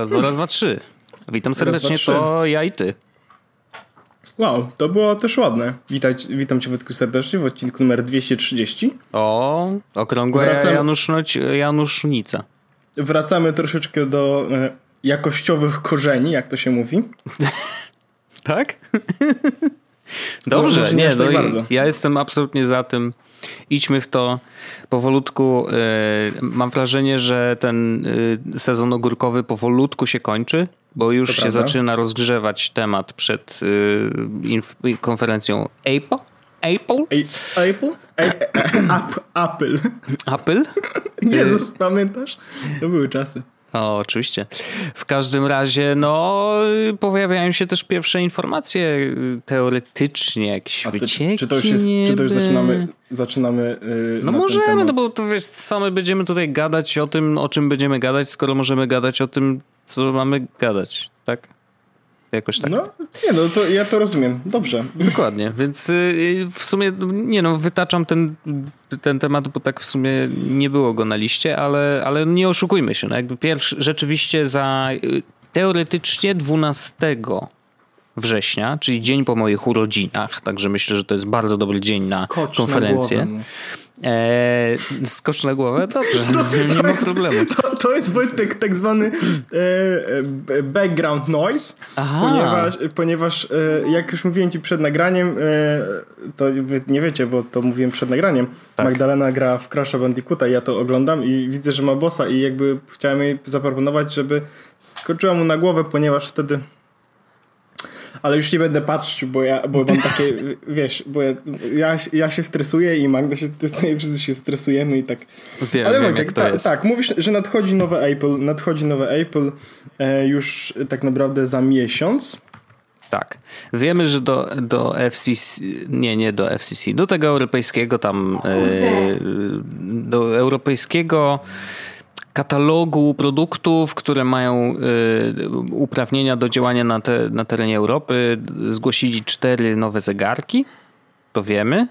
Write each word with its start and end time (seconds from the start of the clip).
Raz, 0.00 0.08
dwa, 0.08 0.20
raz, 0.20 0.34
dwa, 0.34 0.46
trzy. 0.46 0.80
Witam 1.32 1.54
serdecznie, 1.54 1.90
raz, 1.90 2.02
dwa, 2.02 2.12
to 2.12 2.46
ja 2.46 2.64
i 2.64 2.72
ty. 2.72 2.94
Wow, 4.38 4.68
to 4.76 4.88
było 4.88 5.14
też 5.14 5.38
ładne. 5.38 5.74
Witaj, 5.90 6.14
witam 6.30 6.60
cię 6.60 6.70
Wojtku 6.70 6.92
serdecznie 6.92 7.38
w 7.38 7.44
odcinku 7.44 7.82
numer 7.82 8.02
230. 8.02 8.94
O, 9.12 9.70
okrągłe 9.94 10.44
Wracam... 10.44 10.74
Janusz, 10.74 11.08
Janusznica. 11.52 12.44
Wracamy 12.96 13.52
troszeczkę 13.52 14.06
do 14.06 14.48
e, 14.52 14.70
jakościowych 15.04 15.82
korzeni, 15.82 16.30
jak 16.30 16.48
to 16.48 16.56
się 16.56 16.70
mówi. 16.70 17.02
tak? 18.44 18.76
Dobrze, 20.46 20.94
nie, 20.94 21.10
no 21.16 21.32
bardzo. 21.32 21.64
ja 21.70 21.86
jestem 21.86 22.16
absolutnie 22.16 22.66
za 22.66 22.84
tym. 22.84 23.12
Idźmy 23.70 24.00
w 24.00 24.08
to 24.08 24.40
powolutku. 24.88 25.66
E, 25.68 25.72
mam 26.40 26.70
wrażenie, 26.70 27.18
że 27.18 27.56
ten 27.60 28.06
e, 28.54 28.58
sezon 28.58 28.92
ogórkowy 28.92 29.42
powolutku 29.42 30.06
się 30.06 30.20
kończy, 30.20 30.68
bo 30.96 31.12
już 31.12 31.28
to 31.28 31.34
się 31.34 31.42
prawda. 31.42 31.60
zaczyna 31.60 31.96
rozgrzewać 31.96 32.70
temat 32.70 33.12
przed 33.12 33.60
e, 34.84 34.96
konferencją 34.96 35.68
Apple. 35.84 36.16
Apple? 36.60 37.04
Apple? 37.56 37.90
A 38.88 39.08
Apple. 39.46 39.78
Apple? 40.26 40.64
Jezus, 41.22 41.70
pamiętasz? 41.70 42.36
To 42.80 42.88
były 42.88 43.08
czasy. 43.08 43.42
O, 43.72 43.98
oczywiście. 43.98 44.46
W 44.94 45.04
każdym 45.04 45.46
razie, 45.46 45.94
no, 45.94 46.50
pojawiają 47.00 47.52
się 47.52 47.66
też 47.66 47.84
pierwsze 47.84 48.22
informacje 48.22 48.82
y, 48.82 49.40
teoretycznie, 49.46 50.46
jakieś 50.46 50.86
A 50.86 50.90
wycieki. 50.90 51.38
Czy 51.38 51.46
to 51.46 51.56
już, 51.56 51.64
jest, 51.64 51.86
czy 52.06 52.14
to 52.14 52.22
już 52.22 52.32
zaczynamy, 52.32 52.86
zaczynamy 53.10 53.78
yy, 53.82 54.20
No 54.24 54.32
możemy, 54.32 54.84
no 54.84 54.92
bo 54.92 55.08
to 55.08 55.26
wiesz, 55.26 55.44
my 55.80 55.90
będziemy 55.90 56.24
tutaj 56.24 56.52
gadać 56.52 56.98
o 56.98 57.06
tym, 57.06 57.38
o 57.38 57.48
czym 57.48 57.68
będziemy 57.68 57.98
gadać, 57.98 58.30
skoro 58.30 58.54
możemy 58.54 58.86
gadać 58.86 59.20
o 59.20 59.28
tym, 59.28 59.60
co 59.84 60.12
mamy 60.12 60.46
gadać, 60.58 61.10
tak? 61.24 61.48
Jakoś 62.32 62.58
tak. 62.58 62.70
No, 62.70 62.88
nie 63.26 63.32
no, 63.32 63.48
to 63.48 63.68
ja 63.68 63.84
to 63.84 63.98
rozumiem. 63.98 64.40
Dobrze. 64.46 64.84
Dokładnie, 64.94 65.52
więc 65.58 65.88
y, 65.88 66.48
w 66.52 66.64
sumie, 66.64 66.92
nie 67.12 67.42
no, 67.42 67.56
wytaczam 67.56 68.06
ten, 68.06 68.34
ten 69.02 69.18
temat, 69.18 69.48
bo 69.48 69.60
tak 69.60 69.80
w 69.80 69.84
sumie 69.84 70.10
nie 70.50 70.70
było 70.70 70.94
go 70.94 71.04
na 71.04 71.16
liście, 71.16 71.56
ale, 71.56 72.02
ale 72.06 72.26
nie 72.26 72.48
oszukujmy 72.48 72.94
się. 72.94 73.08
No 73.08 73.16
jakby 73.16 73.36
pierwszy, 73.36 73.76
rzeczywiście 73.78 74.46
za 74.46 74.88
y, 74.92 75.22
teoretycznie 75.52 76.34
12 76.34 77.16
września, 78.16 78.78
czyli 78.80 79.00
dzień 79.00 79.24
po 79.24 79.36
moich 79.36 79.66
urodzinach, 79.66 80.40
także 80.40 80.68
myślę, 80.68 80.96
że 80.96 81.04
to 81.04 81.14
jest 81.14 81.26
bardzo 81.26 81.56
dobry 81.56 81.80
dzień 81.80 82.02
na 82.02 82.24
Skocz 82.24 82.56
konferencję. 82.56 83.24
Na 83.24 83.42
Eee, 84.02 84.78
skocz 85.04 85.44
na 85.44 85.54
głowę? 85.54 85.88
Dobrze, 85.88 86.18
to, 86.34 86.56
nie 86.68 86.74
to 86.74 86.82
ma 86.82 86.88
jest, 86.88 87.04
problemu. 87.04 87.46
To, 87.46 87.76
to 87.76 87.94
jest 87.94 88.12
Wojtek 88.12 88.54
tak 88.54 88.76
zwany 88.76 89.12
e, 89.52 90.56
e 90.58 90.62
background 90.62 91.28
noise, 91.28 91.74
Aha. 91.96 92.20
ponieważ, 92.20 92.78
ponieważ 92.94 93.44
e, 93.84 93.90
jak 93.90 94.12
już 94.12 94.24
mówiłem 94.24 94.50
ci 94.50 94.60
przed 94.60 94.80
nagraniem, 94.80 95.28
e, 95.28 96.32
to 96.36 96.44
wy 96.62 96.80
nie 96.88 97.00
wiecie, 97.00 97.26
bo 97.26 97.42
to 97.42 97.62
mówiłem 97.62 97.90
przed 97.90 98.10
nagraniem, 98.10 98.46
tak. 98.76 98.86
Magdalena 98.86 99.32
gra 99.32 99.58
w 99.58 99.68
Crash'a 99.68 100.00
Bandicoota 100.00 100.48
i 100.48 100.52
ja 100.52 100.60
to 100.60 100.78
oglądam 100.78 101.24
i 101.24 101.48
widzę, 101.50 101.72
że 101.72 101.82
ma 101.82 101.94
bossa 101.94 102.28
i 102.28 102.40
jakby 102.40 102.78
chciałem 102.88 103.22
jej 103.22 103.38
zaproponować, 103.44 104.14
żeby 104.14 104.42
skoczyła 104.78 105.34
mu 105.34 105.44
na 105.44 105.56
głowę, 105.56 105.84
ponieważ 105.84 106.28
wtedy 106.28 106.58
ale 108.22 108.36
już 108.36 108.52
nie 108.52 108.58
będę 108.58 108.80
patrzył, 108.80 109.28
bo 109.28 109.42
ja 109.42 109.68
bo 109.68 109.84
mam 109.84 110.02
takie, 110.02 110.32
wiesz, 110.78 111.04
bo 111.06 111.22
ja, 111.22 111.34
ja, 111.72 111.96
ja, 112.12 112.30
się 112.30 112.42
stresuję 112.42 112.96
i 112.96 113.08
Magda 113.08 113.36
się 113.36 113.46
stresuje, 113.46 113.98
wszyscy 113.98 114.20
się 114.20 114.34
stresujemy 114.34 114.98
i 114.98 115.04
tak. 115.04 115.18
Wiem, 115.72 115.86
ale 115.86 116.00
wiem, 116.00 116.14
Wojtek, 116.14 116.32
ta, 116.32 116.58
tak, 116.58 116.84
mówisz, 116.84 117.14
że 117.18 117.30
nadchodzi 117.30 117.74
nowe 117.74 118.00
Apple, 118.00 118.38
nadchodzi 118.38 118.84
nowe 118.84 119.10
Apple 119.10 119.52
e, 119.98 120.26
już 120.26 120.74
tak 120.88 121.02
naprawdę 121.02 121.46
za 121.46 121.60
miesiąc. 121.60 122.40
Tak. 123.10 123.38
Wiemy, 123.72 124.08
że 124.08 124.20
do, 124.20 124.50
do 124.62 124.94
FCC, 125.10 125.60
nie, 125.88 126.16
nie 126.16 126.32
do 126.32 126.58
FCC, 126.58 126.94
do 126.94 127.06
tego 127.06 127.26
europejskiego 127.26 127.98
tam, 127.98 128.38
e, 128.44 129.14
do 129.80 130.38
europejskiego 130.38 131.40
katalogu 132.32 133.14
produktów, 133.14 133.94
które 133.94 134.24
mają 134.24 134.74
y, 134.76 135.48
uprawnienia 135.72 136.36
do 136.36 136.48
działania 136.48 136.84
na, 136.84 137.00
te, 137.00 137.30
na 137.30 137.44
terenie 137.44 137.76
Europy. 137.76 138.38
Zgłosili 138.68 139.24
cztery 139.24 139.76
nowe 139.76 140.00
zegarki, 140.00 140.64
to 141.32 141.42
wiemy. 141.42 141.88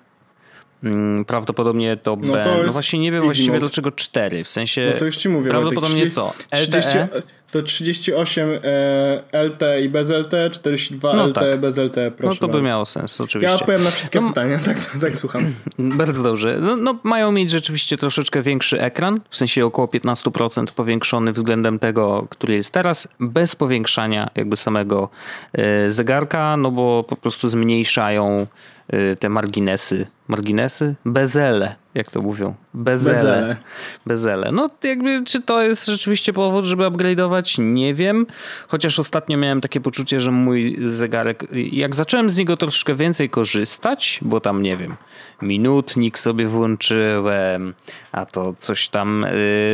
Mm, 0.84 1.26
prawdopodobnie 1.26 1.98
to, 1.98 2.18
no, 2.22 2.44
to 2.44 2.64
no 2.66 2.72
właśnie 2.72 3.00
nie 3.00 3.12
wiem 3.12 3.22
właściwie 3.22 3.48
mode. 3.48 3.60
dlaczego 3.60 3.92
cztery, 3.92 4.44
w 4.44 4.50
sensie 4.50 4.92
no 4.94 5.00
to 5.00 5.06
już 5.06 5.18
ci 5.18 5.30
mówię, 5.30 5.50
prawdopodobnie 5.50 5.96
30, 5.96 6.16
co? 6.16 6.34
LTE? 6.52 6.82
30, 6.82 6.98
to 7.52 7.62
38 7.62 8.50
e, 8.64 9.44
LTE 9.44 9.82
i 9.82 9.90
bez 9.90 10.10
LTE, 10.10 10.50
42 10.50 11.14
no 11.14 11.28
LTE 11.28 11.52
tak. 11.52 11.60
bez 11.60 11.78
LTE, 11.78 12.12
proszę 12.12 12.38
No 12.42 12.48
to 12.48 12.54
by 12.54 12.62
miało 12.62 12.86
sens, 12.86 13.22
oczywiście. 13.22 13.52
Ja 13.52 13.56
odpowiem 13.56 13.84
na 13.84 13.92
wszystkie 13.92 14.22
no, 14.22 14.28
pytania, 14.28 14.60
tak, 14.66 14.78
tak 15.02 15.16
słucham. 15.16 15.54
Bardzo 15.80 16.24
dobrze. 16.24 16.58
No, 16.62 16.76
no, 16.76 17.00
mają 17.04 17.32
mieć 17.32 17.50
rzeczywiście 17.50 17.98
troszeczkę 17.98 18.42
większy 18.42 18.82
ekran, 18.82 19.22
w 19.30 19.38
sensie 19.38 19.66
około 19.66 19.88
15% 19.88 20.66
powiększony 20.72 21.34
względem 21.34 21.80
tego, 21.80 22.28
który 22.30 22.56
jest 22.56 22.72
teraz, 22.72 23.08
bez 23.20 23.56
powiększania 23.56 24.30
jakby 24.36 24.58
samego 24.58 25.10
e, 25.54 25.92
zegarka, 25.92 26.58
no 26.58 26.72
bo 26.72 27.04
po 27.04 27.16
prostu 27.16 27.48
zmniejszają 27.48 28.48
e, 28.88 29.16
te 29.16 29.30
marginesy 29.30 30.08
marginesy? 30.30 30.96
Bezele, 31.06 31.76
jak 31.96 32.12
to 32.12 32.22
mówią. 32.22 32.56
Bezele. 32.74 33.16
Bezele. 33.16 33.58
Bezele. 34.06 34.52
No 34.52 34.70
jakby, 34.84 35.24
czy 35.24 35.42
to 35.42 35.62
jest 35.62 35.86
rzeczywiście 35.86 36.34
powód, 36.34 36.66
żeby 36.66 36.84
upgrade'ować? 36.84 37.64
Nie 37.64 37.94
wiem. 37.94 38.26
Chociaż 38.68 39.00
ostatnio 39.00 39.38
miałem 39.38 39.62
takie 39.62 39.82
poczucie, 39.82 40.20
że 40.20 40.32
mój 40.32 40.78
zegarek, 40.88 41.44
jak 41.72 41.96
zacząłem 41.96 42.30
z 42.30 42.38
niego 42.38 42.58
troszkę 42.58 42.96
więcej 42.96 43.30
korzystać, 43.30 44.20
bo 44.22 44.42
tam, 44.42 44.62
nie 44.62 44.78
wiem, 44.78 44.96
minutnik 45.42 46.20
sobie 46.20 46.46
włączyłem, 46.46 47.74
a 48.12 48.26
to 48.26 48.54
coś 48.60 48.90
tam, 48.90 49.26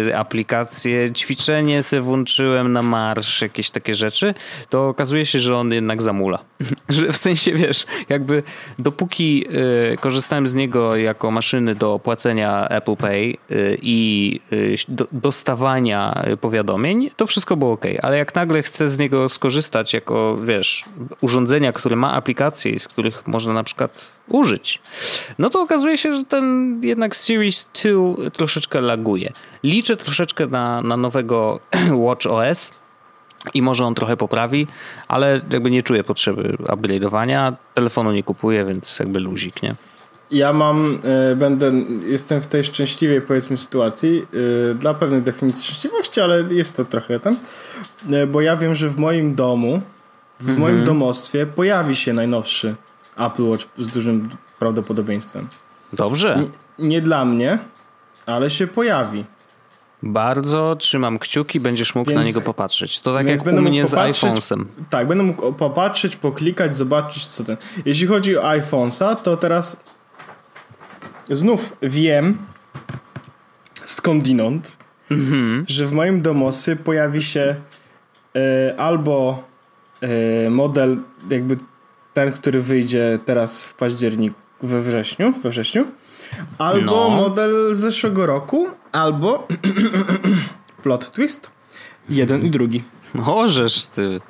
y, 0.08 0.18
aplikację, 0.18 1.14
ćwiczenie 1.14 1.84
sobie 1.84 2.02
włączyłem 2.02 2.74
na 2.74 2.82
marsz, 2.82 3.42
jakieś 3.42 3.70
takie 3.70 3.94
rzeczy, 3.94 4.34
to 4.70 4.88
okazuje 4.88 5.26
się, 5.26 5.40
że 5.40 5.58
on 5.58 5.72
jednak 5.72 6.02
zamula. 6.02 6.40
że 6.90 7.12
w 7.12 7.18
sensie, 7.18 7.54
wiesz, 7.54 7.86
jakby 8.10 8.44
dopóki 8.80 9.46
y, 9.94 9.98
korzystałem 9.98 10.45
z 10.48 10.54
niego 10.54 10.96
jako 10.96 11.32
maszyny 11.32 11.76
do 11.76 12.00
płacenia 12.00 12.68
Apple 12.68 12.96
Pay 12.96 13.38
y, 13.52 13.78
i 13.82 14.40
y, 14.54 14.76
do, 14.88 15.08
dostawania 15.12 16.26
powiadomień, 16.42 17.10
to 17.16 17.28
wszystko 17.28 17.58
było 17.58 17.72
ok, 17.72 17.86
ale 18.02 18.18
jak 18.18 18.36
nagle 18.36 18.64
chcę 18.64 18.90
z 18.90 18.98
niego 18.98 19.30
skorzystać 19.30 19.94
jako, 19.94 20.36
wiesz, 20.36 20.86
urządzenia, 21.22 21.72
które 21.72 21.96
ma 21.96 22.14
aplikacje 22.14 22.72
i 22.72 22.80
z 22.80 22.88
których 22.88 23.28
można 23.28 23.54
na 23.54 23.64
przykład 23.64 24.12
użyć, 24.28 24.82
no 25.40 25.50
to 25.50 25.62
okazuje 25.62 25.98
się, 25.98 26.16
że 26.16 26.24
ten 26.24 26.76
jednak 26.84 27.16
Series 27.16 27.70
2 27.84 28.30
troszeczkę 28.30 28.82
laguje. 28.82 29.32
Liczę 29.64 29.98
troszeczkę 29.98 30.48
na, 30.48 30.82
na 30.82 30.98
nowego 30.98 31.60
Watch 32.06 32.26
OS 32.26 32.72
i 33.54 33.62
może 33.62 33.86
on 33.86 33.96
trochę 33.96 34.18
poprawi, 34.18 34.68
ale 35.08 35.42
jakby 35.52 35.72
nie 35.72 35.84
czuję 35.84 36.04
potrzeby 36.04 36.58
upgrade'owania. 36.60 37.54
Telefonu 37.74 38.12
nie 38.12 38.24
kupuję, 38.24 38.66
więc 38.66 39.00
jakby 39.00 39.20
luzik, 39.20 39.64
nie? 39.64 39.76
Ja 40.36 40.54
mam, 40.54 41.00
y, 41.32 41.36
będę, 41.36 41.72
jestem 42.08 42.42
w 42.42 42.48
tej 42.48 42.64
szczęśliwej 42.64 43.22
powiedzmy 43.22 43.58
sytuacji, 43.58 44.28
y, 44.72 44.76
dla 44.76 44.94
pewnej 44.94 45.22
definicji 45.22 45.64
szczęśliwości, 45.64 46.22
ale 46.22 46.44
jest 46.50 46.76
to 46.76 46.86
trochę 46.86 47.20
tam, 47.20 47.36
y, 48.14 48.28
bo 48.28 48.42
ja 48.42 48.58
wiem, 48.58 48.76
że 48.76 48.90
w 48.90 48.98
moim 48.98 49.36
domu, 49.36 49.82
w 50.40 50.50
mhm. 50.50 50.60
moim 50.60 50.84
domostwie 50.84 51.46
pojawi 51.46 51.96
się 51.96 52.14
najnowszy 52.14 52.76
Apple 53.18 53.44
Watch 53.44 53.66
z 53.78 53.88
dużym 53.88 54.30
prawdopodobieństwem. 54.60 55.48
Dobrze. 55.94 56.40
Nie, 56.80 56.88
nie 56.88 57.02
dla 57.02 57.26
mnie, 57.26 57.60
ale 58.26 58.50
się 58.50 58.68
pojawi. 58.68 59.26
Bardzo 60.04 60.76
trzymam 60.80 61.20
kciuki, 61.20 61.60
będziesz 61.60 61.96
mógł 61.96 62.10
więc, 62.10 62.20
na 62.20 62.28
niego 62.28 62.42
popatrzeć. 62.42 63.00
To 63.00 63.14
tak 63.14 63.28
jak 63.28 63.46
u 63.48 63.62
mnie 63.62 63.86
z 63.86 63.94
iPhonesem. 63.94 64.68
Tak, 64.90 65.08
będę 65.08 65.24
mógł 65.24 65.54
popatrzeć, 65.54 66.16
poklikać, 66.16 66.78
zobaczyć 66.78 67.26
co 67.26 67.44
ten. 67.44 67.58
Jeśli 67.86 68.08
chodzi 68.08 68.38
o 68.38 68.50
iPhonesa, 68.50 69.16
to 69.16 69.38
teraz 69.38 69.82
znów 71.30 71.78
wiem 71.82 72.38
skądinąd, 73.86 74.78
mhm. 75.12 75.66
że 75.68 75.86
w 75.86 75.92
moim 75.92 76.22
domosy 76.22 76.76
pojawi 76.76 77.24
się 77.24 77.56
e, 78.36 78.76
albo 78.80 79.44
e, 80.02 80.50
model 80.50 80.98
jakby 81.30 81.58
ten, 82.14 82.32
który 82.32 82.62
wyjdzie 82.62 83.20
teraz 83.26 83.66
w 83.66 83.74
październiku, 83.74 84.36
we 84.62 84.82
wrześniu, 84.82 85.34
we 85.44 85.50
wrześniu, 85.50 85.86
albo 86.58 87.10
no. 87.10 87.10
model 87.10 87.76
z 87.76 87.80
zeszłego 87.80 88.26
roku, 88.26 88.68
albo 88.92 89.48
plot 90.84 91.12
twist, 91.12 91.52
jeden 92.10 92.46
i 92.46 92.50
drugi. 92.50 92.84
Możesz 93.14 93.88
ty. 93.88 94.22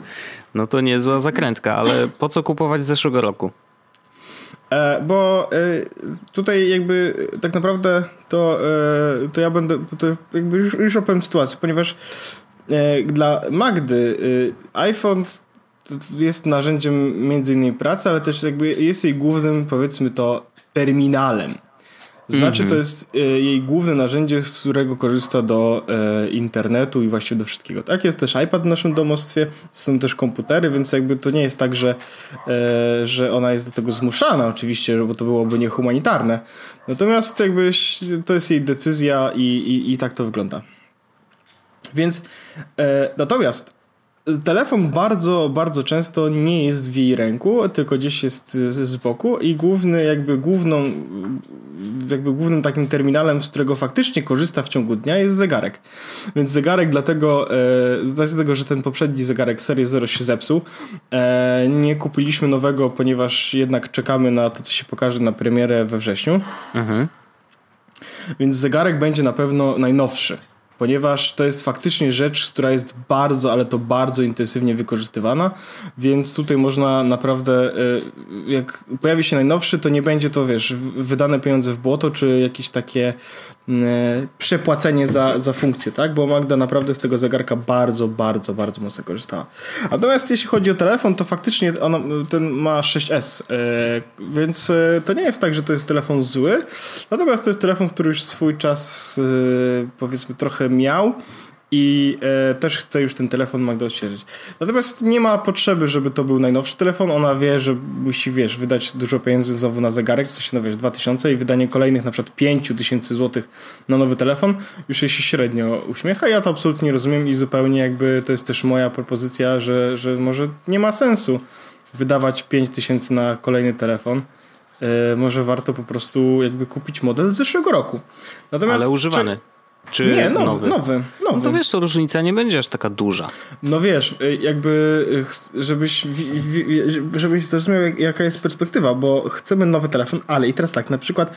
No 0.53 0.67
to 0.67 0.81
niezła 0.81 1.19
zakrętka, 1.19 1.75
ale 1.75 2.07
po 2.07 2.29
co 2.29 2.43
kupować 2.43 2.83
z 2.83 2.87
zeszłego 2.87 3.21
roku? 3.21 3.51
E, 4.69 5.01
bo 5.01 5.49
e, 5.51 5.57
tutaj 6.31 6.69
jakby 6.69 7.13
tak 7.41 7.53
naprawdę 7.53 8.03
to, 8.29 8.59
e, 9.23 9.29
to 9.33 9.41
ja 9.41 9.49
będę 9.49 9.85
to 9.97 10.07
jakby 10.33 10.57
już, 10.57 10.73
już 10.73 10.95
opowiem 10.95 11.23
sytuację, 11.23 11.57
ponieważ 11.61 11.95
e, 12.69 13.03
dla 13.03 13.41
Magdy 13.51 14.17
e, 14.73 14.79
iPhone 14.79 15.25
jest 16.17 16.45
narzędziem 16.45 17.27
między 17.27 17.53
innymi 17.53 17.73
pracy, 17.73 18.09
ale 18.09 18.21
też 18.21 18.43
jakby 18.43 18.67
jest 18.67 19.03
jej 19.03 19.15
głównym, 19.15 19.65
powiedzmy 19.65 20.09
to, 20.09 20.45
terminalem. 20.73 21.53
Znaczy, 22.27 22.63
mm 22.63 22.67
-hmm. 22.67 22.69
to 22.69 22.75
jest 22.75 23.15
e, 23.15 23.19
jej 23.19 23.61
główne 23.61 23.95
narzędzie, 23.95 24.41
z 24.41 24.59
którego 24.59 24.95
korzysta 24.95 25.41
do 25.41 25.85
e, 25.89 26.29
internetu 26.29 27.03
i 27.03 27.07
właściwie 27.07 27.39
do 27.39 27.45
wszystkiego. 27.45 27.83
Tak, 27.83 28.03
jest 28.03 28.19
też 28.19 28.35
iPad 28.43 28.63
w 28.63 28.65
naszym 28.65 28.93
domostwie, 28.93 29.47
są 29.71 29.99
też 29.99 30.15
komputery, 30.15 30.69
więc 30.69 30.91
jakby 30.91 31.15
to 31.15 31.31
nie 31.31 31.41
jest 31.41 31.59
tak, 31.59 31.75
że, 31.75 31.95
e, 32.47 33.07
że 33.07 33.33
ona 33.33 33.53
jest 33.53 33.65
do 33.65 33.71
tego 33.71 33.91
zmuszana, 33.91 34.47
oczywiście, 34.47 34.97
bo 34.97 35.15
to 35.15 35.25
byłoby 35.25 35.59
niehumanitarne. 35.59 36.39
Natomiast 36.87 37.39
jakby 37.39 37.71
to 38.25 38.33
jest 38.33 38.51
jej 38.51 38.61
decyzja 38.61 39.31
i, 39.35 39.41
i, 39.41 39.93
i 39.93 39.97
tak 39.97 40.13
to 40.13 40.25
wygląda. 40.25 40.61
Więc 41.93 42.21
e, 42.79 43.09
natomiast 43.17 43.74
telefon 44.43 44.89
bardzo, 44.89 45.49
bardzo 45.49 45.83
często 45.83 46.29
nie 46.29 46.65
jest 46.65 46.91
w 46.91 46.95
jej 46.95 47.15
ręku, 47.15 47.69
tylko 47.69 47.97
gdzieś 47.97 48.23
jest 48.23 48.53
z 48.53 48.97
boku 48.97 49.37
i 49.37 49.55
główny, 49.55 50.03
jakby 50.03 50.37
główną, 50.37 50.83
jakby 52.09 52.33
głównym 52.33 52.61
takim 52.61 52.87
terminalem, 52.87 53.43
z 53.43 53.49
którego 53.49 53.75
faktycznie 53.75 54.23
korzysta 54.23 54.63
w 54.63 54.69
ciągu 54.69 54.95
dnia 54.95 55.17
jest 55.17 55.35
zegarek. 55.35 55.79
Więc 56.35 56.49
zegarek 56.49 56.89
dlatego, 56.89 57.51
e, 57.51 57.55
z 58.03 58.37
tego, 58.37 58.55
że 58.55 58.65
ten 58.65 58.81
poprzedni 58.81 59.23
zegarek 59.23 59.61
Series 59.61 59.89
0 59.89 60.07
się 60.07 60.23
zepsuł, 60.23 60.61
e, 61.11 61.67
nie 61.69 61.95
kupiliśmy 61.95 62.47
nowego, 62.47 62.89
ponieważ 62.89 63.53
jednak 63.53 63.91
czekamy 63.91 64.31
na 64.31 64.49
to, 64.49 64.63
co 64.63 64.73
się 64.73 64.85
pokaże 64.85 65.19
na 65.19 65.31
premierę 65.31 65.85
we 65.85 65.97
wrześniu. 65.97 66.41
Mhm. 66.75 67.07
Więc 68.39 68.55
zegarek 68.55 68.99
będzie 68.99 69.23
na 69.23 69.33
pewno 69.33 69.77
najnowszy 69.77 70.37
ponieważ 70.77 71.33
to 71.33 71.43
jest 71.43 71.63
faktycznie 71.63 72.11
rzecz, 72.11 72.51
która 72.51 72.71
jest 72.71 72.93
bardzo, 73.09 73.51
ale 73.51 73.65
to 73.65 73.79
bardzo 73.79 74.23
intensywnie 74.23 74.75
wykorzystywana, 74.75 75.51
więc 75.97 76.33
tutaj 76.33 76.57
można 76.57 77.03
naprawdę, 77.03 77.73
e, 77.73 77.77
jak 78.47 78.83
pojawi 79.01 79.23
się 79.23 79.35
najnowszy, 79.35 79.79
to 79.79 79.89
nie 79.89 80.01
będzie 80.01 80.29
to, 80.29 80.45
wiesz, 80.45 80.73
wydane 80.97 81.39
pieniądze 81.39 81.73
w 81.73 81.77
błoto, 81.77 82.11
czy 82.11 82.39
jakieś 82.39 82.69
takie 82.69 83.13
przepłacenie 84.37 85.07
za, 85.07 85.39
za 85.39 85.53
funkcję, 85.53 85.91
tak? 85.91 86.13
Bo 86.13 86.27
Magda 86.27 86.57
naprawdę 86.57 86.95
z 86.95 86.99
tego 86.99 87.17
zegarka 87.17 87.55
bardzo, 87.55 88.07
bardzo, 88.07 88.53
bardzo 88.53 88.81
mocno 88.81 89.03
korzystała. 89.03 89.45
Natomiast 89.91 90.31
jeśli 90.31 90.47
chodzi 90.47 90.71
o 90.71 90.75
telefon, 90.75 91.15
to 91.15 91.23
faktycznie 91.23 91.79
ono, 91.81 91.99
ten 92.29 92.49
ma 92.49 92.81
6S, 92.81 93.43
e, 93.49 94.01
więc 94.19 94.69
e, 94.69 95.01
to 95.05 95.13
nie 95.13 95.21
jest 95.21 95.41
tak, 95.41 95.55
że 95.55 95.63
to 95.63 95.73
jest 95.73 95.87
telefon 95.87 96.23
zły, 96.23 96.63
natomiast 97.11 97.43
to 97.43 97.49
jest 97.49 97.61
telefon, 97.61 97.89
który 97.89 98.07
już 98.07 98.23
swój 98.23 98.57
czas 98.57 99.19
powiedzmy 99.99 100.35
trochę 100.35 100.69
miał 100.69 101.13
i 101.71 102.17
e, 102.51 102.55
też 102.55 102.77
chce 102.77 103.01
już 103.01 103.13
ten 103.13 103.29
telefon 103.29 103.61
Magda 103.61 103.85
odświeżyć. 103.85 104.25
Natomiast 104.59 105.01
nie 105.01 105.19
ma 105.19 105.37
potrzeby, 105.37 105.87
żeby 105.87 106.11
to 106.11 106.23
był 106.23 106.39
najnowszy 106.39 106.77
telefon. 106.77 107.11
Ona 107.11 107.35
wie, 107.35 107.59
że 107.59 107.73
musi, 107.73 108.31
wiesz, 108.31 108.57
wydać 108.57 108.91
dużo 108.97 109.19
pieniędzy 109.19 109.57
znowu 109.57 109.81
na 109.81 109.91
zegarek, 109.91 110.27
coś 110.27 110.53
no 110.53 110.61
wiesz, 110.61 110.77
2000 110.77 111.33
i 111.33 111.35
wydanie 111.35 111.67
kolejnych 111.67 112.05
na 112.05 112.11
przykład 112.11 112.35
5000 112.35 113.15
złotych 113.15 113.49
na 113.89 113.97
nowy 113.97 114.15
telefon 114.15 114.55
już 114.89 115.01
jej 115.01 115.09
się 115.09 115.23
średnio 115.23 115.81
uśmiecha. 115.87 116.27
Ja 116.27 116.41
to 116.41 116.49
absolutnie 116.49 116.91
rozumiem 116.91 117.27
i 117.27 117.33
zupełnie 117.33 117.79
jakby 117.79 118.23
to 118.25 118.31
jest 118.31 118.47
też 118.47 118.63
moja 118.63 118.89
propozycja, 118.89 119.59
że, 119.59 119.97
że 119.97 120.15
może 120.15 120.47
nie 120.67 120.79
ma 120.79 120.91
sensu 120.91 121.39
wydawać 121.93 122.43
5000 122.43 123.13
na 123.13 123.37
kolejny 123.41 123.73
telefon. 123.73 124.21
E, 124.81 125.15
może 125.15 125.43
warto 125.43 125.73
po 125.73 125.83
prostu 125.83 126.43
jakby 126.43 126.65
kupić 126.65 127.03
model 127.03 127.31
z 127.31 127.37
zeszłego 127.37 127.71
roku. 127.71 127.99
Natomiast 128.51 128.83
Ale 128.83 128.93
używany. 128.93 129.35
Czy 129.35 129.54
czy 129.91 130.05
nie, 130.05 130.29
nowy, 130.29 130.45
nowy? 130.45 130.67
Nowy, 130.67 130.93
nowy. 131.23 131.37
No 131.37 131.41
to 131.41 131.51
wiesz, 131.51 131.69
to 131.69 131.79
różnica 131.79 132.21
nie 132.21 132.33
będzie 132.33 132.59
aż 132.59 132.67
taka 132.67 132.89
duża. 132.89 133.29
No 133.63 133.81
wiesz, 133.81 134.15
y, 134.21 134.35
jakby 134.41 135.05
y, 135.55 135.63
żebyś, 135.63 136.07
żebyś 137.15 137.45
zrozumiał 137.45 137.81
jaka 137.97 138.23
jest 138.23 138.41
perspektywa, 138.41 138.93
bo 138.93 139.29
chcemy 139.29 139.65
nowy 139.65 139.89
telefon, 139.89 140.19
ale 140.27 140.47
i 140.47 140.53
teraz 140.53 140.71
tak, 140.71 140.89
na 140.89 140.97
przykład 140.97 141.35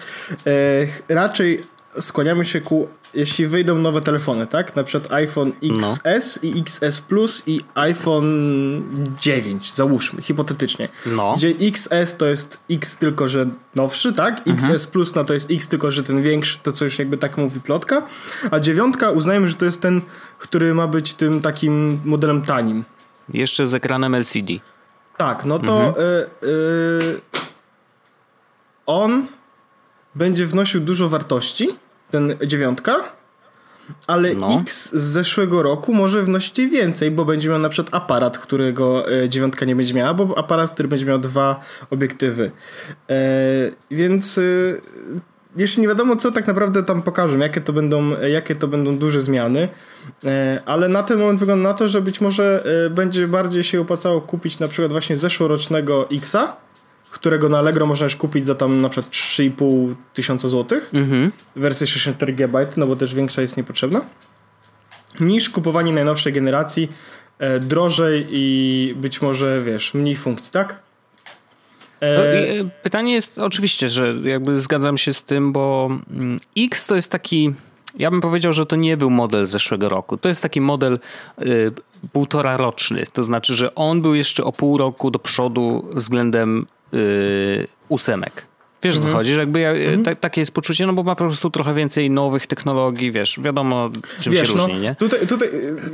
raczej 1.09 1.61
skłaniamy 2.01 2.45
się 2.45 2.61
ku, 2.61 2.89
jeśli 3.15 3.47
wyjdą 3.47 3.79
nowe 3.79 4.01
telefony, 4.01 4.47
tak? 4.47 4.77
Na 4.77 4.85
przykład 4.85 5.13
iPhone 5.13 5.53
XS 5.63 6.39
no. 6.43 6.49
i 6.49 6.61
XS 6.61 7.01
Plus 7.01 7.43
i 7.47 7.61
iPhone 7.75 8.83
9, 9.21 9.73
załóżmy, 9.73 10.23
hipotetycznie. 10.23 10.89
No. 11.07 11.35
Gdzie 11.37 11.55
XS 11.61 12.17
to 12.17 12.27
jest 12.27 12.59
X 12.71 12.99
tylko, 12.99 13.29
że 13.29 13.51
nowszy, 13.75 14.13
tak? 14.13 14.39
Mhm. 14.47 14.73
XS 14.73 14.87
Plus 14.87 15.15
no 15.15 15.25
to 15.25 15.35
jest 15.35 15.51
X 15.51 15.69
tylko, 15.69 15.91
że 15.91 16.03
ten 16.03 16.23
większy, 16.23 16.59
to 16.63 16.73
co 16.73 16.85
już 16.85 16.99
jakby 16.99 17.17
tak 17.17 17.39
mówi 17.39 17.61
plotka. 17.61 18.03
A 18.51 18.61
dziewiątka 18.61 19.11
uznajmy, 19.11 19.49
że 19.49 19.55
to 19.55 19.65
jest 19.65 19.81
ten, 19.81 20.01
który 20.39 20.75
ma 20.75 20.87
być 20.87 21.15
tym 21.15 21.41
takim 21.41 22.01
modelem 22.05 22.43
tanim. 22.43 22.85
Jeszcze 23.33 23.67
z 23.67 23.75
ekranem 23.75 24.15
LCD. 24.15 24.53
Tak, 25.17 25.45
no 25.45 25.59
to 25.59 25.87
mhm. 25.87 26.05
y, 26.05 26.47
y, 26.47 27.21
on 28.87 29.27
będzie 30.19 30.47
wnosił 30.47 30.81
dużo 30.81 31.09
wartości, 31.09 31.69
ten 32.11 32.35
dziewiątka, 32.47 32.95
ale 34.07 34.35
no. 34.35 34.61
X 34.63 34.93
z 34.93 35.03
zeszłego 35.03 35.63
roku 35.63 35.95
może 35.95 36.23
wnosić 36.23 36.59
jej 36.59 36.71
więcej, 36.71 37.11
bo 37.11 37.25
będzie 37.25 37.49
miał 37.49 37.59
na 37.59 37.69
przykład 37.69 37.95
aparat, 37.95 38.39
którego 38.39 39.13
e, 39.13 39.29
dziewiątka 39.29 39.67
nie 39.67 39.77
będzie 39.77 39.95
miała, 39.95 40.15
bo 40.15 40.39
aparat, 40.39 40.71
który 40.71 40.89
będzie 40.89 41.07
miał 41.07 41.19
dwa 41.19 41.61
obiektywy. 41.91 42.51
E, 43.11 43.17
więc 43.91 44.39
e, 44.39 44.43
jeszcze 45.57 45.81
nie 45.81 45.89
wiadomo, 45.89 46.17
co 46.17 46.33
tak 46.33 46.47
naprawdę 46.47 46.83
tam 46.83 47.03
pokażą, 47.03 47.39
jakie 47.39 47.61
to 47.61 47.73
będą, 47.73 48.21
jakie 48.21 48.55
to 48.55 48.69
będą 48.69 48.99
duże 48.99 49.21
zmiany, 49.21 49.69
ale 50.67 50.89
na 50.89 51.03
ten 51.03 51.19
moment 51.19 51.41
wygląda 51.41 51.69
na 51.69 51.75
to, 51.75 51.89
że 51.89 52.03
być 52.03 52.21
może 52.21 52.65
będzie 52.91 53.29
bardziej 53.29 53.65
się 53.65 53.81
opłacało 53.81 54.21
kupić 54.21 54.59
na 54.59 54.69
przykład 54.69 54.93
właśnie 54.93 55.17
zeszłorocznego 55.17 56.09
Xa, 56.11 56.57
którego 57.11 57.49
na 57.49 57.59
Allegro 57.59 57.87
można 57.87 58.05
już 58.05 58.17
kupić 58.17 58.47
za 58.47 58.55
tam 58.55 58.81
na 58.81 58.89
przykład 58.89 59.13
3,5 59.13 59.95
tysiąca 60.15 60.49
złotych, 60.49 60.91
mhm. 60.95 61.33
wersję 61.57 61.87
64 61.87 62.33
GB, 62.33 62.67
no 62.77 62.87
bo 62.87 62.97
też 62.97 63.15
większa 63.15 63.43
jest 63.43 63.57
niepotrzebna, 63.57 64.01
niż 65.21 65.51
kupowanie 65.51 65.93
najnowszej 65.93 66.33
generacji 66.33 66.89
e, 67.39 67.61
drożej 67.61 68.27
i 68.31 68.95
być 68.97 69.23
może, 69.23 69.63
wiesz, 69.63 69.95
mniej 69.95 70.17
funkcji, 70.17 70.53
tak? 70.53 70.79
E... 72.01 72.19
No, 72.19 72.25
e, 72.25 72.71
pytanie 72.83 73.15
jest 73.15 73.39
oczywiście, 73.39 73.89
że 73.89 74.15
jakby 74.23 74.61
zgadzam 74.61 74.99
się 74.99 75.13
z 75.13 75.25
tym, 75.25 75.53
bo 75.53 75.91
mm, 76.11 76.41
X 76.57 76.87
to 76.87 76.97
jest 76.97 77.11
taki 77.11 77.55
ja 77.99 78.11
bym 78.11 78.21
powiedział, 78.21 78.53
że 78.53 78.67
to 78.67 78.77
nie 78.77 78.97
był 78.97 79.11
model 79.11 79.47
zeszłego 79.47 79.89
roku. 79.89 80.17
To 80.17 80.29
jest 80.29 80.43
taki 80.43 80.61
model 80.61 80.99
y, 81.43 81.73
półtora 82.13 82.57
roczny. 82.57 83.05
To 83.13 83.25
znaczy, 83.25 83.55
że 83.55 83.75
on 83.75 84.03
był 84.03 84.15
jeszcze 84.15 84.45
o 84.45 84.53
pół 84.53 84.79
roku 84.79 85.11
do 85.11 85.19
przodu 85.19 85.89
względem 85.95 86.67
ósemek. 87.91 88.47
Wiesz 88.83 88.97
mhm. 88.97 89.13
co 89.13 89.19
chodzi, 89.19 89.35
że 89.35 89.41
jakby 89.41 89.61
ja, 89.61 89.71
mhm. 89.71 90.05
ta, 90.05 90.15
takie 90.15 90.41
jest 90.41 90.53
poczucie, 90.53 90.87
no 90.87 90.93
bo 90.93 91.03
ma 91.03 91.15
po 91.15 91.25
prostu 91.25 91.51
trochę 91.51 91.75
więcej 91.75 92.11
nowych 92.11 92.47
technologii, 92.47 93.13
wiesz, 93.13 93.41
wiadomo 93.41 93.91
czym 94.21 94.33
wiesz, 94.33 94.49
się 94.49 94.57
no, 94.57 94.67
różni, 94.67 94.81
nie? 94.81 94.95
Tutaj, 94.95 95.27
tutaj 95.27 95.49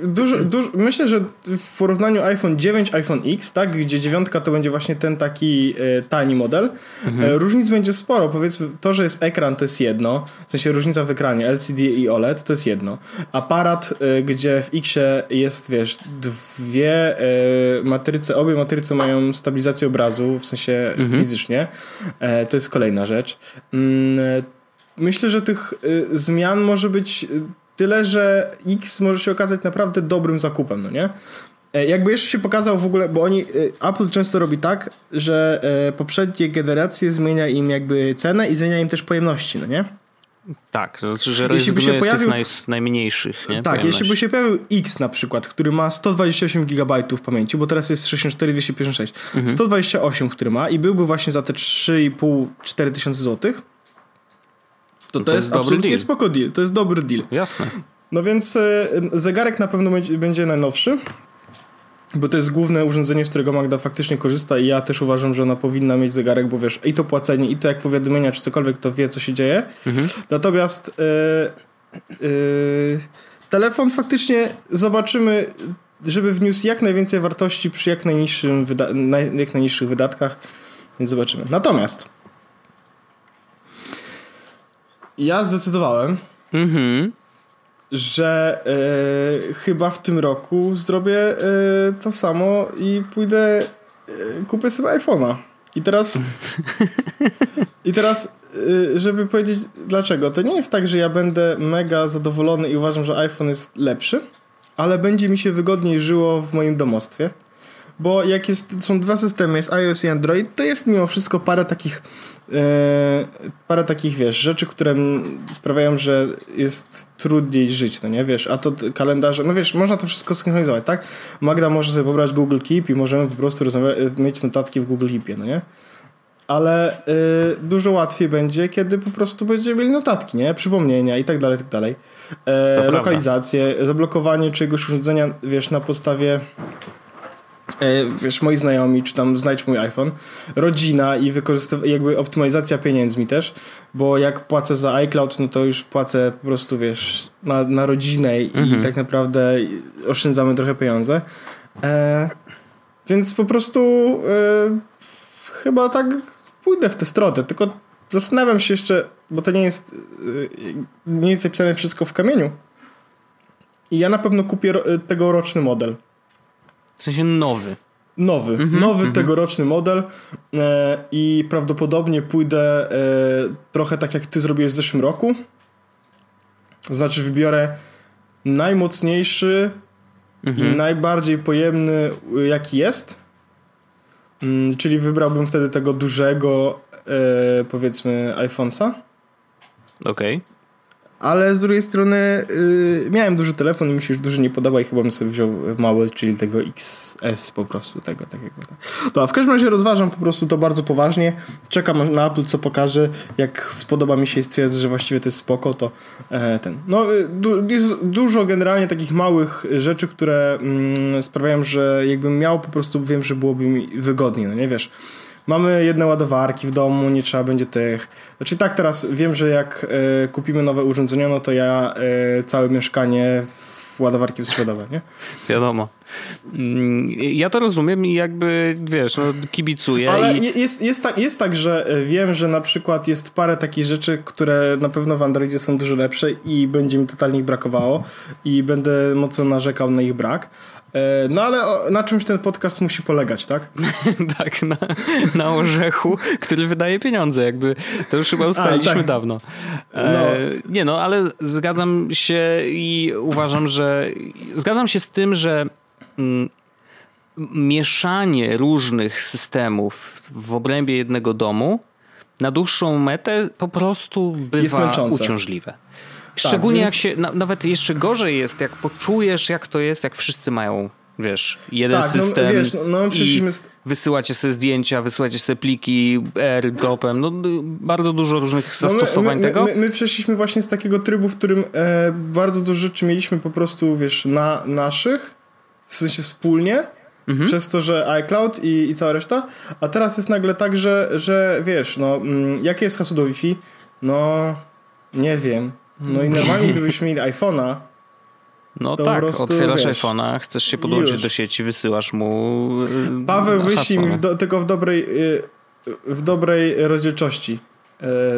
dużo, 0.04 0.44
dużo, 0.44 0.70
myślę, 0.74 1.08
że 1.08 1.24
w 1.46 1.76
porównaniu 1.78 2.22
iPhone 2.22 2.58
9, 2.58 2.94
iPhone 2.94 3.22
X, 3.26 3.52
tak, 3.52 3.70
gdzie 3.70 4.00
dziewiątka 4.00 4.40
to 4.40 4.50
będzie 4.50 4.70
właśnie 4.70 4.96
ten 4.96 5.16
taki 5.16 5.74
e, 5.98 6.02
tani 6.02 6.34
model, 6.34 6.70
mhm. 7.06 7.30
e, 7.30 7.38
różnic 7.38 7.70
będzie 7.70 7.92
sporo, 7.92 8.28
powiedzmy, 8.28 8.68
to, 8.80 8.94
że 8.94 9.04
jest 9.04 9.22
ekran 9.22 9.56
to 9.56 9.64
jest 9.64 9.80
jedno, 9.80 10.24
w 10.46 10.50
sensie 10.50 10.72
różnica 10.72 11.04
w 11.04 11.10
ekranie 11.10 11.48
LCD 11.48 11.82
i 11.82 12.08
OLED 12.08 12.42
to 12.42 12.52
jest 12.52 12.66
jedno. 12.66 12.98
Aparat, 13.32 13.94
e, 14.00 14.22
gdzie 14.22 14.62
w 14.62 14.74
Xie 14.74 15.22
jest, 15.30 15.70
wiesz, 15.70 15.98
dwie 16.20 17.18
e, 17.18 17.24
matryce, 17.84 18.36
obie 18.36 18.54
matryce 18.54 18.94
mają 18.94 19.32
stabilizację 19.32 19.88
obrazu, 19.88 20.38
w 20.38 20.46
sensie 20.46 20.94
mhm. 20.96 21.20
fizycznie, 21.20 21.66
e, 22.20 22.46
to 22.46 22.56
jest 22.56 22.73
kolejna 22.74 23.06
rzecz. 23.06 23.38
Mm, 23.72 24.44
myślę, 24.96 25.30
że 25.30 25.42
tych 25.42 25.74
y, 25.84 26.06
zmian 26.12 26.60
może 26.60 26.90
być 26.90 27.26
tyle, 27.76 28.04
że 28.04 28.50
X 28.66 29.00
może 29.00 29.18
się 29.18 29.30
okazać 29.30 29.62
naprawdę 29.62 30.02
dobrym 30.02 30.38
zakupem, 30.38 30.82
no 30.82 30.90
nie? 30.90 31.08
E, 31.72 31.86
jakby 31.86 32.10
jeszcze 32.10 32.28
się 32.28 32.38
pokazał 32.38 32.78
w 32.78 32.86
ogóle, 32.86 33.08
bo 33.08 33.22
oni, 33.22 33.42
y, 33.42 33.72
Apple 33.82 34.10
często 34.10 34.38
robi 34.38 34.58
tak, 34.58 34.90
że 35.12 35.60
e, 35.62 35.92
poprzednie 35.92 36.48
generacje 36.48 37.12
zmienia 37.12 37.48
im 37.48 37.70
jakby 37.70 38.14
cenę 38.14 38.48
i 38.48 38.56
zmienia 38.56 38.78
im 38.78 38.88
też 38.88 39.02
pojemności, 39.02 39.58
no 39.58 39.66
nie? 39.66 39.84
Tak, 40.70 41.00
to 41.00 41.10
znaczy, 41.10 41.32
że 41.32 41.48
jeśli 41.50 41.72
by 41.72 41.80
się 41.80 41.92
pojawił, 41.92 42.28
naj, 42.28 42.44
najmniejszych. 42.68 43.48
Nie? 43.48 43.62
Tak, 43.62 43.84
jeśli 43.84 44.08
by 44.08 44.16
się 44.16 44.28
pojawił 44.28 44.58
X 44.72 44.98
na 44.98 45.08
przykład, 45.08 45.48
który 45.48 45.72
ma 45.72 45.90
128 45.90 46.66
GB 46.66 47.02
pamięci, 47.24 47.56
bo 47.56 47.66
teraz 47.66 47.90
jest 47.90 48.06
64, 48.06 48.52
256, 48.52 49.14
mhm. 49.34 49.48
128, 49.48 50.28
który 50.28 50.50
ma 50.50 50.68
i 50.68 50.78
byłby 50.78 51.06
właśnie 51.06 51.32
za 51.32 51.42
te 51.42 51.52
3,5-4 51.52 52.92
tysiące 52.92 53.22
złotych, 53.22 53.62
to, 55.12 55.18
to, 55.18 55.24
to 55.24 55.34
jest, 55.34 55.46
jest 55.46 55.56
absolutnie 55.56 55.90
deal. 55.90 55.98
spoko 55.98 56.28
deal. 56.28 56.52
To 56.52 56.60
jest 56.60 56.72
dobry 56.72 57.02
deal. 57.02 57.22
Jasne. 57.30 57.66
No 58.12 58.22
więc 58.22 58.56
e, 58.56 58.88
zegarek 59.12 59.58
na 59.58 59.68
pewno 59.68 59.90
będzie 60.18 60.46
najnowszy 60.46 60.98
bo 62.14 62.28
to 62.28 62.36
jest 62.36 62.52
główne 62.52 62.84
urządzenie, 62.84 63.24
z 63.24 63.28
którego 63.28 63.52
Magda 63.52 63.78
faktycznie 63.78 64.16
korzysta 64.16 64.58
i 64.58 64.66
ja 64.66 64.80
też 64.80 65.02
uważam, 65.02 65.34
że 65.34 65.42
ona 65.42 65.56
powinna 65.56 65.96
mieć 65.96 66.12
zegarek, 66.12 66.48
bo 66.48 66.58
wiesz, 66.58 66.80
i 66.84 66.92
to 66.92 67.04
płacenie, 67.04 67.50
i 67.50 67.56
to 67.56 67.68
jak 67.68 67.80
powiadomienia, 67.80 68.32
czy 68.32 68.40
cokolwiek, 68.40 68.76
to 68.76 68.92
wie, 68.92 69.08
co 69.08 69.20
się 69.20 69.32
dzieje. 69.32 69.62
Mhm. 69.86 70.08
Natomiast 70.30 70.94
yy, 70.98 72.28
yy, 72.28 73.00
telefon 73.50 73.90
faktycznie 73.90 74.54
zobaczymy, 74.70 75.46
żeby 76.06 76.32
wniósł 76.32 76.66
jak 76.66 76.82
najwięcej 76.82 77.20
wartości 77.20 77.70
przy 77.70 77.90
jak, 77.90 78.04
najniższym 78.04 78.64
wyda 78.64 78.88
jak 79.34 79.54
najniższych 79.54 79.88
wydatkach, 79.88 80.36
więc 81.00 81.10
zobaczymy. 81.10 81.44
Natomiast 81.50 82.08
ja 85.18 85.44
zdecydowałem, 85.44 86.16
mhm. 86.52 87.12
Że 87.94 88.60
e, 89.50 89.52
chyba 89.54 89.90
w 89.90 90.02
tym 90.02 90.18
roku 90.18 90.76
zrobię 90.76 91.18
e, 91.18 91.36
to 92.02 92.12
samo 92.12 92.68
i 92.78 93.02
pójdę, 93.14 93.58
e, 93.58 94.44
kupię 94.48 94.70
sobie 94.70 94.88
iPhone'a. 94.88 95.36
I 95.74 95.82
teraz, 95.82 96.18
i 97.84 97.92
teraz, 97.92 98.32
żeby 98.96 99.26
powiedzieć 99.26 99.58
dlaczego, 99.86 100.30
to 100.30 100.42
nie 100.42 100.56
jest 100.56 100.72
tak, 100.72 100.88
że 100.88 100.98
ja 100.98 101.08
będę 101.08 101.56
mega 101.58 102.08
zadowolony 102.08 102.68
i 102.68 102.76
uważam, 102.76 103.04
że 103.04 103.18
iPhone 103.18 103.48
jest 103.48 103.76
lepszy, 103.76 104.20
ale 104.76 104.98
będzie 104.98 105.28
mi 105.28 105.38
się 105.38 105.52
wygodniej 105.52 106.00
żyło 106.00 106.42
w 106.42 106.52
moim 106.52 106.76
domostwie 106.76 107.30
bo 107.98 108.24
jak 108.24 108.48
jest, 108.48 108.84
są 108.84 109.00
dwa 109.00 109.16
systemy, 109.16 109.56
jest 109.56 109.72
iOS 109.72 110.04
i 110.04 110.08
Android, 110.08 110.56
to 110.56 110.62
jest 110.62 110.86
mimo 110.86 111.06
wszystko 111.06 111.40
parę 111.40 111.64
takich 111.64 112.02
e, 112.52 112.60
parę 113.68 113.84
takich, 113.84 114.16
wiesz, 114.16 114.36
rzeczy, 114.36 114.66
które 114.66 114.94
sprawiają, 115.52 115.98
że 115.98 116.26
jest 116.56 117.06
trudniej 117.18 117.70
żyć, 117.70 118.02
no 118.02 118.08
nie, 118.08 118.24
wiesz, 118.24 118.46
a 118.46 118.58
to 118.58 118.72
kalendarze, 118.94 119.44
no 119.44 119.54
wiesz, 119.54 119.74
można 119.74 119.96
to 119.96 120.06
wszystko 120.06 120.34
synchronizować, 120.34 120.84
tak? 120.86 121.04
Magda 121.40 121.70
może 121.70 121.92
sobie 121.92 122.04
pobrać 122.04 122.32
Google 122.32 122.58
Keep 122.58 122.90
i 122.90 122.94
możemy 122.94 123.28
po 123.28 123.36
prostu 123.36 123.64
mieć 124.18 124.42
notatki 124.42 124.80
w 124.80 124.84
Google 124.84 125.08
Keepie, 125.08 125.36
no 125.36 125.44
nie? 125.44 125.60
ale 126.48 126.98
y, 126.98 127.56
dużo 127.62 127.90
łatwiej 127.90 128.28
będzie, 128.28 128.68
kiedy 128.68 128.98
po 128.98 129.10
prostu 129.10 129.46
będziemy 129.46 129.76
mieli 129.76 129.90
notatki, 129.90 130.36
nie? 130.36 130.54
Przypomnienia 130.54 131.18
i 131.18 131.24
tak 131.24 131.38
dalej, 131.38 131.58
tak 131.58 131.68
dalej. 131.68 131.94
E, 132.46 132.90
lokalizację, 132.90 133.74
zablokowanie 133.82 134.50
czegoś 134.50 134.88
urządzenia, 134.88 135.34
wiesz, 135.42 135.70
na 135.70 135.80
podstawie 135.80 136.40
E, 136.90 137.03
wiesz, 138.22 138.42
moi 138.42 138.56
znajomi, 138.56 139.02
czy 139.02 139.14
tam 139.14 139.36
znajdź 139.36 139.66
mój 139.66 139.78
iPhone, 139.78 140.10
rodzina 140.56 141.16
i 141.16 141.30
wykorzystywanie, 141.30 141.92
jakby 141.92 142.18
optymalizacja 142.18 142.78
pieniędzmi 142.78 143.26
też, 143.26 143.54
bo 143.94 144.18
jak 144.18 144.46
płacę 144.46 144.76
za 144.76 144.94
iCloud, 144.94 145.38
no 145.38 145.48
to 145.48 145.64
już 145.64 145.82
płacę 145.82 146.32
po 146.40 146.46
prostu, 146.46 146.78
wiesz, 146.78 147.28
na, 147.42 147.64
na 147.64 147.86
rodzinę 147.86 148.40
i 148.40 148.58
mhm. 148.58 148.82
tak 148.82 148.96
naprawdę 148.96 149.56
oszczędzamy 150.08 150.54
trochę 150.54 150.74
pieniądze. 150.74 151.22
E, 151.82 152.30
więc 153.08 153.34
po 153.34 153.44
prostu 153.44 153.80
e, 154.28 154.78
chyba 155.52 155.88
tak 155.88 156.06
pójdę 156.64 156.88
w 156.88 156.94
tę 156.94 157.06
stronę, 157.06 157.44
tylko 157.44 157.78
zastanawiam 158.08 158.60
się 158.60 158.74
jeszcze, 158.74 159.08
bo 159.30 159.42
to 159.42 159.50
nie 159.50 159.62
jest 159.62 159.94
e, 161.06 161.12
nie 161.12 161.30
jest 161.30 161.42
zapisane 161.42 161.74
wszystko 161.74 162.04
w 162.04 162.12
kamieniu. 162.12 162.50
I 163.90 163.98
ja 163.98 164.08
na 164.08 164.18
pewno 164.18 164.44
kupię 164.44 164.72
ro, 164.72 164.82
tegoroczny 165.06 165.62
model. 165.62 165.96
W 167.04 167.12
sensie 167.12 167.24
nowy. 167.24 167.76
Nowy, 168.16 168.54
mm 168.54 168.70
-hmm, 168.70 168.80
nowy 168.80 169.00
mm 169.00 169.12
-hmm. 169.12 169.14
tegoroczny 169.14 169.64
model 169.64 170.02
e, 170.54 170.98
i 171.12 171.44
prawdopodobnie 171.50 172.22
pójdę 172.22 172.90
e, 172.90 172.94
trochę 173.72 173.98
tak 173.98 174.14
jak 174.14 174.26
ty 174.26 174.40
zrobiłeś 174.40 174.72
w 174.72 174.74
zeszłym 174.74 175.02
roku. 175.02 175.34
Znaczy 176.90 177.22
wybiorę 177.22 177.76
najmocniejszy 178.44 179.70
mm 180.44 180.56
-hmm. 180.56 180.58
i 180.58 180.62
mhm. 180.62 180.76
najbardziej 180.76 181.38
pojemny 181.38 182.10
jaki 182.48 182.76
jest. 182.76 183.16
Mm, 184.42 184.76
czyli 184.76 184.98
wybrałbym 184.98 185.46
wtedy 185.46 185.70
tego 185.70 185.92
dużego 185.92 186.80
e, 187.60 187.64
powiedzmy 187.64 188.34
iPhone'a. 188.36 188.92
Okej. 190.04 190.36
Okay 190.36 190.53
ale 191.24 191.54
z 191.54 191.60
drugiej 191.60 191.82
strony 191.82 192.44
yy, 192.48 193.10
miałem 193.10 193.36
duży 193.36 193.52
telefon 193.52 193.90
i 193.90 193.92
mi 193.92 194.02
się 194.02 194.14
już 194.14 194.22
duży 194.22 194.40
nie 194.40 194.50
podoba 194.50 194.80
i 194.80 194.84
chyba 194.84 195.02
bym 195.02 195.10
sobie 195.10 195.30
wziął 195.30 195.50
mały, 195.78 196.10
czyli 196.10 196.36
tego 196.36 196.58
XS 196.60 197.50
po 197.50 197.64
prostu, 197.64 198.00
tego 198.00 198.26
takiego. 198.26 198.54
To, 199.12 199.22
a 199.22 199.26
w 199.26 199.32
każdym 199.32 199.54
razie 199.54 199.70
rozważam 199.70 200.10
po 200.10 200.16
prostu 200.16 200.46
to 200.46 200.58
bardzo 200.58 200.82
poważnie. 200.82 201.32
Czekam 201.68 202.12
na 202.12 202.26
Apple, 202.26 202.44
co 202.44 202.58
pokaże. 202.58 203.08
Jak 203.38 203.62
spodoba 203.62 204.16
mi 204.16 204.26
się 204.26 204.40
i 204.40 204.42
stwierdzę, 204.42 204.78
że 204.78 204.88
właściwie 204.88 205.20
to 205.20 205.28
jest 205.28 205.38
spoko, 205.38 205.74
to 205.74 205.90
e, 206.30 206.58
ten. 206.58 206.78
No, 206.88 207.14
y, 207.14 207.28
du 207.28 207.68
jest 207.68 207.94
dużo 208.02 208.44
generalnie 208.44 208.86
takich 208.86 209.12
małych 209.12 209.66
rzeczy, 209.70 210.08
które 210.08 210.58
mm, 210.60 211.22
sprawiają, 211.22 211.64
że 211.64 212.02
jakbym 212.06 212.38
miał 212.38 212.60
po 212.60 212.68
prostu, 212.68 213.04
wiem, 213.04 213.22
że 213.22 213.36
byłoby 213.36 213.64
mi 213.64 214.00
wygodniej, 214.00 214.46
no 214.46 214.54
nie 214.54 214.68
wiesz 214.68 214.90
Mamy 215.46 215.84
jedne 215.84 216.06
ładowarki 216.06 216.66
w 216.66 216.70
domu, 216.70 217.10
nie 217.10 217.22
trzeba 217.22 217.44
będzie 217.44 217.66
tych. 217.66 218.08
Znaczy 218.36 218.56
tak 218.56 218.74
teraz 218.74 219.06
wiem, 219.10 219.34
że 219.34 219.48
jak 219.48 219.86
y, 220.24 220.28
kupimy 220.28 220.62
nowe 220.62 220.84
urządzenia, 220.84 221.28
no 221.28 221.40
to 221.40 221.52
ja 221.52 221.94
y, 222.40 222.44
całe 222.44 222.68
mieszkanie 222.68 223.42
w 223.96 224.00
ładowarki 224.00 224.42
bezprzewodowe, 224.42 224.86
nie? 224.90 225.00
Wiadomo. 225.48 225.88
Mm, 226.54 227.08
ja 227.16 227.50
to 227.50 227.58
rozumiem 227.58 228.06
i 228.06 228.14
jakby, 228.14 228.76
wiesz, 228.84 229.16
no, 229.16 229.22
kibicuję. 229.50 230.10
Ale 230.10 230.38
i... 230.38 230.60
jest, 230.60 230.82
jest, 230.82 231.02
tak, 231.02 231.18
jest 231.18 231.38
tak, 231.38 231.56
że 231.56 231.86
e, 231.86 232.04
wiem, 232.04 232.34
że 232.34 232.48
na 232.48 232.60
przykład 232.60 233.08
jest 233.08 233.34
parę 233.34 233.56
takich 233.56 233.84
rzeczy, 233.84 234.22
które 234.24 234.76
na 234.80 234.88
pewno 234.88 235.16
w 235.16 235.22
Androidzie 235.22 235.58
są 235.58 235.78
dużo 235.78 235.94
lepsze 235.94 236.30
i 236.30 236.68
będzie 236.68 236.98
mi 236.98 237.06
totalnie 237.06 237.38
ich 237.38 237.44
brakowało 237.44 238.04
i 238.44 238.62
będę 238.62 239.14
mocno 239.14 239.44
narzekał 239.44 239.90
na 239.90 240.02
ich 240.02 240.14
brak. 240.14 240.50
E, 240.94 241.28
no 241.28 241.42
ale 241.42 241.90
na 241.90 242.04
czymś 242.04 242.24
ten 242.24 242.38
podcast 242.38 242.80
musi 242.80 243.02
polegać, 243.02 243.46
tak? 243.46 243.68
tak, 244.38 244.62
na, 244.62 244.76
na 245.34 245.50
orzechu, 245.50 246.16
który 246.40 246.66
wydaje 246.66 246.98
pieniądze, 246.98 247.44
jakby 247.44 247.76
to 248.10 248.16
już 248.16 248.30
chyba 248.30 248.46
ustaliliśmy 248.46 248.92
A, 248.92 248.94
tak. 248.94 249.06
dawno. 249.06 249.40
E, 249.94 250.12
no. 250.12 250.26
Nie 250.68 250.84
no, 250.84 251.02
ale 251.02 251.30
zgadzam 251.40 252.08
się 252.12 252.60
i 252.66 253.12
uważam, 253.18 253.68
że 253.68 254.10
zgadzam 254.56 254.88
się 254.88 255.00
z 255.00 255.08
tym, 255.10 255.34
że 255.34 255.66
mm, 256.18 256.50
mieszanie 257.54 258.56
różnych 258.56 259.22
systemów 259.22 260.22
w 260.30 260.54
obrębie 260.54 260.96
jednego 260.96 261.34
domu 261.34 261.80
na 262.40 262.50
dłuższą 262.50 262.98
metę 262.98 263.48
po 263.58 263.68
prostu 263.68 264.32
bywa 264.32 264.92
uciążliwe. 265.10 265.74
Szczególnie 266.36 266.84
tak, 266.84 266.92
więc... 266.92 267.04
jak 267.04 267.14
się, 267.14 267.20
na, 267.20 267.32
nawet 267.32 267.64
jeszcze 267.64 267.94
gorzej 267.94 268.38
jest, 268.38 268.60
jak 268.60 268.76
poczujesz, 268.76 269.48
jak 269.48 269.66
to 269.66 269.78
jest, 269.78 270.04
jak 270.04 270.14
wszyscy 270.14 270.50
mają 270.50 270.90
wiesz, 271.18 271.58
jeden 271.72 272.00
tak, 272.00 272.14
no, 272.14 272.22
system 272.22 272.46
no, 272.46 272.52
wiesz, 272.52 272.74
no, 272.74 272.84
no, 272.84 273.06
i 273.06 273.42
wysyłacie 273.86 274.34
sobie 274.34 274.52
zdjęcia, 274.52 275.00
wysyłacie 275.02 275.38
sobie 275.38 275.56
pliki 275.56 276.20
airdropem, 276.56 277.20
no 277.20 277.30
bardzo 277.64 278.12
dużo 278.12 278.40
różnych 278.40 278.74
zastosowań 278.74 279.40
no 279.40 279.40
my, 279.40 279.46
my, 279.46 279.48
tego. 279.48 279.64
My, 279.64 279.74
my, 279.74 279.90
przeszliśmy 279.90 280.36
właśnie 280.36 280.62
z 280.62 280.68
takiego 280.68 280.98
trybu, 280.98 281.28
w 281.28 281.36
którym 281.36 281.64
e, 281.74 282.12
bardzo 282.12 282.60
dużo 282.60 282.80
rzeczy 282.80 283.06
mieliśmy 283.06 283.38
po 283.38 283.50
prostu, 283.50 283.96
wiesz, 283.96 284.24
na 284.24 284.62
naszych, 284.66 285.34
w 285.86 285.96
sensie 285.96 286.22
wspólnie, 286.22 286.84
mhm. 287.28 287.48
przez 287.48 287.68
to, 287.68 287.82
że 287.82 288.08
iCloud 288.08 288.64
i, 288.64 288.90
i 288.90 288.94
cała 288.94 289.12
reszta, 289.12 289.46
a 289.80 289.88
teraz 289.88 290.16
jest 290.16 290.28
nagle 290.28 290.54
tak, 290.54 290.76
że, 290.76 291.10
że 291.14 291.62
wiesz, 291.64 291.96
no, 291.96 292.16
mm, 292.16 292.64
jakie 292.64 292.84
jest 292.84 292.98
hasło 292.98 293.16
do 293.16 293.26
Wi-Fi? 293.26 293.56
No, 294.02 294.54
nie 295.14 295.36
wiem. 295.36 295.72
No 296.00 296.22
i 296.22 296.28
normalnie 296.28 296.72
gdybyśmy 296.72 297.06
mieli 297.06 297.20
iPhone'a, 297.20 297.76
no 298.80 298.96
to 298.96 299.04
tak, 299.04 299.18
prostu, 299.18 299.42
otwierasz 299.42 299.84
iPhone'a, 299.84 300.40
chcesz 300.40 300.64
się 300.64 300.78
podłączyć 300.78 301.14
już. 301.14 301.22
do 301.22 301.28
sieci, 301.28 301.64
wysyłasz 301.64 302.12
mu. 302.12 302.68
Y, 303.22 303.26
Paweł, 303.26 303.60
wyślij 303.60 303.98
mi 303.98 304.08
w 304.08 304.16
do, 304.16 304.34
tylko 304.34 304.60
w 304.60 304.64
dobrej, 304.64 305.04
y, 305.32 305.42
w 306.06 306.22
dobrej 306.22 306.88
rozdzielczości. 306.88 307.58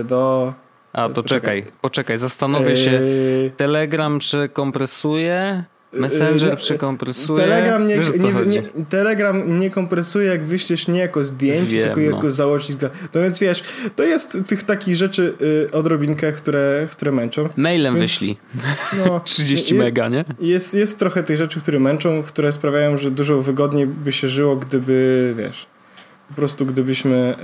Y, 0.00 0.04
do. 0.04 0.54
A 0.92 1.08
to 1.08 1.22
czekaj, 1.22 1.64
poczekaj, 1.80 2.18
zastanowię 2.18 2.76
się. 2.76 3.00
Telegram 3.56 4.18
przekompresuje. 4.18 5.64
Messenger 5.98 6.50
yy, 6.50 6.56
przekompresuje. 6.56 7.38
Telegram 7.44 7.88
nie, 7.88 7.98
nie, 7.98 8.46
nie, 8.46 8.62
Telegram 8.88 9.58
nie 9.58 9.70
kompresuje, 9.70 10.26
jak 10.26 10.44
wyślesz 10.44 10.88
nie 10.88 11.00
jako 11.00 11.24
zdjęcie, 11.24 11.76
Wiem, 11.76 11.84
tylko 11.84 12.00
no. 12.00 12.16
jako 12.16 12.30
załącznik. 12.30 12.80
No 13.14 13.20
więc 13.20 13.40
wiesz, 13.40 13.62
to 13.96 14.04
jest 14.04 14.38
tych 14.46 14.62
takich 14.62 14.96
rzeczy 14.96 15.34
y, 15.42 15.70
odrobinkę, 15.72 16.32
które, 16.32 16.88
które 16.90 17.12
męczą. 17.12 17.48
Mailem 17.56 17.94
więc, 17.94 18.10
wyślij. 18.10 18.36
No, 19.06 19.20
30 19.24 19.74
je, 19.74 19.80
mega, 19.80 20.08
nie? 20.08 20.24
Jest, 20.40 20.74
jest 20.74 20.98
trochę 20.98 21.22
tych 21.22 21.36
rzeczy, 21.36 21.60
które 21.60 21.80
męczą, 21.80 22.22
które 22.22 22.52
sprawiają, 22.52 22.98
że 22.98 23.10
dużo 23.10 23.40
wygodniej 23.40 23.86
by 23.86 24.12
się 24.12 24.28
żyło, 24.28 24.56
gdyby, 24.56 25.34
wiesz, 25.36 25.66
po 26.28 26.34
prostu 26.34 26.66
gdybyśmy 26.66 27.34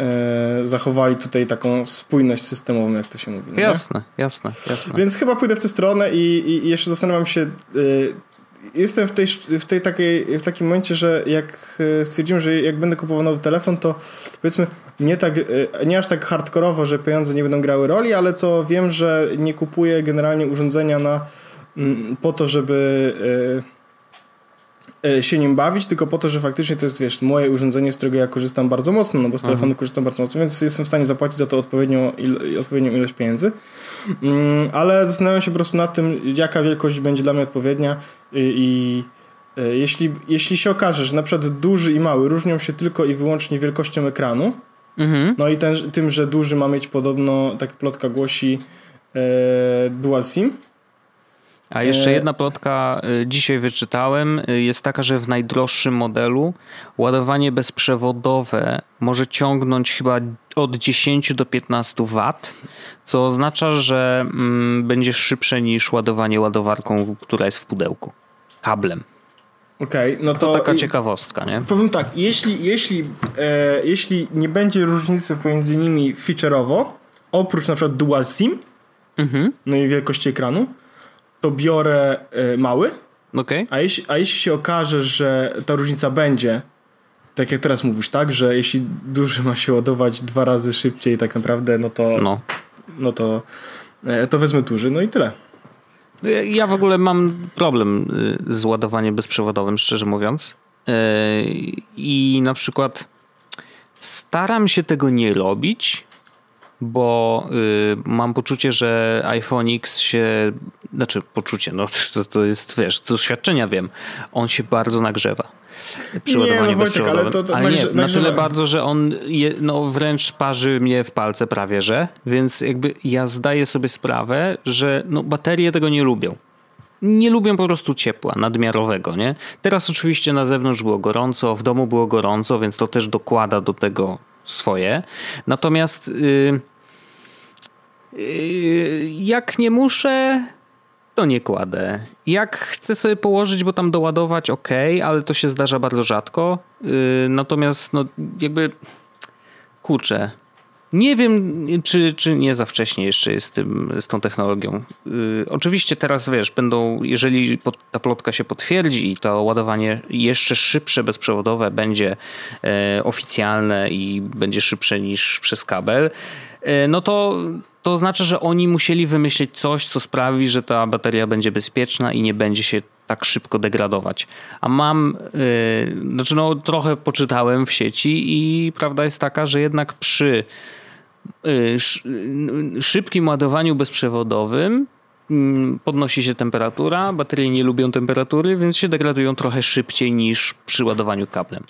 e, 0.63 0.67
zachowali 0.67 1.17
tutaj 1.17 1.47
taką 1.47 1.87
spójność 1.87 2.43
systemową, 2.43 2.93
jak 2.93 3.09
to 3.09 3.19
się 3.19 3.31
mówi. 3.31 3.53
No 3.55 3.61
jasne, 3.61 4.03
jasne, 4.19 4.53
jasne. 4.67 4.95
Więc 4.97 5.17
chyba 5.17 5.37
pójdę 5.37 5.57
w 5.57 5.61
tę 5.61 5.69
stronę 5.69 6.11
i, 6.11 6.49
i 6.49 6.69
jeszcze 6.69 6.91
zastanawiam 6.91 7.27
się, 7.27 7.41
y, 7.77 8.15
jestem 8.75 9.09
w 9.09 9.13
tej, 9.13 9.27
w 9.49 9.65
tej 9.65 9.81
takiej, 9.81 10.39
w 10.39 10.43
takim 10.43 10.67
momencie, 10.67 10.95
że 10.95 11.25
jak 11.27 11.79
e, 12.01 12.05
stwierdziłem, 12.05 12.41
że 12.41 12.61
jak 12.61 12.81
będę 12.81 12.97
kupował 12.97 13.23
nowy 13.23 13.39
telefon, 13.39 13.77
to 13.77 13.95
powiedzmy 14.43 14.67
nie 15.01 15.17
tak, 15.17 15.39
e, 15.39 15.87
nie 15.87 15.99
aż 15.99 16.07
tak 16.07 16.25
hardkorowo, 16.25 16.87
że 16.87 16.99
pieniądze 16.99 17.35
nie 17.35 17.43
będą 17.43 17.61
grały 17.61 17.87
roli, 17.87 18.13
ale 18.13 18.33
co 18.33 18.65
wiem, 18.65 18.91
że 18.91 19.29
nie 19.39 19.55
kupuję 19.55 20.03
generalnie 20.03 20.47
urządzenia 20.47 20.99
na, 20.99 21.27
mm, 21.77 22.17
po 22.17 22.33
to, 22.33 22.49
żeby 22.49 23.13
e, 25.05 25.23
się 25.23 25.39
nim 25.39 25.57
bawić, 25.57 25.87
tylko 25.87 26.07
po 26.07 26.19
to, 26.19 26.29
że 26.29 26.41
faktycznie 26.41 26.77
to 26.77 26.87
jest, 26.87 27.01
wiesz, 27.01 27.23
moje 27.23 27.51
urządzenie, 27.51 27.93
z 27.93 27.97
którego 27.97 28.19
ja 28.19 28.27
korzystam 28.27 28.69
bardzo 28.69 28.93
mocno, 28.93 29.21
no 29.21 29.29
bo 29.29 29.39
z 29.39 29.43
telefonu 29.43 29.65
mhm. 29.65 29.79
korzystam 29.79 30.05
bardzo 30.05 30.23
mocno, 30.23 30.39
więc 30.39 30.61
jestem 30.61 30.85
w 30.85 30.89
stanie 30.89 31.07
zapłacić 31.07 31.39
za 31.39 31.47
to 31.47 31.59
odpowiednią, 31.59 32.13
il, 32.19 32.59
odpowiednią 32.61 32.93
ilość 32.93 33.13
pieniędzy. 33.13 33.53
Mm, 34.23 34.71
ale 34.73 35.07
zastanawiam 35.07 35.41
się 35.41 35.51
po 35.51 35.55
prostu 35.55 35.77
nad 35.77 35.95
tym, 35.95 36.21
jaka 36.25 36.63
wielkość 36.63 37.01
będzie 37.01 37.23
dla 37.23 37.33
mnie 37.33 37.43
odpowiednia 37.43 37.97
i, 38.33 38.55
i 38.57 39.05
e, 39.63 39.77
jeśli, 39.77 40.11
jeśli 40.29 40.57
się 40.57 40.71
okaże, 40.71 41.05
że 41.05 41.17
na 41.17 41.23
przykład 41.23 41.49
duży 41.49 41.93
i 41.93 42.01
mały 42.01 42.29
różnią 42.29 42.59
się 42.59 42.73
tylko 42.73 43.05
i 43.05 43.15
wyłącznie 43.15 43.59
wielkością 43.59 44.07
ekranu, 44.07 44.53
mhm. 44.99 45.35
no 45.39 45.49
i 45.49 45.57
ten, 45.57 45.91
tym, 45.93 46.11
że 46.11 46.27
duży 46.27 46.57
ma 46.57 46.69
mieć 46.69 46.87
podobno, 46.87 47.57
tak 47.59 47.73
plotka 47.73 48.09
głosi, 48.09 48.59
e, 49.15 49.91
dual 49.91 50.25
SIM, 50.25 50.53
a 51.73 51.83
jeszcze 51.83 52.11
e, 52.11 52.13
jedna 52.13 52.33
plotka 52.33 53.01
y, 53.23 53.27
dzisiaj 53.27 53.59
wyczytałem, 53.59 54.43
y, 54.49 54.63
jest 54.63 54.83
taka, 54.83 55.03
że 55.03 55.19
w 55.19 55.29
najdroższym 55.29 55.95
modelu 55.95 56.55
ładowanie 56.99 57.53
bezprzewodowe 57.53 58.83
może 59.01 59.27
ciągnąć 59.27 59.93
chyba 59.93 60.21
od 60.57 60.77
10 60.77 61.35
do 61.35 61.47
15 61.47 62.05
W, 62.07 62.33
co 63.05 63.27
oznacza, 63.27 63.73
że 63.73 64.21
mm, 64.21 64.85
będzie 64.87 65.13
szybsze 65.13 65.63
niż 65.63 65.93
ładowanie 65.93 66.41
ładowarką, 66.41 67.17
która 67.21 67.47
jest 67.47 67.59
w 67.59 67.67
pudełku, 67.67 68.13
kablem. 68.63 69.03
Okej, 69.81 70.13
okay, 70.13 70.25
no 70.25 70.35
to, 70.35 70.53
to 70.53 70.59
taka 70.59 70.75
ciekawostka, 70.75 71.45
nie? 71.45 71.63
Powiem 71.69 71.91
tak, 71.91 72.07
jeśli, 72.17 72.65
jeśli, 72.65 73.05
e, 73.39 73.85
jeśli 73.85 74.29
nie 74.33 74.49
będzie 74.49 74.85
różnicy 74.85 75.37
pomiędzy 75.37 75.77
nimi 75.77 76.15
feature'owo, 76.15 76.85
oprócz 77.33 77.69
na 77.69 77.75
przykład 77.75 77.97
dual 77.97 78.25
SIM, 78.25 78.59
mhm. 79.17 79.53
no 79.67 79.77
i 79.77 79.89
wielkości 79.89 80.29
ekranu, 80.29 80.67
to 81.43 81.51
biorę 81.51 82.17
y, 82.55 82.59
mały. 82.59 82.91
Okay. 83.35 83.67
A, 83.71 83.81
jeśli, 83.81 84.05
a 84.09 84.19
jeśli 84.19 84.39
się 84.39 84.55
okaże, 84.55 85.03
że 85.03 85.55
ta 85.67 85.75
różnica 85.75 86.11
będzie, 86.11 86.63
tak 87.35 87.53
jak 87.53 87.61
teraz 87.61 87.85
mówisz, 87.85 88.09
tak, 88.09 88.33
że 88.33 88.57
jeśli 88.57 88.81
duży 89.05 89.43
ma 89.43 89.55
się 89.55 89.73
ładować 89.73 90.23
dwa 90.23 90.45
razy 90.45 90.73
szybciej 90.73 91.19
tak 91.19 91.35
naprawdę, 91.35 91.79
no 91.79 91.91
to 91.91 92.19
no, 92.23 92.41
no 92.99 93.13
to, 93.13 93.43
e, 94.07 94.27
to 94.27 94.39
wezmę 94.39 94.63
duży, 94.63 94.91
no 94.91 95.01
i 95.01 95.09
tyle. 95.09 95.33
Ja 96.45 96.67
w 96.67 96.73
ogóle 96.73 96.99
mam 96.99 97.49
problem 97.55 98.07
y, 98.49 98.55
z 98.55 98.65
ładowaniem 98.65 99.15
bezprzewodowym, 99.15 99.79
szczerze 99.79 100.07
mówiąc. 100.07 100.57
E, 100.89 101.43
I 101.97 102.41
na 102.43 102.55
przykład 102.55 103.09
staram 104.01 104.69
się 104.69 104.83
tego 104.83 105.11
nie 105.11 105.35
robić, 105.35 106.07
bo 106.83 107.47
y, 107.53 107.97
mam 108.05 108.35
poczucie, 108.35 108.73
że 108.73 109.23
iPhone 109.25 109.67
X 109.69 109.99
się, 109.99 110.53
znaczy 110.95 111.23
poczucie, 111.35 111.73
no 111.73 111.87
to, 112.15 112.25
to 112.25 112.45
jest, 112.45 112.81
wiesz, 112.81 112.99
z 112.99 113.05
doświadczenia 113.05 113.69
wiem, 113.69 113.89
on 114.33 114.49
się 114.49 114.65
bardzo 114.65 115.01
nagrzewa 115.01 115.63
przy 116.25 116.39
nie, 116.39 116.61
no 116.71 116.77
Wojtek, 116.77 117.07
ale, 117.09 117.31
to, 117.31 117.43
to 117.43 117.57
ale 117.57 117.71
nie, 117.71 117.87
na 117.95 118.09
tyle 118.09 118.33
bardzo, 118.33 118.67
że 118.67 118.83
on 118.83 119.15
je, 119.27 119.55
no, 119.61 119.87
wręcz 119.87 120.33
parzy 120.33 120.81
mnie 120.81 121.05
w 121.05 121.11
palce 121.11 121.47
prawie, 121.47 121.83
że, 121.83 122.09
więc 122.27 122.61
jakby 122.61 122.95
ja 123.05 123.27
zdaję 123.27 123.67
sobie 123.67 123.89
sprawę, 123.89 124.59
że 124.65 125.03
no, 125.07 125.23
baterie 125.23 125.73
tego 125.73 125.89
nie 125.89 126.03
lubią 126.03 126.37
nie 127.03 127.31
lubią 127.31 127.57
po 127.57 127.67
prostu 127.67 127.95
ciepła 127.95 128.35
nadmiarowego, 128.37 129.17
nie? 129.17 129.35
Teraz 129.63 129.91
oczywiście 129.91 130.33
na 130.33 130.45
zewnątrz 130.45 130.83
było 130.83 130.99
gorąco, 130.99 131.57
w 131.57 131.63
domu 131.63 131.87
było 131.87 132.07
gorąco, 132.07 132.59
więc 132.59 132.77
to 132.77 132.89
też 132.89 133.09
dokłada 133.09 133.61
do 133.61 133.75
tego 133.75 134.19
swoje. 134.45 135.03
Natomiast 135.47 136.09
Yy, 136.09 136.61
jak 139.19 139.59
nie 139.59 139.71
muszę, 139.71 140.45
to 141.15 141.25
nie 141.25 141.41
kładę. 141.41 142.01
Jak 142.27 142.57
chcę 142.57 142.95
sobie 142.95 143.17
położyć, 143.17 143.65
bo 143.65 143.73
tam 143.73 143.91
doładować, 143.91 144.51
ok, 144.51 144.69
ale 145.05 145.23
to 145.23 145.35
się 145.35 145.49
zdarza 145.49 145.79
bardzo 145.79 146.03
rzadko. 146.03 146.59
Yy, 146.81 146.91
natomiast, 147.29 147.93
no, 147.93 148.05
jakby 148.41 148.71
kurczę. 149.83 150.31
Nie 150.93 151.17
wiem, 151.17 151.67
czy, 151.83 152.13
czy 152.13 152.35
nie 152.35 152.55
za 152.55 152.67
wcześnie 152.67 153.05
jeszcze 153.05 153.33
jest 153.33 153.47
z, 153.47 153.51
tym, 153.51 153.93
z 154.01 154.07
tą 154.07 154.21
technologią. 154.21 154.83
Yy, 155.07 155.47
oczywiście 155.51 155.97
teraz 155.97 156.29
wiesz, 156.29 156.51
będą, 156.51 157.03
jeżeli 157.03 157.59
ta 157.91 158.01
plotka 158.01 158.33
się 158.33 158.45
potwierdzi 158.45 159.13
i 159.13 159.17
to 159.17 159.43
ładowanie 159.43 160.01
jeszcze 160.11 160.57
szybsze, 160.57 161.05
bezprzewodowe 161.05 161.71
będzie 161.71 162.17
e, 162.65 163.05
oficjalne 163.05 163.91
i 163.91 164.21
będzie 164.21 164.61
szybsze 164.61 165.01
niż 165.01 165.41
przez 165.41 165.65
kabel, 165.65 166.11
no 166.89 167.01
to 167.01 167.37
to 167.83 167.93
oznacza, 167.93 168.25
że 168.25 168.41
oni 168.41 168.69
musieli 168.69 169.07
wymyślić 169.07 169.51
coś, 169.59 169.87
co 169.87 170.01
sprawi, 170.01 170.49
że 170.49 170.63
ta 170.63 170.87
bateria 170.87 171.27
będzie 171.27 171.53
bezpieczna 171.53 172.13
i 172.13 172.23
nie 172.23 172.35
będzie 172.35 172.63
się 172.63 172.83
tak 173.07 173.25
szybko 173.25 173.59
degradować. 173.59 174.29
A 174.61 174.69
mam, 174.69 175.17
yy, 175.35 176.11
znaczy 176.11 176.35
no 176.35 176.55
trochę 176.55 176.97
poczytałem 176.97 177.67
w 177.67 177.73
sieci 177.73 178.25
i 178.27 178.73
prawda 178.73 179.05
jest 179.05 179.21
taka, 179.21 179.47
że 179.47 179.61
jednak 179.61 179.93
przy 179.93 180.45
yy, 181.45 182.83
szybkim 182.83 183.29
ładowaniu 183.29 183.75
bezprzewodowym 183.75 184.87
mm, 185.31 185.79
podnosi 185.85 186.23
się 186.23 186.35
temperatura, 186.35 187.13
baterie 187.13 187.51
nie 187.51 187.65
lubią 187.65 187.93
temperatury, 187.93 188.57
więc 188.57 188.77
się 188.77 188.89
degradują 188.89 189.35
trochę 189.35 189.63
szybciej 189.63 190.13
niż 190.13 190.55
przy 190.67 190.85
ładowaniu 190.85 191.27
kablem 191.27 191.65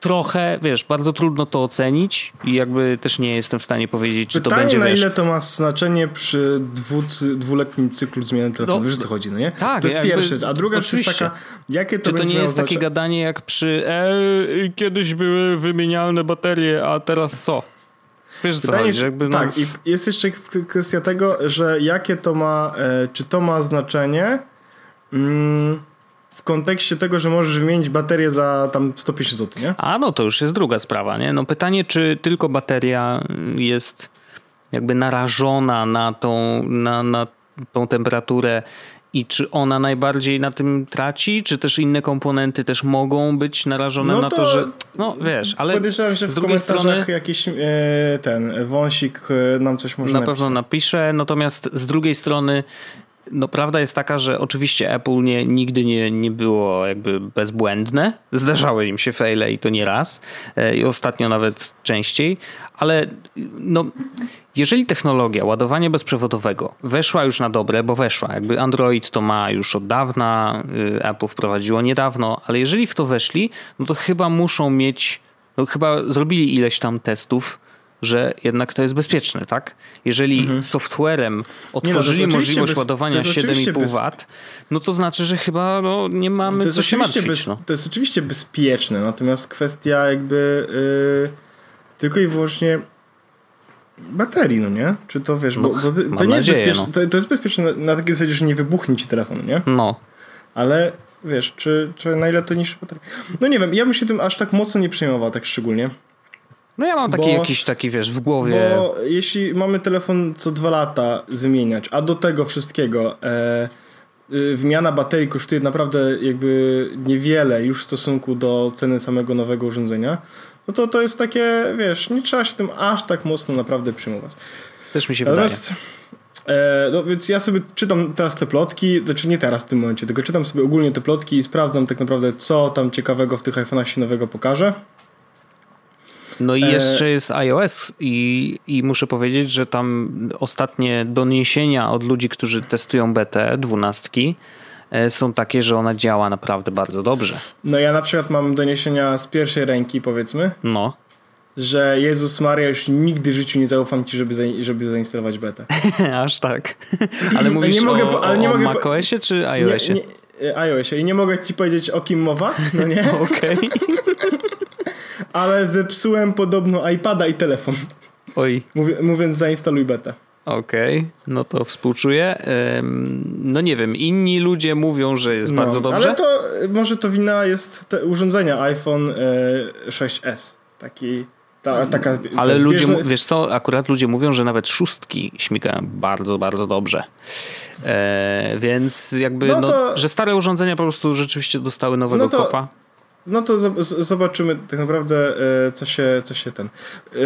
trochę, 0.00 0.58
wiesz, 0.62 0.84
bardzo 0.84 1.12
trudno 1.12 1.46
to 1.46 1.62
ocenić 1.62 2.32
i 2.44 2.54
jakby 2.54 2.98
też 3.00 3.18
nie 3.18 3.36
jestem 3.36 3.60
w 3.60 3.62
stanie 3.62 3.88
powiedzieć, 3.88 4.30
czy 4.30 4.40
Pytanie, 4.40 4.56
to 4.56 4.62
będzie, 4.62 4.78
na 4.78 4.86
wiesz... 4.86 5.00
ile 5.00 5.10
to 5.10 5.24
ma 5.24 5.40
znaczenie 5.40 6.08
przy 6.08 6.60
dwu, 6.74 7.02
dwuletnim 7.36 7.94
cyklu 7.94 8.22
zmiany 8.22 8.50
telefonu, 8.50 8.78
no, 8.78 8.84
wiesz 8.84 8.98
co 8.98 9.08
chodzi, 9.08 9.32
no 9.32 9.38
nie? 9.38 9.52
Tak, 9.52 9.82
to 9.82 9.88
jest 9.88 10.00
pierwsze, 10.00 10.38
a 10.46 10.54
druga 10.54 10.80
rzecz 10.80 10.92
jest 10.92 11.18
taka, 11.18 11.34
jakie 11.68 11.98
to 11.98 12.10
Czy 12.12 12.18
to 12.18 12.24
nie 12.24 12.34
jest 12.34 12.56
takie 12.56 12.78
gadanie 12.78 13.20
jak 13.20 13.42
przy 13.42 13.84
e, 13.86 14.68
kiedyś 14.76 15.14
były 15.14 15.56
wymienialne 15.56 16.24
baterie, 16.24 16.84
a 16.84 17.00
teraz 17.00 17.40
co? 17.40 17.62
Wiesz 18.44 18.60
co 18.60 18.72
chodzi, 18.72 18.86
jest, 18.86 19.02
jakby, 19.02 19.28
no... 19.28 19.38
Tak, 19.38 19.58
i 19.58 19.66
jest 19.84 20.06
jeszcze 20.06 20.30
kwestia 20.68 21.00
tego, 21.00 21.38
że 21.50 21.80
jakie 21.80 22.16
to 22.16 22.34
ma, 22.34 22.72
e, 22.76 23.08
czy 23.12 23.24
to 23.24 23.40
ma 23.40 23.62
znaczenie 23.62 24.38
mm, 25.12 25.82
w 26.34 26.42
kontekście 26.42 26.96
tego, 26.96 27.20
że 27.20 27.30
możesz 27.30 27.58
wymienić 27.58 27.88
baterię 27.88 28.30
za 28.30 28.70
tam 28.72 28.92
150 28.96 29.38
zł, 29.38 29.62
nie? 29.62 29.74
A 29.78 29.98
no 29.98 30.12
to 30.12 30.22
już 30.22 30.40
jest 30.40 30.52
druga 30.52 30.78
sprawa, 30.78 31.18
nie? 31.18 31.32
No 31.32 31.44
pytanie, 31.44 31.84
czy 31.84 32.18
tylko 32.22 32.48
bateria 32.48 33.24
jest 33.56 34.10
jakby 34.72 34.94
narażona 34.94 35.86
na 35.86 36.12
tą, 36.12 36.62
na, 36.62 37.02
na 37.02 37.26
tą 37.72 37.88
temperaturę 37.88 38.62
i 39.12 39.26
czy 39.26 39.50
ona 39.50 39.78
najbardziej 39.78 40.40
na 40.40 40.50
tym 40.50 40.86
traci, 40.86 41.42
czy 41.42 41.58
też 41.58 41.78
inne 41.78 42.02
komponenty 42.02 42.64
też 42.64 42.84
mogą 42.84 43.38
być 43.38 43.66
narażone 43.66 44.12
no 44.12 44.20
na 44.20 44.30
to, 44.30 44.46
że. 44.46 44.68
No 44.98 45.16
wiesz, 45.20 45.54
ale. 45.58 45.74
Podejrzewam, 45.74 46.14
że 46.14 46.28
w 46.28 46.34
komentarzach 46.34 46.80
strony, 46.80 47.04
jakiś 47.08 47.48
e, 47.48 47.54
ten 48.22 48.66
wąsik 48.66 49.20
e, 49.56 49.58
nam 49.58 49.78
coś 49.78 49.98
może 49.98 50.12
Na 50.12 50.20
napisać. 50.20 50.36
pewno 50.36 50.50
napisze, 50.50 51.12
natomiast 51.12 51.70
z 51.72 51.86
drugiej 51.86 52.14
strony 52.14 52.64
no 53.30 53.48
prawda 53.48 53.80
jest 53.80 53.94
taka, 53.94 54.18
że 54.18 54.38
oczywiście 54.38 54.94
Apple 54.94 55.22
nie, 55.22 55.46
nigdy 55.46 55.84
nie, 55.84 56.10
nie 56.10 56.30
było 56.30 56.86
jakby 56.86 57.20
bezbłędne. 57.20 58.12
Zdarzały 58.32 58.86
im 58.86 58.98
się 58.98 59.12
faile 59.12 59.52
i 59.52 59.58
to 59.58 59.68
nie 59.68 59.84
raz. 59.84 60.20
E, 60.56 60.76
I 60.76 60.84
ostatnio 60.84 61.28
nawet 61.28 61.74
częściej. 61.82 62.36
Ale 62.78 63.06
no, 63.58 63.84
jeżeli 64.56 64.86
technologia 64.86 65.44
ładowania 65.44 65.90
bezprzewodowego 65.90 66.74
weszła 66.82 67.24
już 67.24 67.40
na 67.40 67.50
dobre, 67.50 67.82
bo 67.82 67.96
weszła, 67.96 68.34
jakby 68.34 68.60
Android 68.60 69.10
to 69.10 69.20
ma 69.20 69.50
już 69.50 69.76
od 69.76 69.86
dawna, 69.86 70.62
y, 70.96 71.02
Apple 71.02 71.26
wprowadziło 71.26 71.82
niedawno, 71.82 72.40
ale 72.46 72.58
jeżeli 72.58 72.86
w 72.86 72.94
to 72.94 73.06
weszli, 73.06 73.50
no 73.78 73.86
to 73.86 73.94
chyba 73.94 74.28
muszą 74.28 74.70
mieć, 74.70 75.20
no 75.56 75.66
chyba 75.66 76.02
zrobili 76.12 76.54
ileś 76.54 76.78
tam 76.78 77.00
testów, 77.00 77.60
że 78.02 78.34
jednak 78.44 78.74
to 78.74 78.82
jest 78.82 78.94
bezpieczne, 78.94 79.46
tak? 79.46 79.74
Jeżeli 80.04 80.40
mhm. 80.40 80.62
softwarem 80.62 81.44
otworzyli 81.72 82.26
no, 82.26 82.34
możliwość 82.34 82.72
bez, 82.72 82.78
ładowania 82.78 83.20
7,5 83.20 83.80
bez... 83.80 83.92
W, 83.92 83.98
no 84.70 84.80
to 84.80 84.92
znaczy, 84.92 85.24
że 85.24 85.36
chyba 85.36 85.82
no, 85.82 86.08
nie 86.08 86.30
mamy 86.30 86.64
to 86.64 86.72
co 86.72 86.82
się 86.82 86.96
martwić. 86.96 87.26
Bez, 87.26 87.46
no. 87.46 87.60
To 87.66 87.72
jest 87.72 87.86
oczywiście 87.86 88.22
bezpieczne, 88.22 89.00
natomiast 89.00 89.48
kwestia 89.48 90.10
jakby 90.10 90.66
yy, 91.22 91.30
tylko 91.98 92.20
i 92.20 92.26
wyłącznie 92.26 92.78
baterii, 93.98 94.60
no 94.60 94.68
nie? 94.68 94.94
Czy 95.08 95.20
to 95.20 95.38
wiesz, 95.38 95.58
bo, 95.58 95.68
bo 95.68 95.92
to, 95.92 96.24
nie 96.24 96.30
nadzieję, 96.30 96.36
jest 96.36 96.48
bezpieczne, 96.48 96.84
no. 96.86 96.92
to, 96.92 97.10
to, 97.10 97.16
jest 97.16 97.28
bezpieczne 97.28 97.72
na, 97.72 97.96
takiej 97.96 98.14
zasadzie, 98.14 98.34
że 98.34 98.44
nie 98.44 98.54
wybuchnie 98.54 98.96
ci 98.96 99.06
telefon, 99.06 99.46
nie? 99.46 99.62
No. 99.66 100.00
Ale 100.54 100.92
wiesz, 101.24 101.54
czy, 101.56 101.92
czy 101.96 102.16
na 102.16 102.28
ile 102.28 102.42
to 102.42 102.54
niższe 102.54 102.76
baterie? 102.80 103.00
No 103.40 103.48
nie 103.48 103.58
wiem, 103.58 103.74
ja 103.74 103.84
bym 103.84 103.94
się 103.94 104.06
tym 104.06 104.20
aż 104.20 104.36
tak 104.36 104.52
mocno 104.52 104.80
nie 104.80 104.88
przejmował, 104.88 105.30
tak 105.30 105.44
szczególnie. 105.44 105.90
No 106.78 106.86
ja 106.86 106.96
mam 106.96 107.10
taki 107.10 107.24
bo, 107.24 107.30
jakiś 107.30 107.64
taki, 107.64 107.90
wiesz, 107.90 108.10
w 108.10 108.20
głowie. 108.20 108.70
Bo 108.76 108.94
jeśli 109.04 109.54
mamy 109.54 109.80
telefon 109.80 110.34
co 110.36 110.50
dwa 110.50 110.70
lata 110.70 111.22
wymieniać, 111.28 111.88
a 111.90 112.02
do 112.02 112.14
tego 112.14 112.44
wszystkiego 112.44 113.22
e, 113.22 113.68
y, 114.32 114.56
wymiana 114.56 114.92
baterii 114.92 115.28
kosztuje 115.28 115.60
naprawdę 115.60 115.98
jakby 116.22 116.90
niewiele 117.06 117.64
już 117.64 117.82
w 117.82 117.86
stosunku 117.86 118.34
do 118.34 118.72
ceny 118.74 119.00
samego 119.00 119.34
nowego 119.34 119.66
urządzenia, 119.66 120.18
no 120.68 120.74
to 120.74 120.88
to 120.88 121.02
jest 121.02 121.18
takie, 121.18 121.64
wiesz, 121.78 122.10
nie 122.10 122.22
trzeba 122.22 122.44
się 122.44 122.54
tym 122.54 122.68
aż 122.78 123.06
tak 123.06 123.24
mocno 123.24 123.54
naprawdę 123.54 123.92
przyjmować. 123.92 124.32
Też 124.92 125.08
mi 125.08 125.16
się 125.16 125.24
Natomiast, 125.24 125.74
E, 126.48 126.90
no 126.92 127.04
więc 127.04 127.28
ja 127.28 127.40
sobie 127.40 127.60
czytam 127.74 128.12
teraz 128.14 128.34
te 128.34 128.46
plotki, 128.46 129.00
znaczy 129.04 129.28
nie 129.28 129.38
teraz 129.38 129.64
w 129.64 129.68
tym 129.68 129.78
momencie, 129.78 130.06
tylko 130.06 130.22
czytam 130.22 130.44
sobie 130.44 130.64
ogólnie 130.64 130.92
te 130.92 131.00
plotki 131.00 131.36
i 131.36 131.42
sprawdzam 131.42 131.86
tak 131.86 132.00
naprawdę, 132.00 132.32
co 132.32 132.70
tam 132.70 132.90
ciekawego 132.90 133.36
w 133.36 133.42
tych 133.42 133.54
iPhone'ach 133.54 133.84
się 133.84 134.00
nowego 134.00 134.26
pokaże. 134.26 134.72
No 136.40 136.56
i 136.56 136.60
jeszcze 136.60 137.04
e... 137.04 137.10
jest 137.10 137.30
iOS 137.30 137.92
i, 138.00 138.58
i 138.66 138.82
muszę 138.82 139.06
powiedzieć, 139.06 139.50
że 139.52 139.66
tam 139.66 140.10
ostatnie 140.40 141.04
doniesienia 141.04 141.90
od 141.90 142.04
ludzi, 142.04 142.28
którzy 142.28 142.62
testują 142.62 143.14
BT 143.14 143.56
12 143.58 144.10
e, 144.90 145.10
są 145.10 145.32
takie, 145.32 145.62
że 145.62 145.76
ona 145.76 145.94
działa 145.94 146.30
naprawdę 146.30 146.70
bardzo 146.70 147.02
dobrze. 147.02 147.34
No 147.64 147.78
ja 147.78 147.92
na 147.92 148.02
przykład 148.02 148.30
mam 148.30 148.54
doniesienia 148.54 149.18
z 149.18 149.26
pierwszej 149.26 149.64
ręki 149.64 150.00
powiedzmy. 150.00 150.50
No 150.62 150.96
że 151.58 152.00
Jezus 152.00 152.40
Maria, 152.40 152.68
już 152.68 152.88
nigdy 152.88 153.32
w 153.32 153.34
życiu 153.34 153.58
nie 153.58 153.66
zaufam 153.66 154.04
ci, 154.04 154.16
żeby, 154.16 154.34
za, 154.34 154.42
żeby 154.60 154.88
zainstalować 154.90 155.38
betę. 155.38 155.66
Aż 156.24 156.40
tak. 156.40 156.74
Ale 157.36 157.50
mówisz 157.50 157.74
nie 157.74 157.82
mogę, 157.82 158.04
o, 158.04 158.24
ale 158.24 158.38
nie 158.38 158.50
o 158.50 158.58
macOSie 158.58 159.18
czy 159.18 159.48
iOSie? 159.48 159.94
Nie, 159.94 160.02
nie, 160.42 160.58
iOSie. 160.58 160.98
I 160.98 161.04
nie 161.04 161.14
mogę 161.14 161.38
ci 161.38 161.54
powiedzieć 161.54 161.90
o 161.90 162.00
kim 162.00 162.20
mowa, 162.20 162.54
no 162.74 162.86
nie? 162.86 163.04
Okej. 163.22 163.56
Okay. 163.56 163.68
ale 165.32 165.66
zepsułem 165.66 166.32
podobno 166.32 166.90
iPada 166.90 167.26
i 167.26 167.34
telefon. 167.34 167.74
Oj. 168.36 168.62
Mówi, 168.74 168.94
mówiąc 169.00 169.36
zainstaluj 169.36 169.84
betę. 169.84 170.14
Okej, 170.44 170.98
okay, 170.98 171.10
no 171.26 171.44
to 171.44 171.64
współczuję. 171.64 172.42
No 173.38 173.60
nie 173.60 173.76
wiem, 173.76 173.96
inni 173.96 174.40
ludzie 174.40 174.74
mówią, 174.74 175.16
że 175.16 175.34
jest 175.34 175.52
no, 175.52 175.62
bardzo 175.62 175.80
dobrze. 175.80 176.08
Ale 176.08 176.16
to 176.16 176.40
może 176.68 176.96
to 176.96 177.10
wina 177.10 177.44
jest 177.44 177.96
urządzenia 178.04 178.60
iPhone 178.60 179.14
6s. 179.88 180.54
Taki 180.78 181.26
ta, 181.62 181.86
taka, 181.86 182.18
Ale 182.36 182.58
ludzie, 182.58 182.86
wiesz 183.04 183.24
co, 183.24 183.54
akurat 183.54 183.88
ludzie 183.88 184.08
mówią, 184.08 184.32
że 184.32 184.44
nawet 184.44 184.68
szóstki 184.68 185.32
śmigają 185.38 185.78
bardzo, 185.82 186.38
bardzo 186.38 186.66
dobrze. 186.66 187.02
E, 187.84 188.54
więc 188.58 189.12
jakby, 189.12 189.46
no, 189.46 189.60
no 189.60 189.66
to, 189.66 189.72
no, 189.72 189.96
że 189.96 190.08
stare 190.08 190.36
urządzenia 190.36 190.76
po 190.76 190.82
prostu 190.82 191.14
rzeczywiście 191.14 191.60
dostały 191.60 191.96
nowego 191.96 192.24
no 192.24 192.30
to, 192.30 192.44
kopa. 192.44 192.68
No 193.28 193.42
to 193.42 193.58
zobaczymy 193.82 194.56
tak 194.56 194.78
naprawdę, 194.78 195.34
e, 195.66 195.72
co 195.72 195.86
się, 195.86 196.22
co 196.24 196.34
się 196.34 196.50
ten. 196.50 196.68
E, 197.16 197.18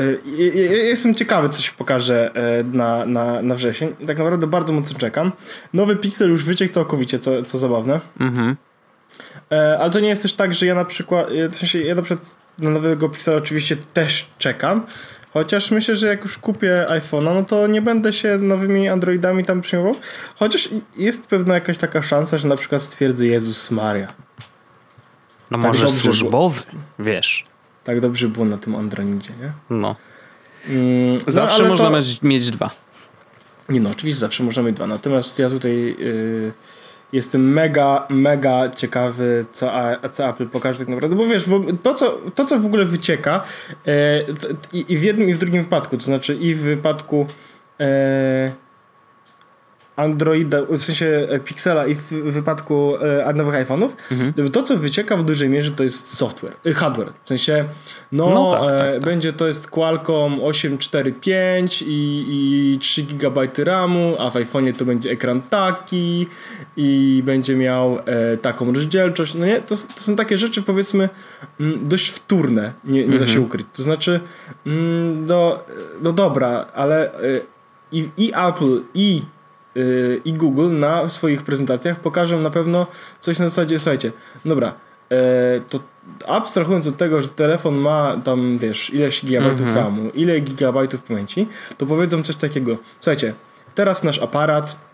jestem 0.89 1.15
ciekawy, 1.15 1.49
co 1.49 1.63
się 1.63 1.73
pokaże 1.79 2.31
e, 2.35 2.65
na, 2.65 3.07
na, 3.07 3.43
na 3.43 3.55
wrzesień. 3.55 3.95
Tak 4.07 4.19
naprawdę 4.19 4.47
bardzo 4.47 4.73
mocno 4.73 4.99
czekam. 4.99 5.33
Nowy 5.73 5.97
Pixel 5.97 6.31
już 6.31 6.45
wyciekł 6.45 6.75
całkowicie, 6.75 7.19
co, 7.19 7.43
co 7.43 7.59
zabawne. 7.59 8.01
Mhm. 8.21 8.57
Ale 9.79 9.91
to 9.91 10.01
nie 10.01 10.09
jest 10.09 10.23
też 10.23 10.35
tak, 10.35 10.55
że 10.55 10.67
ja 10.67 10.75
na 10.75 10.85
przykład, 10.85 11.27
w 11.53 11.57
sensie 11.57 11.81
ja 11.81 11.95
na 11.95 12.03
przykład 12.03 12.37
na 12.59 12.71
nowego 12.71 13.09
Pixela 13.09 13.37
oczywiście 13.37 13.77
też 13.77 14.31
czekam. 14.39 14.87
Chociaż 15.33 15.71
myślę, 15.71 15.97
że 15.97 16.07
jak 16.07 16.23
już 16.23 16.39
kupię 16.39 16.87
iPhone'a, 16.89 17.35
no 17.35 17.43
to 17.43 17.67
nie 17.67 17.83
będę 17.83 18.13
się 18.13 18.39
nowymi 18.39 18.89
Androidami 18.89 19.45
tam 19.45 19.61
przyjmował. 19.61 19.97
Chociaż 20.37 20.69
jest 20.97 21.27
pewna 21.27 21.55
jakaś 21.55 21.79
taka 21.79 22.03
szansa, 22.03 22.39
że 22.39 22.49
na 22.49 22.57
przykład 22.57 22.83
stwierdzę 22.83 23.27
Jezus 23.27 23.71
Maria. 23.71 24.07
No 25.53 25.59
tak 25.59 25.67
może 25.67 25.89
służbowy, 25.89 26.61
było. 26.71 26.83
wiesz. 26.99 27.45
Tak 27.85 28.01
dobrze 28.01 28.29
było 28.29 28.47
na 28.47 28.59
tym 28.59 28.75
Androidzie, 28.75 29.33
nie? 29.41 29.53
No. 29.71 29.97
Mm, 30.69 31.19
zawsze 31.27 31.63
no, 31.63 31.69
można 31.69 31.91
to... 31.91 32.07
mieć 32.23 32.51
dwa. 32.51 32.71
Nie 33.69 33.81
no, 33.81 33.91
oczywiście 33.91 34.21
zawsze 34.21 34.45
możemy 34.45 34.69
mieć 34.69 34.77
dwa. 34.77 34.87
Natomiast 34.87 35.39
ja 35.39 35.49
tutaj... 35.49 35.97
Yy 35.99 36.53
Jestem 37.13 37.53
mega, 37.53 38.07
mega 38.09 38.71
ciekawy, 38.71 39.45
co, 39.53 39.73
co 40.11 40.29
Apple 40.29 40.47
pokaże 40.47 40.79
tak 40.79 40.89
naprawdę, 40.89 41.17
bo 41.17 41.27
wiesz, 41.27 41.49
bo 41.49 41.61
to, 41.83 41.95
co, 41.95 42.11
to, 42.35 42.45
co 42.45 42.59
w 42.59 42.67
ogóle 42.67 42.85
wycieka 42.85 43.43
e, 43.87 44.25
i, 44.73 44.85
i 44.89 44.97
w 44.97 45.03
jednym 45.03 45.29
i 45.29 45.35
w 45.35 45.39
drugim 45.39 45.63
wypadku, 45.63 45.97
to 45.97 46.05
znaczy 46.05 46.35
i 46.35 46.55
w 46.55 46.61
wypadku 46.61 47.27
e, 47.81 48.53
Androida, 49.97 50.59
w 50.71 50.79
sensie 50.79 51.27
e, 51.29 51.41
Pixela 51.41 51.87
i 51.87 51.95
w 51.95 52.11
wypadku 52.11 52.97
e, 52.97 53.33
nowych 53.33 53.55
iPhone'ów, 53.55 53.89
mhm. 54.11 54.51
to 54.51 54.63
co 54.63 54.77
wycieka 54.77 55.17
w 55.17 55.25
dużej 55.25 55.49
mierze 55.49 55.71
to 55.71 55.83
jest 55.85 56.17
software, 56.17 56.53
e, 56.67 56.73
hardware. 56.73 57.13
W 57.25 57.29
sensie, 57.29 57.65
no, 58.13 58.31
no 58.31 58.53
tak, 58.53 58.61
tak, 58.61 58.93
tak. 58.93 59.05
będzie 59.05 59.33
to 59.33 59.49
jest 59.49 59.71
Qualcomm 59.71 60.41
845 60.43 61.83
i, 61.83 62.25
i 62.29 62.79
3 62.79 63.03
GB 63.03 63.49
RAMu, 63.59 64.17
a 64.19 64.31
w 64.31 64.35
iPhone'ie 64.35 64.77
to 64.77 64.85
będzie 64.85 65.11
ekran 65.11 65.43
taki 65.43 66.27
i 66.77 67.23
będzie 67.27 67.57
miał 67.57 67.99
e, 67.99 68.37
taką 68.37 68.73
rozdzielczość. 68.75 69.35
No 69.35 69.47
nie, 69.47 69.61
to, 69.61 69.77
to 69.95 70.01
są 70.01 70.17
takie 70.17 70.39
rzeczy 70.39 70.63
powiedzmy 70.63 71.09
mm, 71.61 71.89
dość 71.89 72.09
wtórne, 72.09 72.73
nie, 72.85 72.93
nie 72.93 73.03
mhm. 73.03 73.19
da 73.19 73.27
się 73.27 73.33
mhm. 73.33 73.47
ukryć. 73.47 73.67
To 73.73 73.83
znaczy, 73.83 74.21
mm, 74.67 75.27
no, 75.27 75.59
no 76.03 76.13
dobra, 76.13 76.67
ale 76.75 77.11
i, 77.93 78.09
i 78.17 78.33
Apple 78.35 78.83
i 78.95 79.23
i 80.25 80.33
Google 80.33 80.71
na 80.71 81.09
swoich 81.09 81.43
prezentacjach 81.43 82.01
pokażą 82.01 82.41
na 82.41 82.51
pewno 82.51 82.87
coś 83.21 83.39
na 83.39 83.49
zasadzie, 83.49 83.79
słuchajcie, 83.79 84.13
dobra, 84.45 84.75
e, 85.11 85.61
to 85.61 85.79
abstrahując 86.27 86.87
od 86.87 86.97
tego, 86.97 87.23
że 87.23 87.29
telefon 87.29 87.75
ma 87.75 88.17
tam, 88.25 88.59
wiesz, 88.59 88.95
ileś 88.95 89.25
gigabajtów 89.25 89.67
-hmm. 89.67 89.77
RAMu, 89.77 90.11
ile 90.15 90.41
gigabajtów 90.41 91.03
pamięci, 91.03 91.49
to 91.79 91.87
powiedzą 91.87 92.23
coś 92.23 92.37
takiego, 92.37 92.77
słuchajcie, 93.01 93.35
teraz 93.75 94.05
nasz 94.05 94.19
aparat 94.19 94.92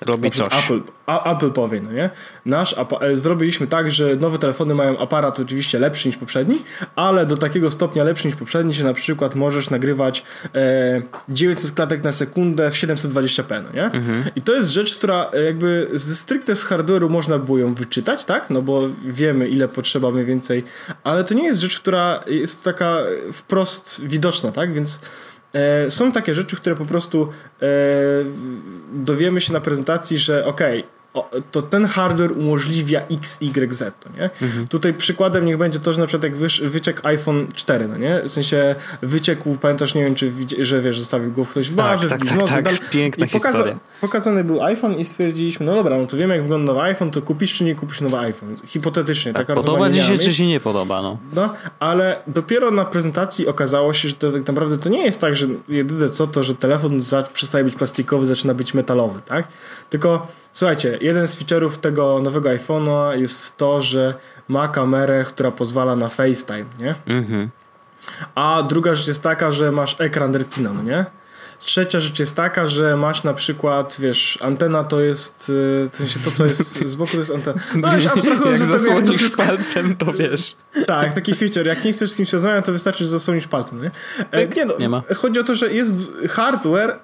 robi 0.00 0.30
coś. 0.30 0.64
Apple, 0.64 0.80
Apple 1.24 1.50
powie, 1.50 1.80
no 1.80 1.92
nie? 1.92 2.10
Nasz 2.46 2.74
e, 3.00 3.16
zrobiliśmy 3.16 3.66
tak, 3.66 3.90
że 3.90 4.16
nowe 4.16 4.38
telefony 4.38 4.74
mają 4.74 4.98
aparat 4.98 5.40
oczywiście 5.40 5.78
lepszy 5.78 6.08
niż 6.08 6.16
poprzedni, 6.16 6.62
ale 6.96 7.26
do 7.26 7.36
takiego 7.36 7.70
stopnia 7.70 8.04
lepszy 8.04 8.26
niż 8.26 8.36
poprzedni, 8.36 8.74
że 8.74 8.84
na 8.84 8.94
przykład 8.94 9.34
możesz 9.34 9.70
nagrywać 9.70 10.24
e, 10.54 11.02
900 11.28 11.72
klatek 11.72 12.04
na 12.04 12.12
sekundę 12.12 12.70
w 12.70 12.74
720p, 12.74 13.62
no 13.64 13.72
nie? 13.74 13.84
Mhm. 13.84 14.24
I 14.36 14.42
to 14.42 14.54
jest 14.54 14.68
rzecz, 14.68 14.96
która 14.96 15.30
e, 15.32 15.42
jakby 15.42 15.88
stricte 15.96 16.56
z 16.56 16.64
hardware'u 16.64 17.10
można 17.10 17.38
było 17.38 17.58
ją 17.58 17.74
wyczytać, 17.74 18.24
tak? 18.24 18.50
No 18.50 18.62
bo 18.62 18.82
wiemy 19.04 19.48
ile 19.48 19.68
potrzeba 19.68 20.10
mniej 20.10 20.24
więcej, 20.24 20.64
ale 21.04 21.24
to 21.24 21.34
nie 21.34 21.44
jest 21.44 21.60
rzecz, 21.60 21.80
która 21.80 22.20
jest 22.26 22.64
taka 22.64 22.98
wprost 23.32 24.00
widoczna, 24.04 24.52
tak? 24.52 24.72
Więc 24.72 25.00
są 25.88 26.12
takie 26.12 26.34
rzeczy, 26.34 26.56
które 26.56 26.76
po 26.76 26.84
prostu 26.84 27.28
e, 27.62 27.66
dowiemy 28.92 29.40
się 29.40 29.52
na 29.52 29.60
prezentacji, 29.60 30.18
że 30.18 30.44
okej, 30.46 30.80
okay, 30.80 30.95
to 31.50 31.62
ten 31.62 31.86
hardware 31.86 32.32
umożliwia 32.32 33.02
X, 33.10 33.42
Y, 33.42 33.72
Z, 33.72 33.94
nie? 34.16 34.30
Mhm. 34.42 34.68
Tutaj 34.68 34.94
przykładem 34.94 35.46
niech 35.46 35.56
będzie 35.58 35.78
to, 35.78 35.92
że 35.92 36.00
na 36.00 36.06
przykład 36.06 36.24
jak 36.24 36.36
wysz, 36.36 36.60
wyciekł 36.60 37.00
iPhone 37.02 37.46
4, 37.54 37.88
no 37.88 37.96
nie? 37.96 38.20
W 38.24 38.30
sensie 38.30 38.74
wyciekł, 39.02 39.56
pamiętasz, 39.56 39.94
nie 39.94 40.04
wiem, 40.04 40.14
czy 40.14 40.32
że 40.60 40.80
wiesz, 40.80 40.98
zostawił 40.98 41.32
go 41.32 41.44
ktoś 41.46 41.70
w 41.70 41.74
barze, 41.74 42.08
tak, 42.08 42.26
tak, 42.26 42.48
tak, 42.48 42.64
tak. 42.64 42.90
Piękna 42.90 43.26
I 43.26 43.28
pokaza 43.28 43.48
historia. 43.48 43.78
pokazany 44.00 44.44
był 44.44 44.62
iPhone 44.62 44.94
i 44.94 45.04
stwierdziliśmy, 45.04 45.66
no 45.66 45.74
dobra, 45.74 45.98
no 45.98 46.06
to 46.06 46.16
wiemy 46.16 46.34
jak 46.34 46.42
wygląda 46.42 46.72
nowy 46.72 46.80
iPhone, 46.80 47.10
to 47.10 47.22
kupisz 47.22 47.54
czy 47.54 47.64
nie 47.64 47.74
kupisz 47.74 48.00
nowy 48.00 48.16
iPhone? 48.18 48.54
Hipotetycznie. 48.66 49.32
Tak, 49.32 49.46
taka 49.46 49.60
podoba 49.60 49.90
ci 49.90 50.02
się, 50.02 50.18
czy 50.18 50.34
się 50.34 50.46
nie 50.46 50.60
podoba, 50.60 51.02
no. 51.02 51.18
No, 51.32 51.54
ale 51.78 52.22
dopiero 52.26 52.70
na 52.70 52.84
prezentacji 52.84 53.46
okazało 53.46 53.92
się, 53.92 54.08
że 54.08 54.14
to 54.14 54.32
tak 54.32 54.46
naprawdę 54.46 54.76
to 54.76 54.88
nie 54.88 55.04
jest 55.04 55.20
tak, 55.20 55.36
że 55.36 55.46
jedyne 55.68 56.08
co 56.08 56.26
to, 56.26 56.44
że 56.44 56.54
telefon 56.54 57.00
przestaje 57.32 57.64
być 57.64 57.74
plastikowy, 57.74 58.26
zaczyna 58.26 58.54
być 58.54 58.74
metalowy, 58.74 59.20
tak? 59.26 59.48
Tylko 59.90 60.26
Słuchajcie, 60.56 60.98
jeden 61.00 61.28
z 61.28 61.38
feature'ów 61.38 61.76
tego 61.76 62.20
nowego 62.22 62.48
iPhone'a 62.48 63.20
jest 63.20 63.56
to, 63.56 63.82
że 63.82 64.14
ma 64.48 64.68
kamerę, 64.68 65.24
która 65.28 65.50
pozwala 65.50 65.96
na 65.96 66.08
FaceTime, 66.08 66.64
nie? 66.80 66.94
Mhm. 67.06 67.48
A 68.34 68.62
druga 68.68 68.94
rzecz 68.94 69.08
jest 69.08 69.22
taka, 69.22 69.52
że 69.52 69.72
masz 69.72 69.96
ekran 69.98 70.34
Retina, 70.34 70.72
no 70.72 70.82
nie? 70.82 71.04
Trzecia 71.58 72.00
rzecz 72.00 72.18
jest 72.18 72.36
taka, 72.36 72.68
że 72.68 72.96
masz 72.96 73.24
na 73.24 73.34
przykład, 73.34 73.96
wiesz, 74.00 74.38
antena 74.42 74.84
to 74.84 75.00
jest, 75.00 75.50
y, 75.50 75.88
w 75.92 75.96
sensie 75.96 76.20
to, 76.20 76.30
co 76.30 76.46
jest 76.46 76.84
z 76.84 76.94
boku, 76.94 77.12
to 77.12 77.18
jest 77.18 77.34
antena. 77.34 77.60
No, 77.74 77.94
już 77.94 78.06
abstrahując 78.06 78.60
jak 78.60 78.78
zasłonisz 78.78 79.16
wszystko... 79.16 79.42
palcem, 79.42 79.96
to 79.96 80.12
wiesz. 80.12 80.56
Tak, 80.86 81.12
taki 81.12 81.34
feature. 81.34 81.66
Jak 81.66 81.84
nie 81.84 81.92
chcesz 81.92 82.10
z 82.10 82.16
kimś 82.16 82.32
rozmawiać, 82.32 82.64
to 82.64 82.72
wystarczy, 82.72 83.04
że 83.04 83.10
zasłonisz 83.10 83.48
palcem, 83.48 83.82
nie? 83.82 83.90
E, 84.30 84.48
nie, 84.48 84.64
no, 84.64 84.74
nie 84.78 84.88
ma. 84.88 85.02
Chodzi 85.16 85.40
o 85.40 85.44
to, 85.44 85.54
że 85.54 85.72
jest 85.72 85.94
hardware, 86.30 86.98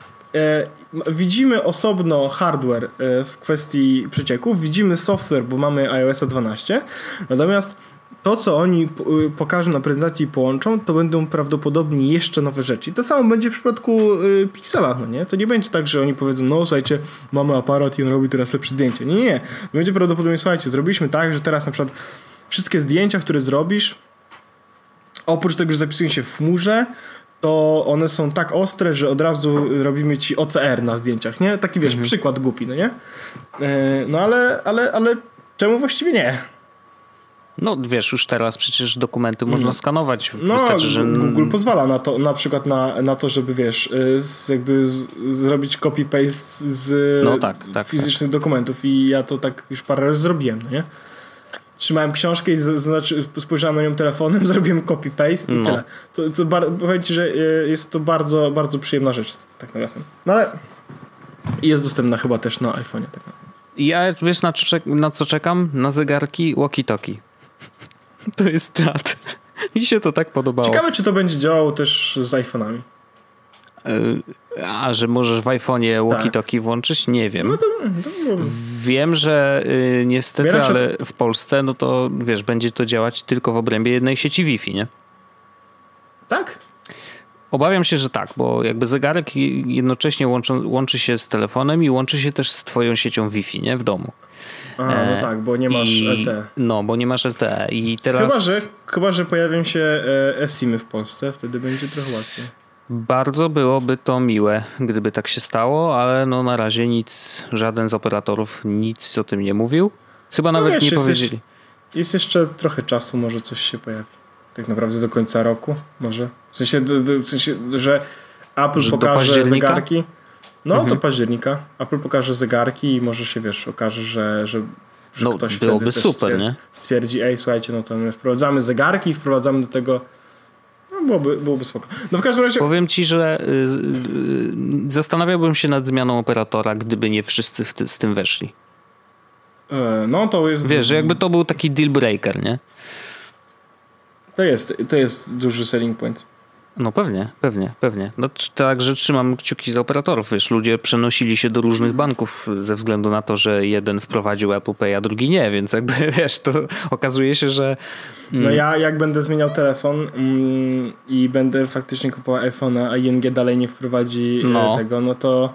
widzimy 1.11 1.62
osobno 1.62 2.29
hardware 2.29 2.85
e, 2.85 3.25
w 3.25 3.38
kwestii 3.38 4.09
przecieków, 4.11 4.61
widzimy 4.61 4.97
software, 4.97 5.45
bo 5.45 5.57
mamy 5.57 5.92
iOS 5.92 6.25
12, 6.25 6.83
natomiast 7.31 7.77
to, 8.23 8.37
co 8.37 8.57
oni 8.57 8.88
y, 9.27 9.31
pokażą 9.31 9.71
na 9.71 9.81
prezentacji 9.81 10.25
i 10.25 10.29
połączą, 10.29 10.81
to 10.81 10.95
będą 10.95 11.27
prawdopodobnie 11.27 12.12
jeszcze 12.12 12.42
nowe 12.42 12.62
rzeczy. 12.62 12.92
To 12.92 13.05
samo 13.05 13.31
będzie 13.31 13.51
w 13.51 13.53
przypadku 13.53 14.23
y, 14.23 14.49
Pixela, 14.53 14.97
no 15.01 15.07
nie? 15.07 15.27
To 15.27 15.37
nie 15.37 15.47
będzie 15.47 15.71
tak, 15.71 15.88
że 15.88 16.01
oni 16.01 16.14
powiedzą, 16.14 16.45
no 16.45 16.66
słuchajcie, 16.66 16.99
mamy 17.33 17.57
aparat 17.57 17.99
i 17.99 18.03
on 18.03 18.09
robi 18.09 18.29
teraz 18.29 18.53
lepsze 18.53 18.75
zdjęcie. 18.75 19.05
Nie, 19.05 19.14
nie. 19.14 19.40
Będzie 19.73 19.92
prawdopodobnie, 19.92 20.38
słuchajcie, 20.38 20.71
zrobiliśmy 20.71 21.09
tak, 21.09 21.35
że 21.35 21.40
teraz 21.40 21.66
na 21.66 21.73
przykład 21.73 21.99
wszystkie 22.49 22.81
zdjęcia, 22.81 23.18
które 23.18 23.40
zrobisz, 23.40 23.99
oprócz 25.27 25.57
tego, 25.57 25.73
że 25.73 25.79
zapisują 25.79 26.11
się 26.11 26.23
w 26.23 26.37
chmurze, 26.37 26.87
to 27.42 27.85
one 27.87 28.09
są 28.09 28.31
tak 28.31 28.52
ostre, 28.52 28.94
że 28.94 29.09
od 29.09 29.20
razu 29.20 29.83
robimy 29.83 30.18
ci 30.18 30.37
OCR 30.37 30.83
na 30.83 30.96
zdjęciach, 30.96 31.40
nie? 31.40 31.59
Taki 31.59 31.81
wiesz, 31.81 31.92
mhm. 31.92 32.05
przykład 32.05 32.38
głupi, 32.38 32.66
no 32.66 32.74
nie? 32.74 32.90
E, 33.61 34.07
no 34.09 34.20
ale, 34.20 34.62
ale, 34.64 34.92
ale 34.92 35.16
czemu 35.57 35.78
właściwie 35.78 36.12
nie? 36.12 36.38
No 37.59 37.76
wiesz, 37.81 38.12
już 38.12 38.26
teraz 38.26 38.59
przecież 38.59 38.98
dokumenty 38.98 39.46
można 39.46 39.66
no. 39.66 39.72
skanować. 39.72 40.33
No, 40.42 40.55
Wystarczy, 40.55 40.87
że... 40.87 41.05
Google 41.05 41.48
pozwala 41.48 41.87
na 41.87 41.98
to, 41.98 42.18
na 42.18 42.35
przykład 42.35 42.66
na, 42.66 43.02
na 43.02 43.16
to, 43.16 43.28
żeby 43.28 43.55
wiesz, 43.55 43.87
y, 43.87 44.22
z, 44.22 44.48
jakby 44.48 44.87
z, 44.87 45.09
zrobić 45.28 45.78
copy-paste 45.78 46.64
z 46.70 47.24
no, 47.24 47.38
tak, 47.38 47.64
tak, 47.74 47.88
fizycznych 47.88 48.31
tak. 48.31 48.40
dokumentów 48.40 48.85
i 48.85 49.09
ja 49.09 49.22
to 49.22 49.38
tak 49.38 49.62
już 49.70 49.83
parę 49.83 50.07
razy 50.07 50.20
zrobiłem, 50.20 50.62
no 50.64 50.70
nie? 50.70 50.83
Trzymałem 51.83 52.12
książkę 52.12 52.53
i 52.53 52.57
znaczy, 52.57 53.25
spojrzałem 53.38 53.77
na 53.77 53.83
nią 53.83 53.95
telefonem, 53.95 54.47
zrobiłem 54.53 54.83
copy-paste 54.83 55.53
i 55.53 55.59
no. 55.59 55.64
tyle. 55.64 55.85
To, 56.12 56.31
co 56.31 56.47
powiem 56.81 57.03
ci, 57.03 57.14
że 57.14 57.27
y, 57.27 57.68
jest 57.68 57.90
to 57.90 58.01
bardzo, 58.01 58.51
bardzo 58.51 58.79
przyjemna 58.79 59.12
rzecz, 59.12 59.37
tak 59.59 59.75
nawiasem. 59.75 60.03
No 60.27 60.33
ale 60.33 60.59
jest 61.62 61.83
dostępna 61.83 62.16
chyba 62.16 62.38
też 62.38 62.61
na 62.61 62.73
iPhone'ie. 62.73 63.07
Tak 63.12 63.23
ja 63.77 64.12
wiesz 64.23 64.42
na, 64.42 64.53
na 64.87 65.11
co 65.11 65.27
czekam? 65.27 65.71
Na 65.73 65.90
zegarki 65.90 66.55
walkie-talkie. 66.57 67.14
To 68.37 68.45
jest 68.45 68.73
czat. 68.73 69.16
Mi 69.75 69.87
się 69.87 70.01
to 70.01 70.12
tak 70.12 70.31
podobało. 70.31 70.68
Ciekawe, 70.68 70.92
czy 70.92 71.03
to 71.03 71.12
będzie 71.12 71.38
działało 71.38 71.73
też 71.73 72.18
z 72.23 72.31
iPhone'ami. 72.31 72.81
A, 74.64 74.92
że 74.92 75.09
możesz 75.09 75.40
w 75.40 75.45
iPhone'ie 75.45 76.09
walkie-talkie 76.09 76.59
tak. 76.59 76.62
włączyć? 76.62 77.09
Nie 77.09 77.31
wiem. 77.31 77.49
No 77.49 77.57
to, 77.57 77.64
to... 78.05 78.11
Wiem, 78.83 79.14
że 79.14 79.64
y, 79.66 80.05
niestety, 80.07 80.62
ale 80.62 80.97
w 81.05 81.12
Polsce, 81.12 81.62
no 81.62 81.75
to 81.75 82.11
wiesz, 82.18 82.42
będzie 82.42 82.71
to 82.71 82.85
działać 82.85 83.23
tylko 83.23 83.53
w 83.53 83.57
obrębie 83.57 83.92
jednej 83.92 84.16
sieci 84.16 84.45
Wi-Fi, 84.45 84.75
nie? 84.75 84.87
Tak? 86.29 86.59
Obawiam 87.51 87.85
się, 87.85 87.99
że 87.99 88.11
tak, 88.11 88.29
bo 88.37 88.64
jakby 88.64 88.87
zegarek 88.87 89.37
jednocześnie 89.66 90.29
łączy, 90.29 90.53
łączy 90.53 90.99
się 90.99 91.18
z 91.18 91.29
telefonem 91.29 91.85
i 91.85 91.90
łączy 91.90 92.21
się 92.21 92.33
też 92.33 92.51
z 92.51 92.64
twoją 92.64 92.95
siecią 92.95 93.29
Wi-Fi, 93.29 93.62
nie? 93.62 93.77
W 93.77 93.85
domu. 93.85 94.12
A, 94.79 94.87
no 94.87 95.18
e, 95.18 95.21
tak, 95.21 95.40
bo 95.40 95.57
nie 95.57 95.71
masz 95.71 95.90
I, 95.90 96.09
LTE. 96.09 96.45
No, 96.57 96.83
bo 96.83 96.97
nie 96.97 97.07
masz 97.07 97.25
LTE 97.25 97.68
i 97.71 97.99
teraz... 98.03 98.33
Chyba, 98.33 98.40
że, 98.40 98.61
chyba, 98.87 99.12
że 99.12 99.25
pojawią 99.25 99.62
się 99.64 99.81
e, 100.40 100.49
SIM-y 100.49 100.79
w 100.79 100.85
Polsce, 100.85 101.33
wtedy 101.33 101.61
będzie 101.61 101.88
trochę 101.88 102.12
łatwiej. 102.12 102.62
Bardzo 102.92 103.48
byłoby 103.48 103.96
to 103.96 104.20
miłe, 104.20 104.64
gdyby 104.81 105.12
tak 105.12 105.28
się 105.28 105.40
stało, 105.40 106.00
ale 106.00 106.26
no 106.26 106.42
na 106.42 106.57
razie 106.57 106.88
nic, 106.88 107.42
żaden 107.52 107.88
z 107.88 107.94
operatorów 107.94 108.61
nic 108.64 109.18
o 109.18 109.24
tym 109.24 109.40
nie 109.40 109.55
mówił. 109.55 109.90
Chyba 110.31 110.52
no 110.52 110.59
nawet 110.59 110.72
wiesz, 110.74 110.83
nie 110.83 110.88
jest 110.90 111.02
powiedzieli. 111.02 111.33
Jeszcze, 111.33 111.98
jest 111.98 112.14
jeszcze 112.14 112.46
trochę 112.46 112.83
czasu, 112.83 113.16
może 113.16 113.40
coś 113.40 113.61
się 113.61 113.78
pojawi. 113.78 114.05
Tak 114.55 114.68
naprawdę 114.68 115.00
do 115.00 115.09
końca 115.09 115.42
roku, 115.42 115.74
może. 116.00 116.28
W 116.50 116.57
sensie, 116.57 116.81
do, 116.81 117.00
do, 117.00 117.18
w 117.18 117.28
sensie 117.28 117.55
że 117.78 118.00
Apple 118.57 118.81
że 118.81 118.90
pokaże 118.90 119.46
zegarki. 119.46 120.05
No, 120.64 120.74
mhm. 120.74 120.90
do 120.90 120.96
października. 120.96 121.59
Apple 121.78 121.98
pokaże 121.98 122.35
zegarki 122.35 122.94
i 122.94 123.00
może 123.00 123.26
się, 123.26 123.40
wiesz, 123.40 123.68
okaże, 123.68 124.02
że, 124.02 124.46
że, 124.46 124.62
że 125.14 125.24
no, 125.24 125.33
ktoś 125.33 125.59
byłoby 125.59 125.92
wtedy 125.92 126.02
super, 126.02 126.14
stwierdzi, 126.14 126.44
nie? 126.44 126.55
stwierdzi, 126.72 127.20
ej, 127.20 127.38
słuchajcie, 127.38 127.72
no 127.72 127.83
to 127.83 127.96
my 127.96 128.12
wprowadzamy 128.12 128.62
zegarki 128.62 129.11
i 129.11 129.14
wprowadzamy 129.14 129.61
do 129.61 129.66
tego 129.66 130.00
byłoby, 131.07 131.37
byłoby 131.37 131.65
spoko. 131.65 131.88
No 132.12 132.19
w 132.19 132.23
każdym 132.23 132.45
razie... 132.45 132.61
Powiem 132.61 132.87
ci, 132.87 133.05
że 133.05 133.41
y, 133.41 133.45
y, 133.45 134.93
zastanawiałbym 134.93 135.55
się 135.55 135.69
nad 135.69 135.87
zmianą 135.87 136.19
operatora, 136.19 136.75
gdyby 136.75 137.11
nie 137.11 137.23
wszyscy 137.23 137.65
ty, 137.75 137.88
z 137.88 137.99
tym 137.99 138.15
weszli. 138.15 138.53
E, 139.71 140.07
no 140.09 140.29
to 140.29 140.49
jest... 140.49 140.67
Wiesz, 140.67 140.87
że 140.87 140.95
jakby 140.95 141.15
to 141.15 141.31
był 141.31 141.45
taki 141.45 141.71
deal 141.71 141.91
breaker, 141.91 142.43
nie? 142.43 142.59
To 144.37 144.43
jest, 144.43 144.83
to 144.88 144.97
jest 144.97 145.37
duży 145.37 145.67
selling 145.67 145.99
point. 145.99 146.27
No 146.76 146.92
pewnie, 146.92 147.28
pewnie, 147.40 147.72
pewnie. 147.80 148.12
No 148.18 148.28
także 148.54 148.94
trzymam 148.94 149.37
kciuki 149.37 149.72
za 149.72 149.80
operatorów. 149.80 150.30
Wiesz, 150.30 150.50
ludzie 150.50 150.78
przenosili 150.78 151.37
się 151.37 151.50
do 151.50 151.61
różnych 151.61 151.92
banków 151.92 152.48
ze 152.61 152.76
względu 152.76 153.11
na 153.11 153.22
to, 153.22 153.37
że 153.37 153.66
jeden 153.66 154.00
wprowadził 154.00 154.52
Apple 154.52 154.74
Pay, 154.74 154.96
a 154.96 155.00
drugi 155.00 155.30
nie, 155.30 155.50
więc 155.50 155.72
jakby 155.72 155.92
wiesz, 156.18 156.38
to 156.38 156.52
okazuje 156.90 157.35
się, 157.35 157.50
że... 157.50 157.76
Mm. 158.32 158.44
No 158.44 158.50
ja 158.50 158.76
jak 158.76 158.98
będę 158.98 159.22
zmieniał 159.22 159.50
telefon 159.50 160.06
mm, 160.14 160.92
i 161.08 161.28
będę 161.28 161.66
faktycznie 161.66 162.11
kupował 162.11 162.42
iPhone'a, 162.42 162.90
a 162.90 162.96
ING 162.96 163.30
dalej 163.30 163.56
nie 163.56 163.68
wprowadzi 163.68 164.40
e, 164.44 164.48
no. 164.48 164.76
tego, 164.76 165.00
no 165.00 165.14
to, 165.14 165.54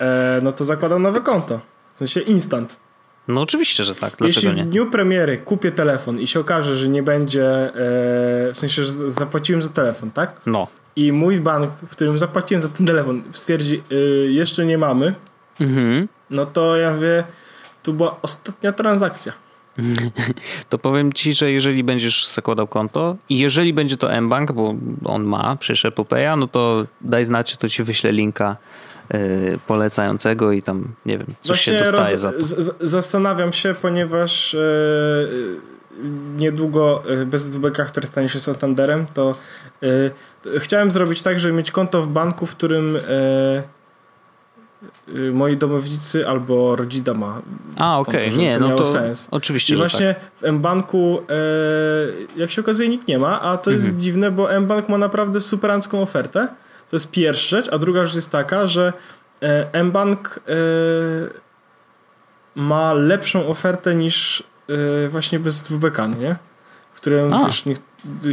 e, 0.00 0.40
no 0.42 0.52
to 0.52 0.64
zakładam 0.64 1.02
nowe 1.02 1.20
konto. 1.20 1.60
W 1.92 1.98
sensie 1.98 2.20
instant. 2.20 2.83
No 3.28 3.40
oczywiście, 3.40 3.84
że 3.84 3.94
tak. 3.94 4.16
Dlaczego 4.18 4.48
Jeśli 4.48 4.62
w 4.62 4.66
dniu 4.66 4.90
premiery 4.90 5.38
kupię 5.38 5.72
telefon 5.72 6.20
i 6.20 6.26
się 6.26 6.40
okaże, 6.40 6.76
że 6.76 6.88
nie 6.88 7.02
będzie, 7.02 7.44
e, 7.44 7.72
w 8.52 8.58
sensie, 8.58 8.84
że 8.84 9.10
zapłaciłem 9.10 9.62
za 9.62 9.68
telefon, 9.68 10.10
tak? 10.10 10.40
No. 10.46 10.66
I 10.96 11.12
mój 11.12 11.40
bank, 11.40 11.70
w 11.86 11.90
którym 11.90 12.18
zapłaciłem 12.18 12.62
za 12.62 12.68
ten 12.68 12.86
telefon, 12.86 13.22
stwierdzi, 13.32 13.82
e, 13.90 13.94
jeszcze 14.32 14.66
nie 14.66 14.78
mamy, 14.78 15.14
mhm. 15.60 16.08
no 16.30 16.46
to 16.46 16.76
ja 16.76 16.94
wie, 16.94 17.24
tu 17.82 17.92
była 17.92 18.16
ostatnia 18.22 18.72
transakcja. 18.72 19.32
To 20.68 20.78
powiem 20.78 21.12
ci, 21.12 21.34
że 21.34 21.52
jeżeli 21.52 21.84
będziesz 21.84 22.26
zakładał 22.26 22.66
konto 22.66 23.16
i 23.28 23.38
jeżeli 23.38 23.72
będzie 23.72 23.96
to 23.96 24.22
mBank, 24.22 24.52
bo 24.52 24.74
on 25.04 25.24
ma 25.24 25.56
przecież 25.56 25.84
Apple 25.84 26.02
Pay'a, 26.02 26.38
no 26.38 26.46
to 26.46 26.86
daj 27.00 27.24
znać, 27.24 27.56
to 27.56 27.68
ci 27.68 27.84
wyślę 27.84 28.12
linka 28.12 28.56
Y, 28.56 28.93
polecającego 29.66 30.52
i 30.52 30.62
tam, 30.62 30.94
nie 31.06 31.18
wiem, 31.18 31.26
coś 31.42 31.56
Właśnie 31.56 31.72
się 31.72 31.78
dostaje 31.78 32.12
roz, 32.12 32.20
za 32.20 32.32
to. 32.32 32.44
Z, 32.44 32.76
zastanawiam 32.80 33.52
się, 33.52 33.74
ponieważ 33.82 34.52
yy, 34.54 36.04
niedługo 36.36 37.02
yy, 37.08 37.26
bez 37.26 37.50
dwubeka, 37.50 37.84
który 37.84 38.06
stanie 38.06 38.28
się 38.28 38.40
Santanderem, 38.40 39.06
to 39.06 39.34
chciałem 40.58 40.90
zrobić 40.90 41.22
tak, 41.22 41.40
żeby 41.40 41.54
mieć 41.54 41.70
konto 41.70 42.02
w 42.02 42.08
banku, 42.08 42.46
w 42.46 42.50
którym 42.50 42.98
moi 45.32 45.56
domownicy 45.56 46.28
albo 46.28 46.76
rodzina 46.76 47.14
ma. 47.14 47.42
A, 47.76 47.98
okej, 47.98 48.26
okay. 48.28 48.38
nie, 48.38 48.54
to 48.54 48.68
no 48.68 48.76
to 48.76 48.84
sens. 48.84 49.28
oczywiście. 49.30 49.74
I 49.74 49.76
właśnie 49.76 50.14
tak. 50.14 50.50
w 50.50 50.52
mBanku, 50.52 51.22
jak 52.36 52.50
się 52.50 52.60
okazuje, 52.60 52.88
nikt 52.88 53.08
nie 53.08 53.18
ma, 53.18 53.40
a 53.40 53.56
to 53.56 53.70
mhm. 53.70 53.86
jest 53.86 53.98
dziwne, 53.98 54.30
bo 54.30 54.60
mBank 54.60 54.88
ma 54.88 54.98
naprawdę 54.98 55.40
superancką 55.40 56.02
ofertę. 56.02 56.48
To 56.94 56.96
jest 56.96 57.10
pierwsza 57.10 57.56
rzecz, 57.56 57.68
a 57.72 57.78
druga 57.78 58.06
rzecz 58.06 58.14
jest 58.14 58.30
taka, 58.30 58.66
że 58.66 58.92
e, 59.40 59.84
mBank 59.84 60.40
e, 60.48 60.52
ma 62.54 62.92
lepszą 62.92 63.46
ofertę 63.46 63.94
niż 63.94 64.42
e, 65.04 65.08
właśnie 65.08 65.38
bez 65.38 65.62
dwubeka, 65.62 66.06
nie? 66.06 66.36
Które, 66.94 67.30
wiesz, 67.44 67.64
nie, 67.66 67.74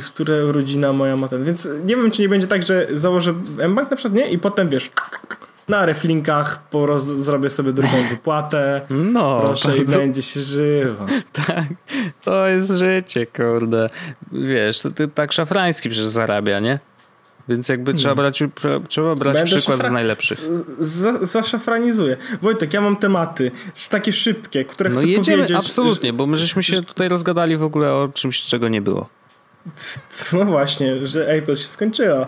które 0.05 0.51
rodzina 0.51 0.93
moja 0.93 1.17
ma 1.17 1.27
ten. 1.27 1.43
Więc 1.43 1.69
nie 1.85 1.95
wiem, 1.95 2.11
czy 2.11 2.21
nie 2.21 2.29
będzie 2.29 2.47
tak, 2.47 2.63
że 2.63 2.87
założę 2.93 3.33
mBank 3.69 3.91
na 3.91 3.97
przykład, 3.97 4.13
nie? 4.13 4.29
I 4.29 4.39
potem, 4.39 4.69
wiesz, 4.69 4.91
na 5.67 5.85
reflinkach 5.85 6.69
po 6.69 6.85
roz, 6.85 7.03
zrobię 7.03 7.49
sobie 7.49 7.73
drugą 7.73 8.03
wypłatę. 8.09 8.81
No, 8.89 9.39
proszę 9.39 9.77
i 9.77 9.85
będzie 9.85 10.21
się 10.21 10.39
żyło. 10.39 11.05
Tak, 11.47 11.65
to 12.23 12.47
jest 12.47 12.71
życie, 12.71 13.27
kurde. 13.27 13.87
Wiesz, 14.31 14.79
to 14.79 14.91
ty 14.91 15.07
tak 15.07 15.31
szafrański 15.31 15.89
przecież 15.89 16.05
zarabia, 16.05 16.59
nie? 16.59 16.79
Więc 17.49 17.69
jakby 17.69 17.93
trzeba 17.93 18.15
hmm. 18.15 18.33
brać, 18.33 18.43
trzeba 18.87 19.15
brać 19.15 19.33
Będę 19.33 19.55
przykład 19.55 19.77
szafra... 19.77 19.89
z 19.89 19.91
najlepszych. 19.91 20.39
Zaszafranizuję. 21.21 22.17
Wojtek, 22.41 22.73
ja 22.73 22.81
mam 22.81 22.95
tematy 22.95 23.51
takie 23.89 24.13
szybkie, 24.13 24.65
które 24.65 24.89
no 24.89 24.99
chcę 24.99 25.09
jedziemy, 25.09 25.37
powiedzieć. 25.37 25.57
Absolutnie, 25.57 26.13
bo 26.13 26.27
my 26.27 26.37
żeśmy 26.37 26.63
się 26.63 26.83
tutaj 26.83 27.09
rozgadali 27.09 27.57
w 27.57 27.63
ogóle 27.63 27.93
o 27.93 28.09
czymś, 28.13 28.43
czego 28.43 28.67
nie 28.67 28.81
było. 28.81 29.09
No 30.33 30.45
właśnie, 30.45 31.07
że 31.07 31.27
Apple 31.27 31.55
się 31.55 31.67
skończyło. 31.67 32.27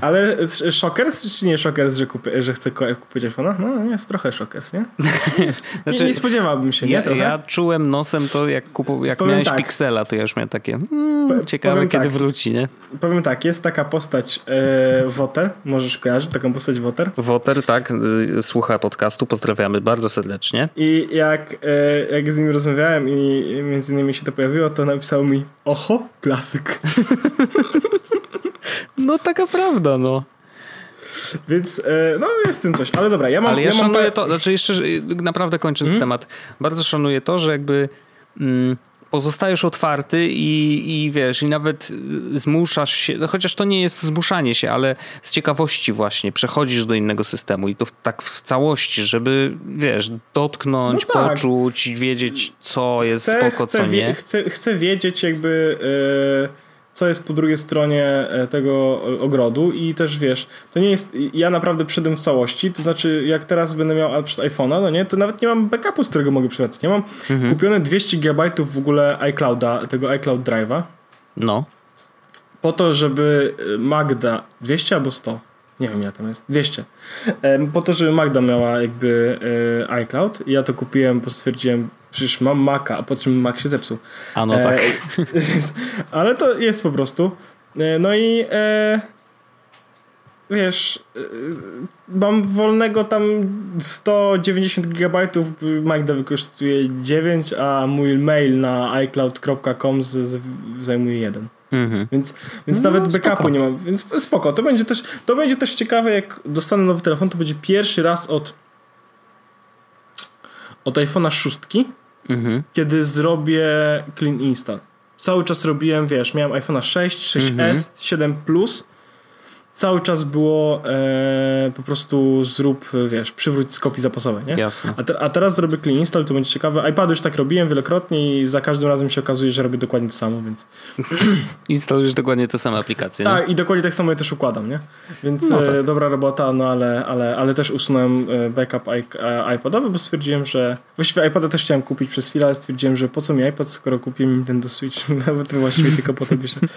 Ale 0.00 0.36
Shockers 0.70 1.38
czy 1.38 1.46
nie 1.46 1.58
Shockers, 1.58 1.96
że, 1.96 2.06
kupię, 2.06 2.42
że 2.42 2.52
chcę 2.52 2.70
kupić 2.70 3.24
iPhone'a? 3.24 3.54
No 3.58 3.84
jest 3.84 4.08
trochę 4.08 4.32
Shockers, 4.32 4.72
nie? 4.72 4.84
Nie, 5.38 5.52
znaczy, 5.52 6.04
nie, 6.04 6.14
spodziewałbym 6.14 6.72
się, 6.72 6.86
ja, 6.86 7.02
nie? 7.02 7.16
Ja 7.16 7.38
czułem 7.38 7.90
nosem 7.90 8.28
to, 8.28 8.48
jak, 8.48 8.72
kupu, 8.72 9.04
jak 9.04 9.20
miałeś 9.20 9.48
tak. 9.48 9.56
Pixela, 9.56 10.04
to 10.04 10.16
ja 10.16 10.22
już 10.22 10.36
miałem 10.36 10.48
takie 10.48 10.78
hmm, 10.90 11.46
ciekawe, 11.46 11.86
kiedy 11.86 12.04
tak. 12.04 12.12
wróci, 12.12 12.52
nie? 12.52 12.68
Powiem 13.00 13.22
tak, 13.22 13.44
jest 13.44 13.62
taka 13.62 13.84
postać 13.84 14.42
e, 14.46 15.04
Woter, 15.06 15.50
możesz 15.64 15.98
kojarzyć 15.98 16.30
taką 16.30 16.52
postać 16.52 16.80
Woter? 16.80 17.10
Woter, 17.16 17.62
tak, 17.62 17.92
słucha 18.40 18.78
podcastu, 18.78 19.26
pozdrawiamy 19.26 19.80
bardzo 19.80 20.08
serdecznie. 20.08 20.68
I 20.76 21.08
jak, 21.12 21.52
e, 21.52 22.14
jak 22.14 22.32
z 22.32 22.38
nim 22.38 22.50
rozmawiałem 22.50 23.08
i 23.08 23.44
między 23.62 23.92
innymi 23.92 24.14
się 24.14 24.24
to 24.24 24.32
pojawiło, 24.32 24.70
to 24.70 24.84
napisał 24.84 25.24
mi 25.24 25.44
oho, 25.64 26.08
klasyk. 26.20 26.80
No 28.98 29.18
taka 29.18 29.46
prawda, 29.46 29.98
no. 29.98 30.24
Więc 31.48 31.78
e, 31.78 32.18
no 32.20 32.26
jest 32.46 32.58
w 32.58 32.62
tym 32.62 32.74
coś, 32.74 32.90
ale 32.96 33.10
dobra, 33.10 33.30
ja 33.30 33.40
mam... 33.40 33.52
Ale 33.52 33.60
ja, 33.62 33.66
ja 33.66 33.72
szanuję 33.72 34.02
mam... 34.02 34.12
to, 34.12 34.26
znaczy 34.26 34.52
jeszcze 34.52 34.72
naprawdę 35.22 35.58
kończąc 35.58 35.88
hmm? 35.88 36.00
temat, 36.00 36.26
bardzo 36.60 36.84
szanuję 36.84 37.20
to, 37.20 37.38
że 37.38 37.52
jakby 37.52 37.88
mm, 38.40 38.76
pozostajesz 39.10 39.64
otwarty 39.64 40.28
i, 40.28 41.04
i 41.04 41.10
wiesz, 41.10 41.42
i 41.42 41.46
nawet 41.46 41.88
zmuszasz 42.34 42.94
się, 42.94 43.18
no 43.18 43.26
chociaż 43.26 43.54
to 43.54 43.64
nie 43.64 43.82
jest 43.82 44.02
zmuszanie 44.02 44.54
się, 44.54 44.70
ale 44.70 44.96
z 45.22 45.30
ciekawości 45.30 45.92
właśnie 45.92 46.32
przechodzisz 46.32 46.84
do 46.84 46.94
innego 46.94 47.24
systemu 47.24 47.68
i 47.68 47.76
to 47.76 47.84
w, 47.84 47.92
tak 48.02 48.22
w 48.22 48.42
całości, 48.42 49.02
żeby 49.02 49.56
wiesz, 49.66 50.10
dotknąć, 50.34 51.06
no 51.08 51.14
tak. 51.14 51.30
poczuć, 51.30 51.88
wiedzieć 51.88 52.52
co 52.60 53.04
jest 53.04 53.24
chcę, 53.24 53.40
spoko, 53.40 53.66
chcę 53.66 53.78
co 53.78 53.86
nie. 53.86 54.14
Chcę, 54.14 54.50
chcę 54.50 54.76
wiedzieć 54.76 55.22
jakby... 55.22 55.78
Yy 56.42 56.67
co 56.98 57.08
jest 57.08 57.26
po 57.26 57.32
drugiej 57.32 57.58
stronie 57.58 58.04
e, 58.04 58.46
tego 58.46 59.02
ogrodu 59.20 59.72
i 59.72 59.94
też 59.94 60.18
wiesz, 60.18 60.46
to 60.72 60.80
nie 60.80 60.90
jest, 60.90 61.16
ja 61.34 61.50
naprawdę 61.50 61.84
przedem 61.84 62.16
w 62.16 62.20
całości, 62.20 62.72
to 62.72 62.82
znaczy 62.82 63.24
jak 63.26 63.44
teraz 63.44 63.74
będę 63.74 63.94
miał 63.94 64.10
iPhone'a, 64.22 64.82
no 64.82 64.90
nie, 64.90 65.04
to 65.04 65.16
nawet 65.16 65.42
nie 65.42 65.48
mam 65.48 65.68
backupu, 65.68 66.04
z 66.04 66.08
którego 66.08 66.30
mogę 66.30 66.48
przywracać. 66.48 66.82
Ja 66.82 66.88
mam 66.88 67.02
mhm. 67.30 67.52
kupione 67.52 67.80
200 67.80 68.16
GB 68.16 68.50
w 68.58 68.78
ogóle 68.78 69.18
iClouda, 69.20 69.86
tego 69.86 70.10
iCloud 70.10 70.42
Drive'a. 70.42 70.82
No. 71.36 71.64
Po 72.60 72.72
to, 72.72 72.94
żeby 72.94 73.54
Magda, 73.78 74.42
200 74.60 74.96
albo 74.96 75.10
100? 75.10 75.40
Nie 75.80 75.88
wiem, 75.88 76.02
ja 76.02 76.12
tam 76.12 76.28
jest. 76.28 76.44
200. 76.48 76.84
Po 77.72 77.82
to, 77.82 77.92
żeby 77.92 78.12
Magda 78.12 78.40
miała 78.40 78.82
jakby 78.82 79.38
e, 79.84 79.90
iCloud. 79.90 80.42
I 80.46 80.52
ja 80.52 80.62
to 80.62 80.74
kupiłem, 80.74 81.20
bo 81.20 81.30
stwierdziłem, 81.30 81.88
przecież 82.10 82.40
mam 82.40 82.58
Maca, 82.58 82.98
a 82.98 83.02
po 83.02 83.16
czym 83.16 83.40
Mac 83.40 83.60
się 83.60 83.68
zepsuł. 83.68 83.98
A 84.34 84.46
no 84.46 84.62
tak. 84.62 84.80
ale 86.10 86.34
to 86.34 86.58
jest 86.58 86.82
po 86.82 86.90
prostu. 86.90 87.32
E, 87.76 87.98
no 87.98 88.14
i 88.14 88.44
e, 88.50 89.00
wiesz, 90.50 91.04
mam 92.08 92.42
wolnego 92.42 93.04
tam 93.04 93.22
190 93.78 94.86
GB, 94.86 95.28
Magda 95.82 96.14
wykorzystuje 96.14 96.88
9, 97.00 97.52
a 97.52 97.86
mój 97.86 98.18
mail 98.18 98.60
na 98.60 98.92
iCloud.com 98.92 100.00
zajmuje 100.80 101.18
1. 101.18 101.48
Mhm. 101.72 102.06
Więc, 102.12 102.34
więc 102.66 102.82
no, 102.82 102.90
nawet 102.90 103.12
backupu 103.12 103.36
spoko. 103.36 103.48
nie 103.48 103.58
mam. 103.58 103.78
Więc 103.78 104.06
spoko. 104.18 104.52
To 104.52 104.62
będzie, 104.62 104.84
też, 104.84 105.02
to 105.26 105.36
będzie 105.36 105.56
też 105.56 105.74
ciekawe, 105.74 106.10
jak 106.10 106.40
dostanę 106.44 106.82
nowy 106.82 107.00
telefon, 107.00 107.30
to 107.30 107.38
będzie 107.38 107.54
pierwszy 107.62 108.02
raz 108.02 108.26
od 108.26 108.54
od 110.88 110.98
iPhone'a 110.98 111.30
6, 111.30 111.58
mhm. 112.28 112.62
kiedy 112.72 113.04
zrobię 113.04 113.66
clean 114.18 114.40
install. 114.40 114.78
Cały 115.16 115.44
czas 115.44 115.64
robiłem, 115.64 116.06
wiesz, 116.06 116.34
miałem 116.34 116.62
iPhone'a 116.62 116.82
6, 116.82 117.36
6S, 117.36 117.50
mhm. 117.50 117.76
7 117.98 118.34
Plus 118.46 118.84
cały 119.78 120.00
czas 120.00 120.24
było 120.24 120.82
e, 120.84 121.72
po 121.76 121.82
prostu 121.82 122.44
zrób, 122.44 122.90
wiesz, 123.08 123.32
przywróć 123.32 123.74
z 123.74 123.80
kopii 123.80 124.02
zapasowej, 124.02 124.44
nie? 124.44 124.54
Jasne. 124.54 124.94
A, 124.96 125.02
te, 125.02 125.22
a, 125.22 125.28
teraz 125.28 125.56
zrobię 125.56 125.78
clean 125.78 125.98
install, 125.98 126.24
to 126.24 126.34
będzie 126.34 126.50
ciekawe. 126.50 126.90
iPad 126.90 127.10
już 127.10 127.20
tak 127.20 127.36
robiłem 127.36 127.68
wielokrotnie 127.68 128.40
i 128.40 128.46
za 128.46 128.60
każdym 128.60 128.88
razem 128.88 129.10
się 129.10 129.20
okazuje, 129.20 129.50
że 129.50 129.62
robię 129.62 129.78
dokładnie 129.78 130.08
to 130.08 130.14
samo, 130.14 130.42
więc... 130.42 130.66
Instalujesz 131.68 132.14
dokładnie 132.14 132.48
te 132.48 132.58
same 132.58 132.78
aplikacje, 132.78 133.24
Tak, 133.24 133.48
i 133.48 133.54
dokładnie 133.54 133.82
tak 133.82 133.94
samo 133.94 134.10
je 134.10 134.16
też 134.16 134.32
układam, 134.32 134.68
nie? 134.68 134.80
Więc 135.22 135.50
no 135.50 135.58
tak. 135.58 135.68
e, 135.68 135.82
dobra 135.82 136.08
robota, 136.08 136.52
no 136.52 136.68
ale, 136.68 137.06
ale, 137.06 137.36
ale 137.36 137.54
też 137.54 137.70
usunąłem 137.70 138.26
e, 138.30 138.50
backup 138.50 138.88
e, 138.88 139.54
iPadowy, 139.54 139.90
bo 139.90 139.98
stwierdziłem, 139.98 140.46
że... 140.46 140.76
Właściwie 140.96 141.26
iPada 141.26 141.48
też 141.48 141.62
chciałem 141.62 141.82
kupić 141.82 142.10
przez 142.10 142.28
chwilę, 142.28 142.46
ale 142.46 142.54
stwierdziłem, 142.54 142.96
że 142.96 143.08
po 143.08 143.20
co 143.20 143.34
mi 143.34 143.46
iPad, 143.48 143.68
skoro 143.68 143.98
kupiłem 143.98 144.34
Nintendo 144.34 144.68
Switch, 144.68 145.08
nawet 145.26 145.54
właściwie 145.54 145.90
tylko 145.90 146.14
po 146.14 146.26
to 146.26 146.34
się... 146.46 146.60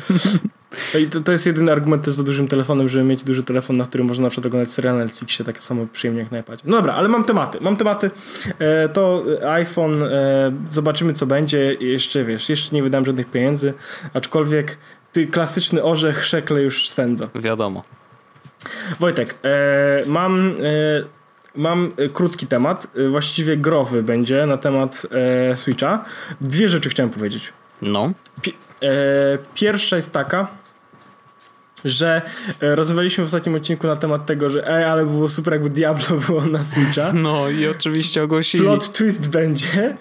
No 0.94 1.00
i 1.00 1.08
to, 1.08 1.22
to 1.22 1.32
jest 1.32 1.46
jedyny 1.46 1.72
argument 1.72 2.04
też 2.04 2.14
za 2.14 2.24
dużym 2.24 2.48
telefonem, 2.48 2.90
żeby 2.92 3.06
mieć 3.06 3.24
duży 3.24 3.44
telefon, 3.44 3.78
na 3.78 3.86
którym 3.86 4.08
można 4.08 4.24
na 4.24 4.30
przykład 4.30 4.46
oglądać 4.46 4.72
serial 4.72 4.98
na 4.98 5.04
Netflixie 5.04 5.46
tak 5.46 5.64
samo 5.64 5.88
przyjemnie 5.94 6.22
jak 6.22 6.32
na 6.32 6.40
iPadzie. 6.40 6.64
No 6.66 6.78
dobra, 6.78 6.94
ale 6.94 7.08
mam 7.08 7.24
tematy. 7.24 7.58
Mam 7.62 7.78
tematy. 7.78 8.12
E, 8.60 8.90
to 8.90 9.24
iPhone, 9.50 10.04
e, 10.04 10.52
zobaczymy 10.70 11.14
co 11.14 11.26
będzie. 11.26 11.74
Jeszcze 11.74 12.26
wiesz, 12.26 12.50
jeszcze 12.50 12.76
nie 12.76 12.84
wydałem 12.84 13.06
żadnych 13.06 13.32
pieniędzy, 13.32 13.74
aczkolwiek 14.14 14.78
ty 15.12 15.28
klasyczny 15.28 15.84
orzech 15.84 16.26
szekle 16.26 16.62
już 16.62 16.90
swędza. 16.90 17.30
Wiadomo. 17.36 17.84
Wojtek, 19.00 19.38
e, 19.44 20.04
mam 20.06 20.56
mam 21.56 21.92
krótki 22.14 22.48
temat, 22.48 22.88
właściwie 23.10 23.58
growy 23.58 24.04
będzie 24.04 24.46
na 24.46 24.58
temat 24.58 25.08
Switcha. 25.56 26.06
Dwie 26.42 26.70
rzeczy 26.70 26.90
chciałem 26.90 27.10
powiedzieć. 27.10 27.54
No. 27.82 28.12
Pierwsza 29.54 29.96
jest 29.96 30.14
taka, 30.14 30.48
że 31.86 32.22
e, 32.62 32.76
rozmawialiśmy 32.76 33.24
w 33.24 33.28
ostatnim 33.28 33.56
odcinku 33.56 33.88
na 33.88 33.96
temat 33.96 34.26
tego, 34.26 34.50
że 34.50 34.78
ej, 34.78 34.84
ale 34.84 35.06
było 35.06 35.30
super 35.30 35.54
jakby 35.54 35.70
Diablo 35.70 36.18
było 36.28 36.46
na 36.46 36.64
Switcha. 36.64 37.14
No 37.14 37.50
i 37.50 37.68
oczywiście 37.68 38.24
ogłosili. 38.24 38.64
Plot 38.64 38.94
twist 38.94 39.30
będzie. 39.30 39.98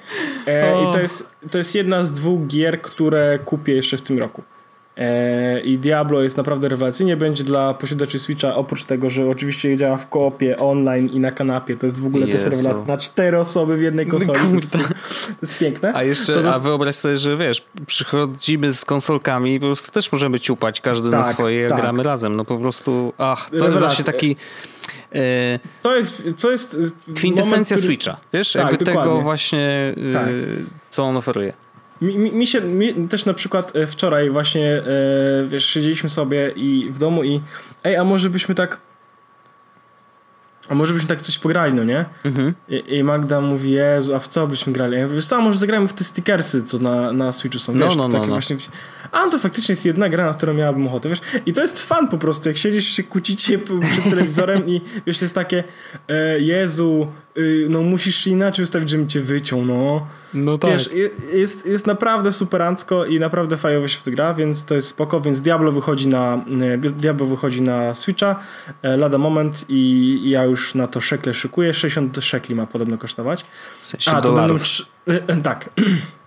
E, 0.46 0.82
I 0.82 0.92
to 0.92 1.00
jest, 1.00 1.28
to 1.50 1.58
jest 1.58 1.74
jedna 1.74 2.04
z 2.04 2.12
dwóch 2.12 2.46
gier, 2.46 2.82
które 2.82 3.38
kupię 3.44 3.74
jeszcze 3.74 3.96
w 3.96 4.02
tym 4.02 4.18
roku. 4.18 4.42
E, 5.00 5.60
I 5.60 5.78
Diablo 5.78 6.22
jest 6.22 6.36
naprawdę 6.36 6.68
rewelacyjnie. 6.68 7.16
Będzie 7.16 7.44
dla 7.44 7.74
posiadaczy 7.74 8.18
Switcha, 8.18 8.54
oprócz 8.54 8.84
tego, 8.84 9.10
że 9.10 9.28
oczywiście 9.28 9.76
działa 9.76 9.96
w 9.96 10.08
koopie, 10.08 10.56
online 10.56 11.08
i 11.12 11.20
na 11.20 11.32
kanapie. 11.32 11.76
To 11.76 11.86
jest 11.86 12.00
w 12.00 12.06
ogóle 12.06 12.26
Jezu. 12.26 12.38
też 12.38 12.50
rewelacja. 12.50 12.86
Na 12.86 12.98
cztery 12.98 13.38
osoby 13.38 13.76
w 13.76 13.82
jednej 13.82 14.06
konsoli. 14.06 14.40
To 14.40 14.54
jest, 14.54 14.72
to 14.72 14.78
jest, 15.42 15.58
piękne. 15.58 15.92
A 15.94 16.02
jeszcze, 16.02 16.32
to 16.32 16.54
a 16.54 16.58
wyobraź 16.58 16.94
sobie, 16.94 17.16
że 17.16 17.36
wiesz, 17.36 17.62
przychodzimy 17.86 18.72
z 18.72 18.84
konsolkami 18.84 19.54
i 19.54 19.60
po 19.60 19.66
prostu 19.66 19.92
też 19.92 20.12
możemy 20.12 20.40
ciupać 20.40 20.80
każdy 20.80 21.10
tak, 21.10 21.20
na 21.20 21.24
swoje, 21.24 21.68
tak. 21.68 21.80
gramy 21.80 22.02
razem. 22.02 22.36
No 22.36 22.44
po 22.44 22.58
prostu, 22.58 23.12
ach, 23.18 23.50
to 23.50 23.56
Rewelacja. 23.56 23.70
jest 23.70 23.94
właśnie 23.94 24.04
taki... 24.04 24.36
E, 25.14 25.58
to 25.82 25.96
jest, 25.96 26.22
to 26.40 26.50
jest 26.50 26.76
kwintesencja 27.16 27.50
moment, 27.50 27.66
który... 27.66 27.80
Switcha, 27.80 28.16
wiesz? 28.32 28.52
Tak, 28.52 28.62
Jakby 28.62 28.84
dokładnie. 28.84 29.12
tego 29.12 29.22
właśnie, 29.22 29.94
tak. 30.12 30.28
co 30.90 31.04
on 31.04 31.16
oferuje. 31.16 31.52
Mi, 32.00 32.18
mi, 32.18 32.32
mi 32.32 32.46
się 32.46 32.60
mi 32.60 33.08
też 33.08 33.24
na 33.24 33.34
przykład 33.34 33.76
e, 33.76 33.86
wczoraj 33.86 34.30
właśnie 34.30 34.66
e, 34.66 34.82
wiesz, 35.46 35.66
siedzieliśmy 35.66 36.10
sobie 36.10 36.52
i 36.56 36.88
w 36.90 36.98
domu 36.98 37.24
i 37.24 37.40
ej, 37.84 37.96
a 37.96 38.04
może 38.04 38.30
byśmy 38.30 38.54
tak 38.54 38.78
a 40.70 40.74
może 40.74 40.94
byśmy 40.94 41.08
tak 41.08 41.20
coś 41.20 41.38
pograli, 41.38 41.74
no 41.74 41.84
nie? 41.84 42.04
Mhm. 42.24 42.54
I, 42.68 42.96
I, 42.96 43.04
Magda 43.04 43.40
mówi, 43.40 43.70
Jezu, 43.70 44.14
a 44.14 44.18
w 44.18 44.28
co 44.28 44.46
byśmy 44.46 44.72
grali? 44.72 44.96
Ja 44.96 45.02
mówię, 45.02 45.14
wiesz 45.14 45.26
co, 45.26 45.40
może 45.40 45.58
zagrajmy 45.58 45.88
w 45.88 45.92
te 45.92 46.04
stickersy, 46.04 46.64
co 46.64 46.78
na, 46.78 47.12
na 47.12 47.32
Switchu 47.32 47.58
są, 47.58 47.74
no, 47.74 47.86
wiesz, 47.86 47.96
no, 47.96 48.08
no, 48.08 48.14
takie 48.14 48.26
no. 48.26 48.32
właśnie... 48.32 48.56
A 49.12 49.30
to 49.30 49.38
faktycznie 49.38 49.72
jest 49.72 49.86
jedna 49.86 50.08
gra, 50.08 50.26
na 50.26 50.34
którą 50.34 50.54
miałabym 50.54 50.86
ochotę, 50.86 51.08
wiesz? 51.08 51.20
I 51.46 51.52
to 51.52 51.62
jest 51.62 51.82
fan 51.82 52.08
po 52.08 52.18
prostu, 52.18 52.48
jak 52.48 52.58
siedzisz 52.58 52.84
się 52.84 53.02
kłócicie 53.02 53.58
przed 53.58 54.10
telewizorem 54.10 54.66
i 54.66 54.80
wiesz, 55.06 55.22
jest 55.22 55.34
takie 55.34 55.64
e, 56.08 56.40
Jezu, 56.40 57.06
y, 57.38 57.66
no 57.70 57.82
musisz 57.82 58.26
inaczej 58.26 58.62
ustawić, 58.62 58.90
żebym 58.90 59.08
cię 59.08 59.20
wyciął, 59.20 59.64
no. 59.64 60.06
No 60.34 60.58
tak. 60.58 60.70
Wiesz, 60.70 60.90
jest, 61.32 61.66
jest 61.66 61.86
naprawdę 61.86 62.32
superancko 62.32 63.06
i 63.06 63.20
naprawdę 63.20 63.56
fajowo 63.56 63.88
się 63.88 63.98
w 63.98 64.02
to 64.02 64.10
gra, 64.10 64.34
więc 64.34 64.64
to 64.64 64.74
jest 64.74 64.88
spoko, 64.88 65.20
więc 65.20 65.40
Diablo 65.40 65.72
wychodzi 65.72 66.08
na 66.08 66.44
e, 66.60 66.78
Diablo 66.78 67.26
wychodzi 67.26 67.62
na 67.62 67.94
Switcha 67.94 68.40
e, 68.82 68.96
lada 68.96 69.18
moment 69.18 69.64
i, 69.68 70.20
ja 70.30 70.44
już 70.44 70.74
na 70.74 70.86
to 70.86 71.00
szekle 71.00 71.34
szykuję. 71.34 71.74
60 71.74 72.18
szekli 72.20 72.54
ma 72.54 72.66
podobno 72.66 72.98
kosztować. 72.98 73.44
W 73.80 73.86
sensie 73.86 74.10
A, 74.10 74.20
to 74.20 74.28
dolarów. 74.28 74.50
będą 74.50 74.64
trzy, 74.64 74.84
tak. 75.42 75.70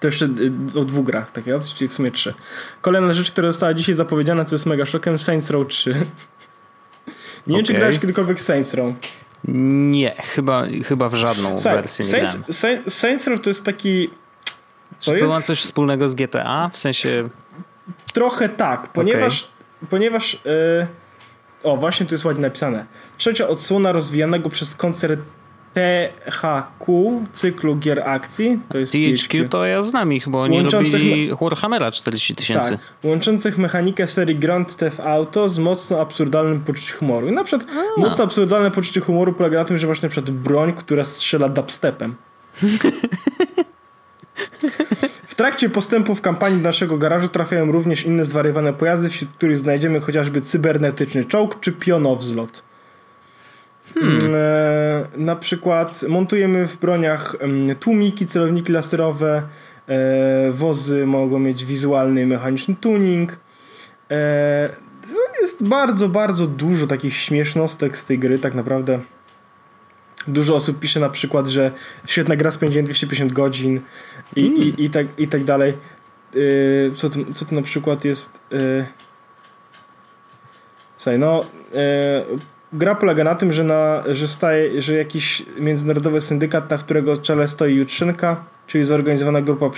To 0.00 0.06
jeszcze 0.06 0.28
o 0.74 0.84
dwóch 0.84 1.06
grach 1.06 1.30
takiego, 1.30 1.60
czyli 1.76 1.88
w 1.88 1.92
sumie 1.92 2.10
trzy. 2.10 2.34
Kolejna 2.80 3.14
rzecz, 3.14 3.30
która 3.30 3.48
została 3.48 3.74
dzisiaj 3.74 3.94
zapowiedziana, 3.94 4.44
co 4.44 4.54
jest 4.54 4.66
mega 4.66 4.86
szokiem, 4.86 5.18
Saints 5.18 5.50
Row 5.50 5.66
3. 5.66 5.90
Nie 5.94 7.54
okay. 7.54 7.56
wiem, 7.56 7.64
czy 7.64 7.74
grałeś 7.74 7.98
kiedykolwiek 7.98 8.40
Saints 8.40 8.74
Row. 8.74 8.94
Nie, 9.48 10.10
chyba, 10.10 10.64
chyba 10.84 11.08
w 11.08 11.14
żadną 11.14 11.58
Słuchaj, 11.58 11.76
wersję 11.76 12.04
nie 12.04 12.28
Saints, 12.52 12.94
Saints 12.94 13.26
Row 13.26 13.40
to 13.40 13.50
jest 13.50 13.64
taki... 13.64 14.10
To, 15.04 15.12
Czy 15.12 15.18
to 15.18 15.28
ma 15.28 15.40
coś 15.40 15.60
wspólnego 15.60 16.08
z 16.08 16.14
GTA? 16.14 16.70
W 16.72 16.78
sensie... 16.78 17.28
Trochę 18.12 18.48
tak, 18.48 18.88
ponieważ... 18.92 19.42
Okay. 19.42 19.88
ponieważ 19.90 20.34
yy... 20.44 20.86
O, 21.62 21.76
właśnie 21.76 22.06
tu 22.06 22.14
jest 22.14 22.24
ładnie 22.24 22.42
napisane. 22.42 22.86
Trzecia 23.18 23.48
odsłona 23.48 23.92
rozwijanego 23.92 24.50
przez 24.50 24.74
koncert 24.74 25.20
THQ 25.74 27.20
cyklu 27.32 27.76
gier 27.76 28.08
akcji. 28.08 28.60
To 28.68 28.78
jest 28.78 28.92
THQ, 28.92 29.48
to 29.48 29.66
ja 29.66 29.82
znam 29.82 30.12
ich, 30.12 30.28
bo 30.28 30.42
oni 30.42 30.62
robili 30.62 31.30
Warhammera 31.40 31.90
40 31.90 32.34
tysięcy. 32.34 32.70
Tak, 32.70 32.80
łączących 33.04 33.58
mechanikę 33.58 34.06
serii 34.06 34.36
Grand 34.36 34.76
Theft 34.76 35.00
Auto 35.00 35.48
z 35.48 35.58
mocno 35.58 36.00
absurdalnym 36.00 36.60
poczuciem 36.60 36.98
humoru. 36.98 37.28
I 37.28 37.32
na 37.32 37.44
przykład 37.44 37.70
A. 37.70 38.00
mocno 38.00 38.24
absurdalne 38.24 38.70
poczucie 38.70 39.00
humoru 39.00 39.32
polega 39.32 39.58
na 39.58 39.64
tym, 39.64 39.78
że 39.78 39.86
na 39.86 39.94
przykład 39.94 40.30
broń, 40.30 40.72
która 40.72 41.04
strzela 41.04 41.48
dubstepem. 41.48 42.14
W 45.26 45.34
trakcie 45.34 45.70
postępów 45.70 46.20
kampanii 46.20 46.58
do 46.58 46.68
naszego 46.68 46.98
garażu 46.98 47.28
trafiają 47.28 47.72
również 47.72 48.06
inne 48.06 48.24
zwariowane 48.24 48.72
pojazdy, 48.72 49.10
wśród 49.10 49.30
których 49.30 49.58
znajdziemy 49.58 50.00
chociażby 50.00 50.40
cybernetyczny 50.40 51.24
czołg 51.24 51.60
czy 51.60 51.72
pionowzlot. 51.72 52.62
Hmm. 53.94 54.34
E, 54.34 55.06
na 55.16 55.36
przykład 55.36 56.04
montujemy 56.08 56.68
w 56.68 56.76
broniach 56.76 57.36
tłumiki, 57.80 58.26
celowniki 58.26 58.72
laserowe, 58.72 59.42
e, 59.88 60.50
wozy 60.52 61.06
mogą 61.06 61.38
mieć 61.38 61.64
wizualny 61.64 62.22
i 62.22 62.26
mechaniczny 62.26 62.74
tuning. 62.74 63.38
E, 64.10 64.68
jest 65.40 65.64
bardzo, 65.64 66.08
bardzo 66.08 66.46
dużo 66.46 66.86
takich 66.86 67.14
śmiesznostek 67.14 67.96
z 67.96 68.04
tej 68.04 68.18
gry, 68.18 68.38
tak 68.38 68.54
naprawdę. 68.54 69.00
Dużo 70.28 70.54
osób 70.54 70.78
pisze 70.78 71.00
na 71.00 71.10
przykład, 71.10 71.48
że 71.48 71.72
świetna 72.06 72.36
gra 72.36 72.50
spędziłem 72.50 72.84
250 72.84 73.32
godzin 73.32 73.80
i, 74.36 74.40
i, 74.40 74.48
hmm. 74.48 74.76
i, 74.78 74.90
tak, 74.90 75.06
i 75.18 75.28
tak 75.28 75.44
dalej. 75.44 75.74
Co 76.96 77.08
to, 77.08 77.18
co 77.34 77.54
na 77.54 77.62
przykład 77.62 78.04
jest? 78.04 78.40
Słuchaj, 80.96 81.18
no 81.18 81.44
gra 82.74 82.94
polega 82.94 83.24
na 83.24 83.34
tym, 83.34 83.52
że, 83.52 83.64
na, 83.64 84.02
że, 84.08 84.28
staje, 84.28 84.82
że 84.82 84.94
jakiś 84.94 85.42
międzynarodowy 85.58 86.20
syndykat, 86.20 86.70
na 86.70 86.78
którego 86.78 87.16
czele 87.16 87.48
stoi 87.48 87.74
Jutrzynka, 87.74 88.44
czyli 88.66 88.84
zorganizowana 88.84 89.40
grupa 89.40 89.70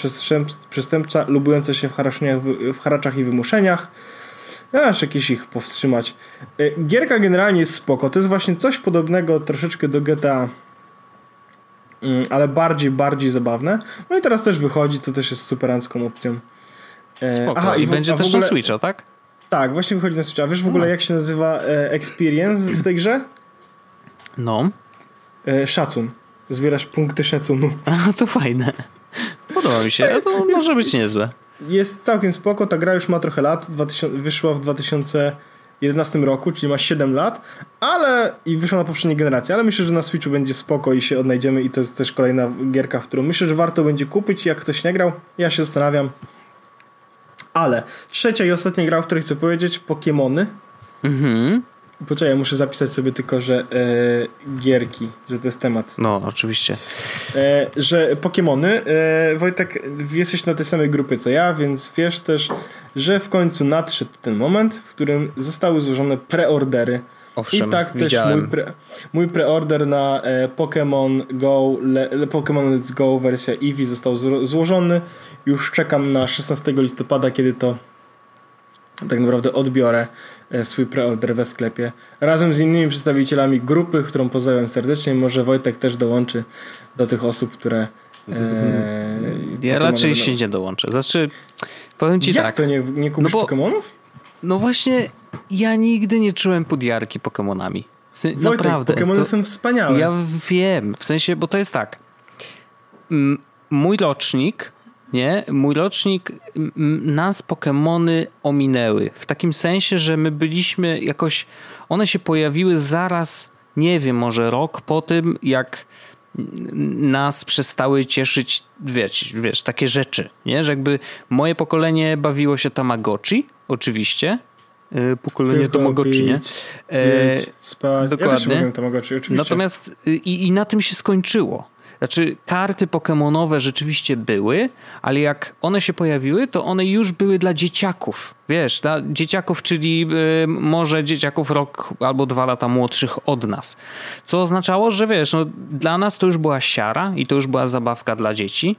przestępcza 0.70 1.24
lubująca 1.28 1.74
się 1.74 1.88
w, 1.88 1.92
w 2.72 2.78
haraczach 2.78 3.18
i 3.18 3.24
wymuszeniach. 3.24 3.88
Aż 4.72 5.02
jakieś 5.02 5.30
ich 5.30 5.46
powstrzymać. 5.46 6.14
E, 6.58 6.84
gierka 6.84 7.18
generalnie 7.18 7.60
jest 7.60 7.74
spoko. 7.74 8.10
To 8.10 8.18
jest 8.18 8.28
właśnie 8.28 8.56
coś 8.56 8.78
podobnego 8.78 9.40
troszeczkę 9.40 9.88
do 9.88 10.00
GTA, 10.00 10.48
mm, 12.02 12.24
ale 12.30 12.48
bardziej, 12.48 12.90
bardziej 12.90 13.30
zabawne. 13.30 13.78
No 14.10 14.18
i 14.18 14.20
teraz 14.20 14.42
też 14.42 14.58
wychodzi, 14.58 15.00
co 15.00 15.12
też 15.12 15.30
jest 15.30 15.42
superancką 15.42 16.06
opcją. 16.06 16.40
E, 17.20 17.30
spoko. 17.30 17.54
Aha, 17.60 17.76
i, 17.76 17.82
i 17.82 17.86
w, 17.86 17.90
będzie 17.90 18.16
też 18.16 18.26
ogóle... 18.26 18.40
na 18.40 18.46
Switcha, 18.46 18.78
tak? 18.78 19.15
Tak, 19.50 19.72
właśnie 19.72 19.96
wychodzi 19.96 20.16
na 20.16 20.22
Switcha. 20.22 20.42
A 20.42 20.46
wiesz 20.46 20.62
w 20.62 20.68
ogóle, 20.68 20.84
no. 20.84 20.90
jak 20.90 21.00
się 21.00 21.14
nazywa 21.14 21.58
e, 21.58 21.90
experience 21.90 22.70
w 22.70 22.82
tej 22.82 22.94
grze? 22.94 23.20
No. 24.38 24.70
E, 25.46 25.66
szacun. 25.66 26.10
Zbierasz 26.50 26.86
punkty 26.86 27.24
szacunu. 27.24 27.70
A, 28.08 28.12
to 28.12 28.26
fajne. 28.26 28.72
Podoba 29.54 29.84
mi 29.84 29.90
się. 29.90 30.04
To 30.24 30.30
jest, 30.30 30.52
może 30.52 30.74
być 30.74 30.92
niezłe. 30.92 31.28
Jest 31.68 32.02
całkiem 32.02 32.32
spoko. 32.32 32.66
Ta 32.66 32.78
gra 32.78 32.94
już 32.94 33.08
ma 33.08 33.18
trochę 33.18 33.42
lat. 33.42 33.70
2000, 33.70 34.18
wyszła 34.18 34.54
w 34.54 34.60
2011 34.60 36.18
roku, 36.18 36.52
czyli 36.52 36.68
ma 36.68 36.78
7 36.78 37.14
lat, 37.14 37.40
ale 37.80 38.34
i 38.46 38.56
wyszła 38.56 38.78
na 38.78 38.84
poprzedniej 38.84 39.16
generacji, 39.16 39.54
ale 39.54 39.64
myślę, 39.64 39.84
że 39.84 39.92
na 39.92 40.02
Switchu 40.02 40.30
będzie 40.30 40.54
spoko 40.54 40.92
i 40.92 41.00
się 41.00 41.18
odnajdziemy 41.18 41.62
i 41.62 41.70
to 41.70 41.80
jest 41.80 41.96
też 41.96 42.12
kolejna 42.12 42.52
gierka, 42.70 43.00
w 43.00 43.06
którą 43.06 43.22
myślę, 43.22 43.48
że 43.48 43.54
warto 43.54 43.84
będzie 43.84 44.06
kupić, 44.06 44.46
jak 44.46 44.60
ktoś 44.60 44.84
nie 44.84 44.92
grał. 44.92 45.12
Ja 45.38 45.50
się 45.50 45.64
zastanawiam. 45.64 46.10
Ale 47.56 47.82
trzecia 48.10 48.44
i 48.44 48.50
ostatnia 48.50 48.84
gra, 48.86 48.98
o 48.98 49.02
której 49.02 49.22
chcę 49.22 49.36
powiedzieć, 49.36 49.80
Pokémony. 49.88 50.46
Mhm. 51.04 51.62
Poczekaj, 52.08 52.34
muszę 52.34 52.56
zapisać 52.56 52.90
sobie 52.90 53.12
tylko, 53.12 53.40
że 53.40 53.58
e, 53.58 53.64
gierki, 54.56 55.08
że 55.30 55.38
to 55.38 55.48
jest 55.48 55.60
temat. 55.60 55.94
No, 55.98 56.22
oczywiście. 56.24 56.76
E, 57.34 57.66
że 57.76 58.16
Pokémony, 58.16 58.66
e, 58.66 59.36
Wojtek, 59.36 59.88
jesteś 60.12 60.46
na 60.46 60.54
tej 60.54 60.66
samej 60.66 60.90
grupie 60.90 61.16
co 61.16 61.30
ja, 61.30 61.54
więc 61.54 61.92
wiesz 61.96 62.20
też, 62.20 62.48
że 62.96 63.20
w 63.20 63.28
końcu 63.28 63.64
nadszedł 63.64 64.10
ten 64.22 64.36
moment, 64.36 64.82
w 64.86 64.94
którym 64.94 65.32
zostały 65.36 65.80
złożone 65.80 66.16
preordery. 66.16 67.00
Owszem, 67.36 67.68
I 67.68 67.72
tak 67.72 67.92
widziałem. 67.94 68.32
też 68.32 68.40
mój, 68.40 68.50
pre, 68.50 68.72
mój 69.12 69.28
preorder 69.28 69.86
na 69.86 70.22
e, 70.22 70.48
Pokémon 70.48 71.22
Go, 71.32 71.76
le, 71.82 72.10
Pokémon 72.10 72.78
Let's 72.78 72.94
Go 72.94 73.18
wersja 73.18 73.54
Eevee 73.54 73.84
został 73.84 74.16
złożony. 74.46 75.00
Już 75.46 75.70
czekam 75.70 76.12
na 76.12 76.26
16 76.26 76.72
listopada, 76.76 77.30
kiedy 77.30 77.52
to 77.52 77.76
tak 79.08 79.20
naprawdę 79.20 79.52
odbiorę 79.52 80.06
e, 80.50 80.64
swój 80.64 80.86
preorder 80.86 81.34
we 81.34 81.44
sklepie. 81.44 81.92
Razem 82.20 82.54
z 82.54 82.60
innymi 82.60 82.88
przedstawicielami 82.88 83.60
grupy, 83.60 84.02
którą 84.02 84.28
pozdrawiam 84.28 84.68
serdecznie. 84.68 85.14
Może 85.14 85.44
Wojtek 85.44 85.76
też 85.76 85.96
dołączy 85.96 86.44
do 86.96 87.06
tych 87.06 87.24
osób, 87.24 87.52
które. 87.52 87.88
E, 88.28 89.18
ja 89.62 89.78
raczej 89.78 90.14
się 90.14 90.34
nie 90.34 90.48
dołączę. 90.48 90.88
Znaczy, 90.90 91.30
powiem 91.98 92.20
ci 92.20 92.32
Jak 92.32 92.46
tak. 92.46 92.56
to 92.56 92.64
nie, 92.64 92.78
nie 92.78 93.10
kupisz 93.10 93.32
no 93.32 93.38
bo, 93.40 93.46
Pokémonów? 93.46 93.82
No 94.42 94.58
właśnie, 94.58 95.10
ja 95.50 95.76
nigdy 95.76 96.20
nie 96.20 96.32
czułem 96.32 96.64
podjarki 96.64 97.20
Pokémonami. 97.20 97.82
W 98.12 98.18
sensie, 98.18 98.40
Wojtek, 98.40 98.64
naprawdę. 98.64 98.94
Pokémony 98.94 99.24
są 99.24 99.44
wspaniałe. 99.44 99.98
Ja 99.98 100.12
wiem, 100.50 100.94
w 100.98 101.04
sensie, 101.04 101.36
bo 101.36 101.48
to 101.48 101.58
jest 101.58 101.72
tak. 101.72 101.98
Mój 103.70 103.96
rocznik 103.96 104.72
nie? 105.12 105.44
Mój 105.48 105.74
rocznik, 105.74 106.32
nas 107.00 107.42
Pokémony 107.42 108.26
ominęły. 108.42 109.10
W 109.14 109.26
takim 109.26 109.52
sensie, 109.52 109.98
że 109.98 110.16
my 110.16 110.30
byliśmy 110.30 111.00
jakoś, 111.00 111.46
one 111.88 112.06
się 112.06 112.18
pojawiły 112.18 112.78
zaraz, 112.78 113.52
nie 113.76 114.00
wiem, 114.00 114.16
może 114.16 114.50
rok 114.50 114.80
po 114.80 115.02
tym, 115.02 115.38
jak 115.42 115.84
nas 116.94 117.44
przestały 117.44 118.04
cieszyć, 118.04 118.62
wiesz, 118.80 119.34
wiesz, 119.34 119.62
takie 119.62 119.86
rzeczy, 119.86 120.28
nie? 120.46 120.64
Że 120.64 120.72
jakby 120.72 120.98
moje 121.30 121.54
pokolenie 121.54 122.16
bawiło 122.16 122.56
się 122.56 122.70
Tamagotchi, 122.70 123.46
oczywiście, 123.68 124.38
y, 124.92 125.16
pokolenie 125.16 125.60
Tylko 125.60 125.78
Tamagotchi, 125.78 126.24
nie? 126.24 126.40
E, 126.92 127.38
spać. 127.60 128.10
Dokładnie. 128.10 128.54
Ja 128.54 128.62
też 128.62 128.74
Tamagotchi, 128.74 129.14
oczywiście. 129.14 129.44
Natomiast 129.44 129.96
y, 130.06 130.16
i, 130.16 130.46
i 130.46 130.52
na 130.52 130.64
tym 130.64 130.82
się 130.82 130.94
skończyło. 130.94 131.76
Znaczy, 131.98 132.36
karty 132.46 132.86
Pokémonowe 132.86 133.60
rzeczywiście 133.60 134.16
były, 134.16 134.68
ale 135.02 135.20
jak 135.20 135.54
one 135.62 135.80
się 135.80 135.92
pojawiły, 135.92 136.48
to 136.48 136.64
one 136.64 136.86
już 136.86 137.12
były 137.12 137.38
dla 137.38 137.54
dzieciaków. 137.54 138.34
Wiesz, 138.48 138.80
dla 138.80 139.02
dzieciaków, 139.12 139.62
czyli 139.62 140.06
y, 140.42 140.46
może 140.46 141.04
dzieciaków 141.04 141.50
rok 141.50 141.94
albo 142.00 142.26
dwa 142.26 142.46
lata 142.46 142.68
młodszych 142.68 143.28
od 143.28 143.44
nas. 143.44 143.76
Co 144.26 144.42
oznaczało, 144.42 144.90
że 144.90 145.06
wiesz, 145.06 145.32
no, 145.32 145.44
dla 145.70 145.98
nas 145.98 146.18
to 146.18 146.26
już 146.26 146.38
była 146.38 146.60
siara 146.60 147.12
i 147.16 147.26
to 147.26 147.34
już 147.34 147.46
była 147.46 147.66
zabawka 147.66 148.16
dla 148.16 148.34
dzieci. 148.34 148.76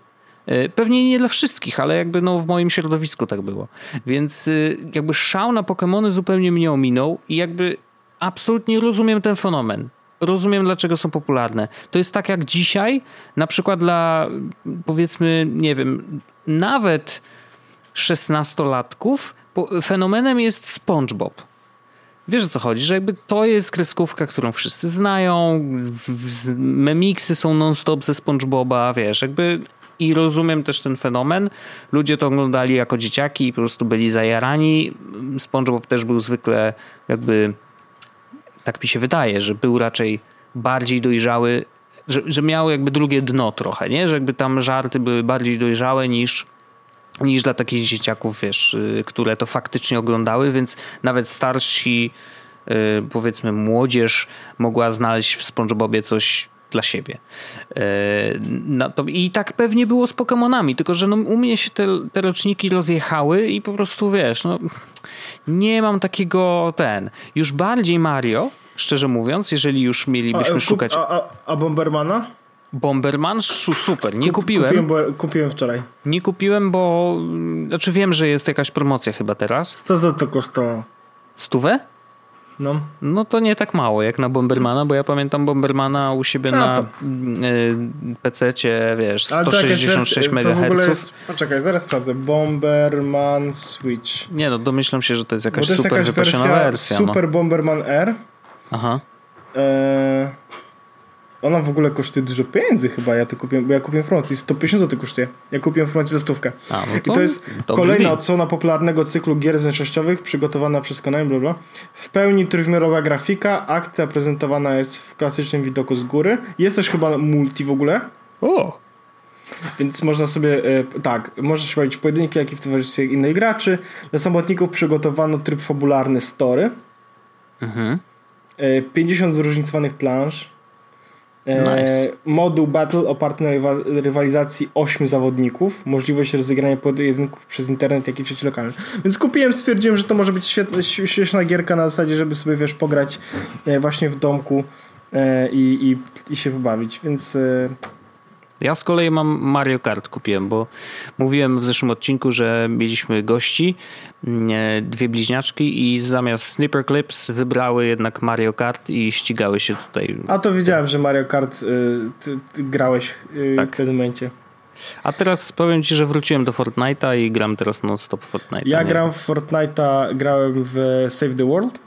Y, 0.51 0.69
pewnie 0.69 1.09
nie 1.09 1.19
dla 1.19 1.27
wszystkich, 1.27 1.79
ale 1.79 1.97
jakby 1.97 2.21
no 2.21 2.39
w 2.39 2.47
moim 2.47 2.69
środowisku 2.69 3.27
tak 3.27 3.41
było. 3.41 3.67
Więc 4.05 4.47
y, 4.47 4.77
jakby 4.95 5.13
szał 5.13 5.51
na 5.51 5.63
Pokémony 5.63 6.11
zupełnie 6.11 6.51
mnie 6.51 6.71
ominął 6.71 7.19
i 7.29 7.35
jakby 7.35 7.77
absolutnie 8.19 8.79
rozumiem 8.79 9.21
ten 9.21 9.35
fenomen 9.35 9.89
rozumiem, 10.21 10.63
dlaczego 10.63 10.97
są 10.97 11.11
popularne. 11.11 11.67
To 11.91 11.97
jest 11.97 12.13
tak 12.13 12.29
jak 12.29 12.45
dzisiaj, 12.45 13.01
na 13.35 13.47
przykład 13.47 13.79
dla 13.79 14.27
powiedzmy, 14.85 15.47
nie 15.51 15.75
wiem, 15.75 16.21
nawet 16.47 17.21
szesnastolatków 17.93 19.35
fenomenem 19.83 20.39
jest 20.39 20.69
SpongeBob. 20.69 21.43
Wiesz 22.27 22.45
o 22.45 22.49
co 22.49 22.59
chodzi, 22.59 22.81
że 22.81 22.93
jakby 22.93 23.15
to 23.27 23.45
jest 23.45 23.71
kreskówka, 23.71 24.27
którą 24.27 24.51
wszyscy 24.51 24.89
znają, 24.89 25.63
memiksy 26.57 27.35
są 27.35 27.53
non-stop 27.53 28.03
ze 28.03 28.13
SpongeBoba, 28.13 28.93
wiesz, 28.93 29.21
jakby 29.21 29.59
i 29.99 30.13
rozumiem 30.13 30.63
też 30.63 30.81
ten 30.81 30.97
fenomen. 30.97 31.49
Ludzie 31.91 32.17
to 32.17 32.27
oglądali 32.27 32.75
jako 32.75 32.97
dzieciaki 32.97 33.47
i 33.47 33.53
po 33.53 33.61
prostu 33.61 33.85
byli 33.85 34.09
zajarani. 34.09 34.93
SpongeBob 35.39 35.87
też 35.87 36.05
był 36.05 36.19
zwykle 36.19 36.73
jakby 37.07 37.53
tak 38.63 38.83
mi 38.83 38.87
się 38.87 38.99
wydaje, 38.99 39.41
że 39.41 39.55
był 39.55 39.77
raczej 39.77 40.19
bardziej 40.55 41.01
dojrzały, 41.01 41.65
że, 42.07 42.21
że 42.25 42.41
miał 42.41 42.69
jakby 42.69 42.91
drugie 42.91 43.21
dno 43.21 43.51
trochę, 43.51 43.89
nie? 43.89 44.07
Że 44.07 44.13
jakby 44.15 44.33
tam 44.33 44.61
żarty 44.61 44.99
były 44.99 45.23
bardziej 45.23 45.57
dojrzałe 45.57 46.07
niż 46.07 46.45
niż 47.21 47.43
dla 47.43 47.53
takich 47.53 47.85
dzieciaków, 47.85 48.39
wiesz, 48.41 48.73
y, 48.73 49.03
które 49.05 49.37
to 49.37 49.45
faktycznie 49.45 49.99
oglądały, 49.99 50.51
więc 50.51 50.77
nawet 51.03 51.27
starsi, 51.29 52.11
y, 52.67 52.73
powiedzmy 53.11 53.51
młodzież 53.51 54.27
mogła 54.57 54.91
znaleźć 54.91 55.35
w 55.35 55.43
SpongeBobie 55.43 56.03
coś 56.03 56.49
dla 56.71 56.81
siebie. 56.81 57.17
Y, 57.71 57.79
no 58.67 58.89
to, 58.89 59.03
I 59.03 59.31
tak 59.31 59.53
pewnie 59.53 59.87
było 59.87 60.07
z 60.07 60.13
Pokémonami, 60.13 60.75
tylko 60.75 60.93
że 60.93 61.07
no, 61.07 61.15
u 61.15 61.37
mnie 61.37 61.57
się 61.57 61.69
te, 61.69 61.87
te 62.13 62.21
roczniki 62.21 62.69
rozjechały 62.69 63.47
i 63.47 63.61
po 63.61 63.73
prostu 63.73 64.11
wiesz, 64.11 64.43
no 64.43 64.59
nie 65.47 65.81
mam 65.81 65.99
takiego 65.99 66.73
ten. 66.75 67.09
Już 67.35 67.51
bardziej 67.51 67.99
Mario, 67.99 68.49
szczerze 68.75 69.07
mówiąc, 69.07 69.51
jeżeli 69.51 69.81
już 69.81 70.07
mielibyśmy 70.07 70.55
a, 70.55 70.59
szukać. 70.59 70.93
A, 70.95 71.07
a, 71.07 71.21
a 71.45 71.55
Bombermana? 71.55 72.25
Bomberman 72.73 73.41
super. 73.41 74.15
Nie 74.15 74.27
Kup, 74.27 74.35
kupiłem. 74.35 74.65
Kupiłem, 74.65 74.87
bo, 74.87 75.13
kupiłem 75.17 75.51
wczoraj. 75.51 75.81
Nie 76.05 76.21
kupiłem, 76.21 76.71
bo 76.71 77.15
znaczy 77.67 77.91
wiem, 77.91 78.13
że 78.13 78.27
jest 78.27 78.47
jakaś 78.47 78.71
promocja 78.71 79.13
chyba 79.13 79.35
teraz. 79.35 79.77
100 79.77 79.97
za 79.97 80.13
to 80.13 80.27
kosztowało. 80.27 80.83
Stówę? 81.35 81.79
No. 82.59 82.81
no 83.01 83.25
to 83.25 83.39
nie 83.39 83.55
tak 83.55 83.73
mało 83.73 84.03
jak 84.03 84.19
na 84.19 84.29
Bombermana, 84.29 84.85
bo 84.85 84.95
ja 84.95 85.03
pamiętam 85.03 85.45
Bombermana 85.45 86.13
u 86.13 86.23
siebie 86.23 86.51
A, 86.53 86.55
na 86.55 86.79
y, 86.81 86.85
PC-cie, 88.21 88.95
wiesz, 88.99 89.25
166 89.25 90.29
MHz. 90.31 91.13
poczekaj, 91.27 91.61
zaraz 91.61 91.83
sprawdzę. 91.83 92.15
Bomberman 92.15 93.53
Switch. 93.53 94.31
Nie 94.31 94.49
no, 94.49 94.59
domyślam 94.59 95.01
się, 95.01 95.15
że 95.15 95.25
to 95.25 95.35
jest 95.35 95.45
jakaś 95.45 95.67
to 95.67 95.73
jest 95.73 95.83
super 95.83 95.99
jakaś 95.99 96.11
wersja, 96.11 96.47
wersja 96.47 96.97
Super 96.97 97.23
no. 97.23 97.29
Bomberman 97.29 97.83
R. 97.85 98.13
Aha. 98.71 98.99
E 99.55 100.29
ona 101.41 101.61
w 101.61 101.69
ogóle 101.69 101.91
kosztuje 101.91 102.25
dużo 102.25 102.43
pieniędzy 102.43 102.89
chyba, 102.89 103.15
ja 103.15 103.25
to 103.25 103.35
kupiłem, 103.35 103.65
bo 103.65 103.73
ja 103.73 103.79
kupiłem 103.79 104.03
w 104.03 104.07
promocji, 104.07 104.37
150 104.37 104.81
zł 104.81 104.99
kosztuje. 104.99 105.27
Ja 105.51 105.59
kupiłem 105.59 105.89
w 105.89 105.91
promocji 105.91 106.13
za 106.13 106.19
stówkę. 106.19 106.51
A, 106.69 106.73
no 106.73 106.85
to 107.03 107.11
I 107.11 107.15
to 107.15 107.21
jest 107.21 107.45
kolejna 107.67 108.11
odsłona 108.11 108.45
popularnego 108.45 109.05
cyklu 109.05 109.35
gier 109.35 109.59
zręcznościowych 109.59 110.21
przygotowana 110.21 110.81
przez 110.81 111.01
Konami, 111.01 111.29
bla, 111.29 111.39
bla. 111.39 111.55
W 111.93 112.09
pełni 112.09 112.47
trójwymiarowa 112.47 113.01
grafika, 113.01 113.67
akcja 113.67 114.07
prezentowana 114.07 114.75
jest 114.75 114.97
w 114.97 115.15
klasycznym 115.15 115.63
widoku 115.63 115.95
z 115.95 116.03
góry. 116.03 116.37
Jest 116.59 116.75
też 116.75 116.89
chyba 116.89 117.17
multi 117.17 117.65
w 117.65 117.71
ogóle. 117.71 118.01
O! 118.41 118.79
Więc 119.79 120.03
można 120.03 120.27
sobie, 120.27 120.63
e, 120.65 120.83
tak, 120.83 121.31
możesz 121.37 121.77
robić 121.77 121.97
pojedynki, 121.97 122.39
jak 122.39 122.53
i 122.53 122.55
w 122.55 122.61
towarzystwie 122.61 123.05
innych 123.05 123.33
graczy. 123.33 123.79
Dla 124.11 124.19
samotników 124.19 124.69
przygotowano 124.69 125.37
tryb 125.37 125.61
fabularny 125.61 126.21
story. 126.21 126.69
Mhm. 127.61 127.99
50 128.93 129.33
zróżnicowanych 129.33 129.93
plansz 129.93 130.45
E, 130.45 130.56
nice. 131.47 132.09
Moduł 132.25 132.67
Battle 132.67 132.99
oparty 132.99 133.43
na 133.43 133.49
rywalizacji 134.01 134.69
8 134.73 135.07
zawodników, 135.07 135.85
możliwość 135.85 136.33
rozegrania 136.33 136.77
pojedynków 136.77 137.45
przez 137.45 137.69
internet, 137.69 138.07
jak 138.07 138.19
i 138.19 138.23
w 138.23 138.27
sieci 138.27 138.45
lokalnej. 138.45 138.73
Więc 139.03 139.17
kupiłem, 139.17 139.53
stwierdziłem, 139.53 139.97
że 139.97 140.03
to 140.03 140.15
może 140.15 140.33
być 140.33 140.47
świetna, 140.47 140.81
świetna 140.81 141.43
gierka 141.45 141.75
na 141.75 141.89
zasadzie, 141.89 142.17
żeby 142.17 142.35
sobie 142.35 142.55
wiesz, 142.55 142.73
pograć 142.73 143.19
e, 143.65 143.79
właśnie 143.79 144.09
w 144.09 144.19
domku 144.19 144.63
e, 145.13 145.49
i, 145.49 145.89
i, 145.91 145.97
i 146.33 146.35
się 146.35 146.51
pobawić, 146.51 146.99
więc 147.03 147.37
Ja 148.61 148.75
z 148.75 148.83
kolei 148.83 149.11
mam 149.11 149.27
Mario 149.41 149.79
Kart 149.79 150.07
kupiłem, 150.07 150.49
bo 150.49 150.67
mówiłem 151.17 151.59
w 151.59 151.63
zeszłym 151.63 151.91
odcinku, 151.91 152.31
że 152.31 152.67
mieliśmy 152.69 153.23
gości, 153.23 153.75
mm, 154.23 154.49
e, 154.51 154.81
dwie 154.81 155.09
bliźniaczki 155.09 155.93
i 155.93 155.99
zamiast 155.99 156.43
Snipper 156.43 156.85
Clips 156.85 157.31
wybrały 157.31 157.85
jednak 157.85 158.21
Mario 158.21 158.53
Kart 158.53 158.89
i 158.89 159.11
ścigały 159.11 159.59
się 159.59 159.75
tutaj. 159.75 160.17
A 160.27 160.39
to 160.39 160.53
widziałem, 160.53 160.87
że 160.87 160.99
Mario 160.99 161.25
Kart 161.25 161.63
y, 161.63 161.65
ty, 162.19 162.39
ty 162.53 162.63
grałeś 162.63 163.15
y, 163.35 163.55
tak. 163.57 163.73
w 163.73 163.75
tym 163.77 163.87
momencie. 163.87 164.29
A 165.03 165.13
teraz 165.13 165.51
powiem 165.51 165.83
ci, 165.83 165.95
że 165.95 166.05
wróciłem 166.05 166.45
do 166.45 166.51
Fortnite'a 166.51 167.17
i 167.17 167.31
gram 167.31 167.57
teraz 167.57 167.83
non-stop 167.83 168.25
Fortnite. 168.25 168.69
Ja 168.69 168.83
nie? 168.83 168.89
gram 168.89 169.11
w 169.11 169.27
Fortnite'a, 169.27 170.15
grałem 170.15 170.53
w 170.63 171.05
Save 171.09 171.35
the 171.35 171.45
World 171.45 171.79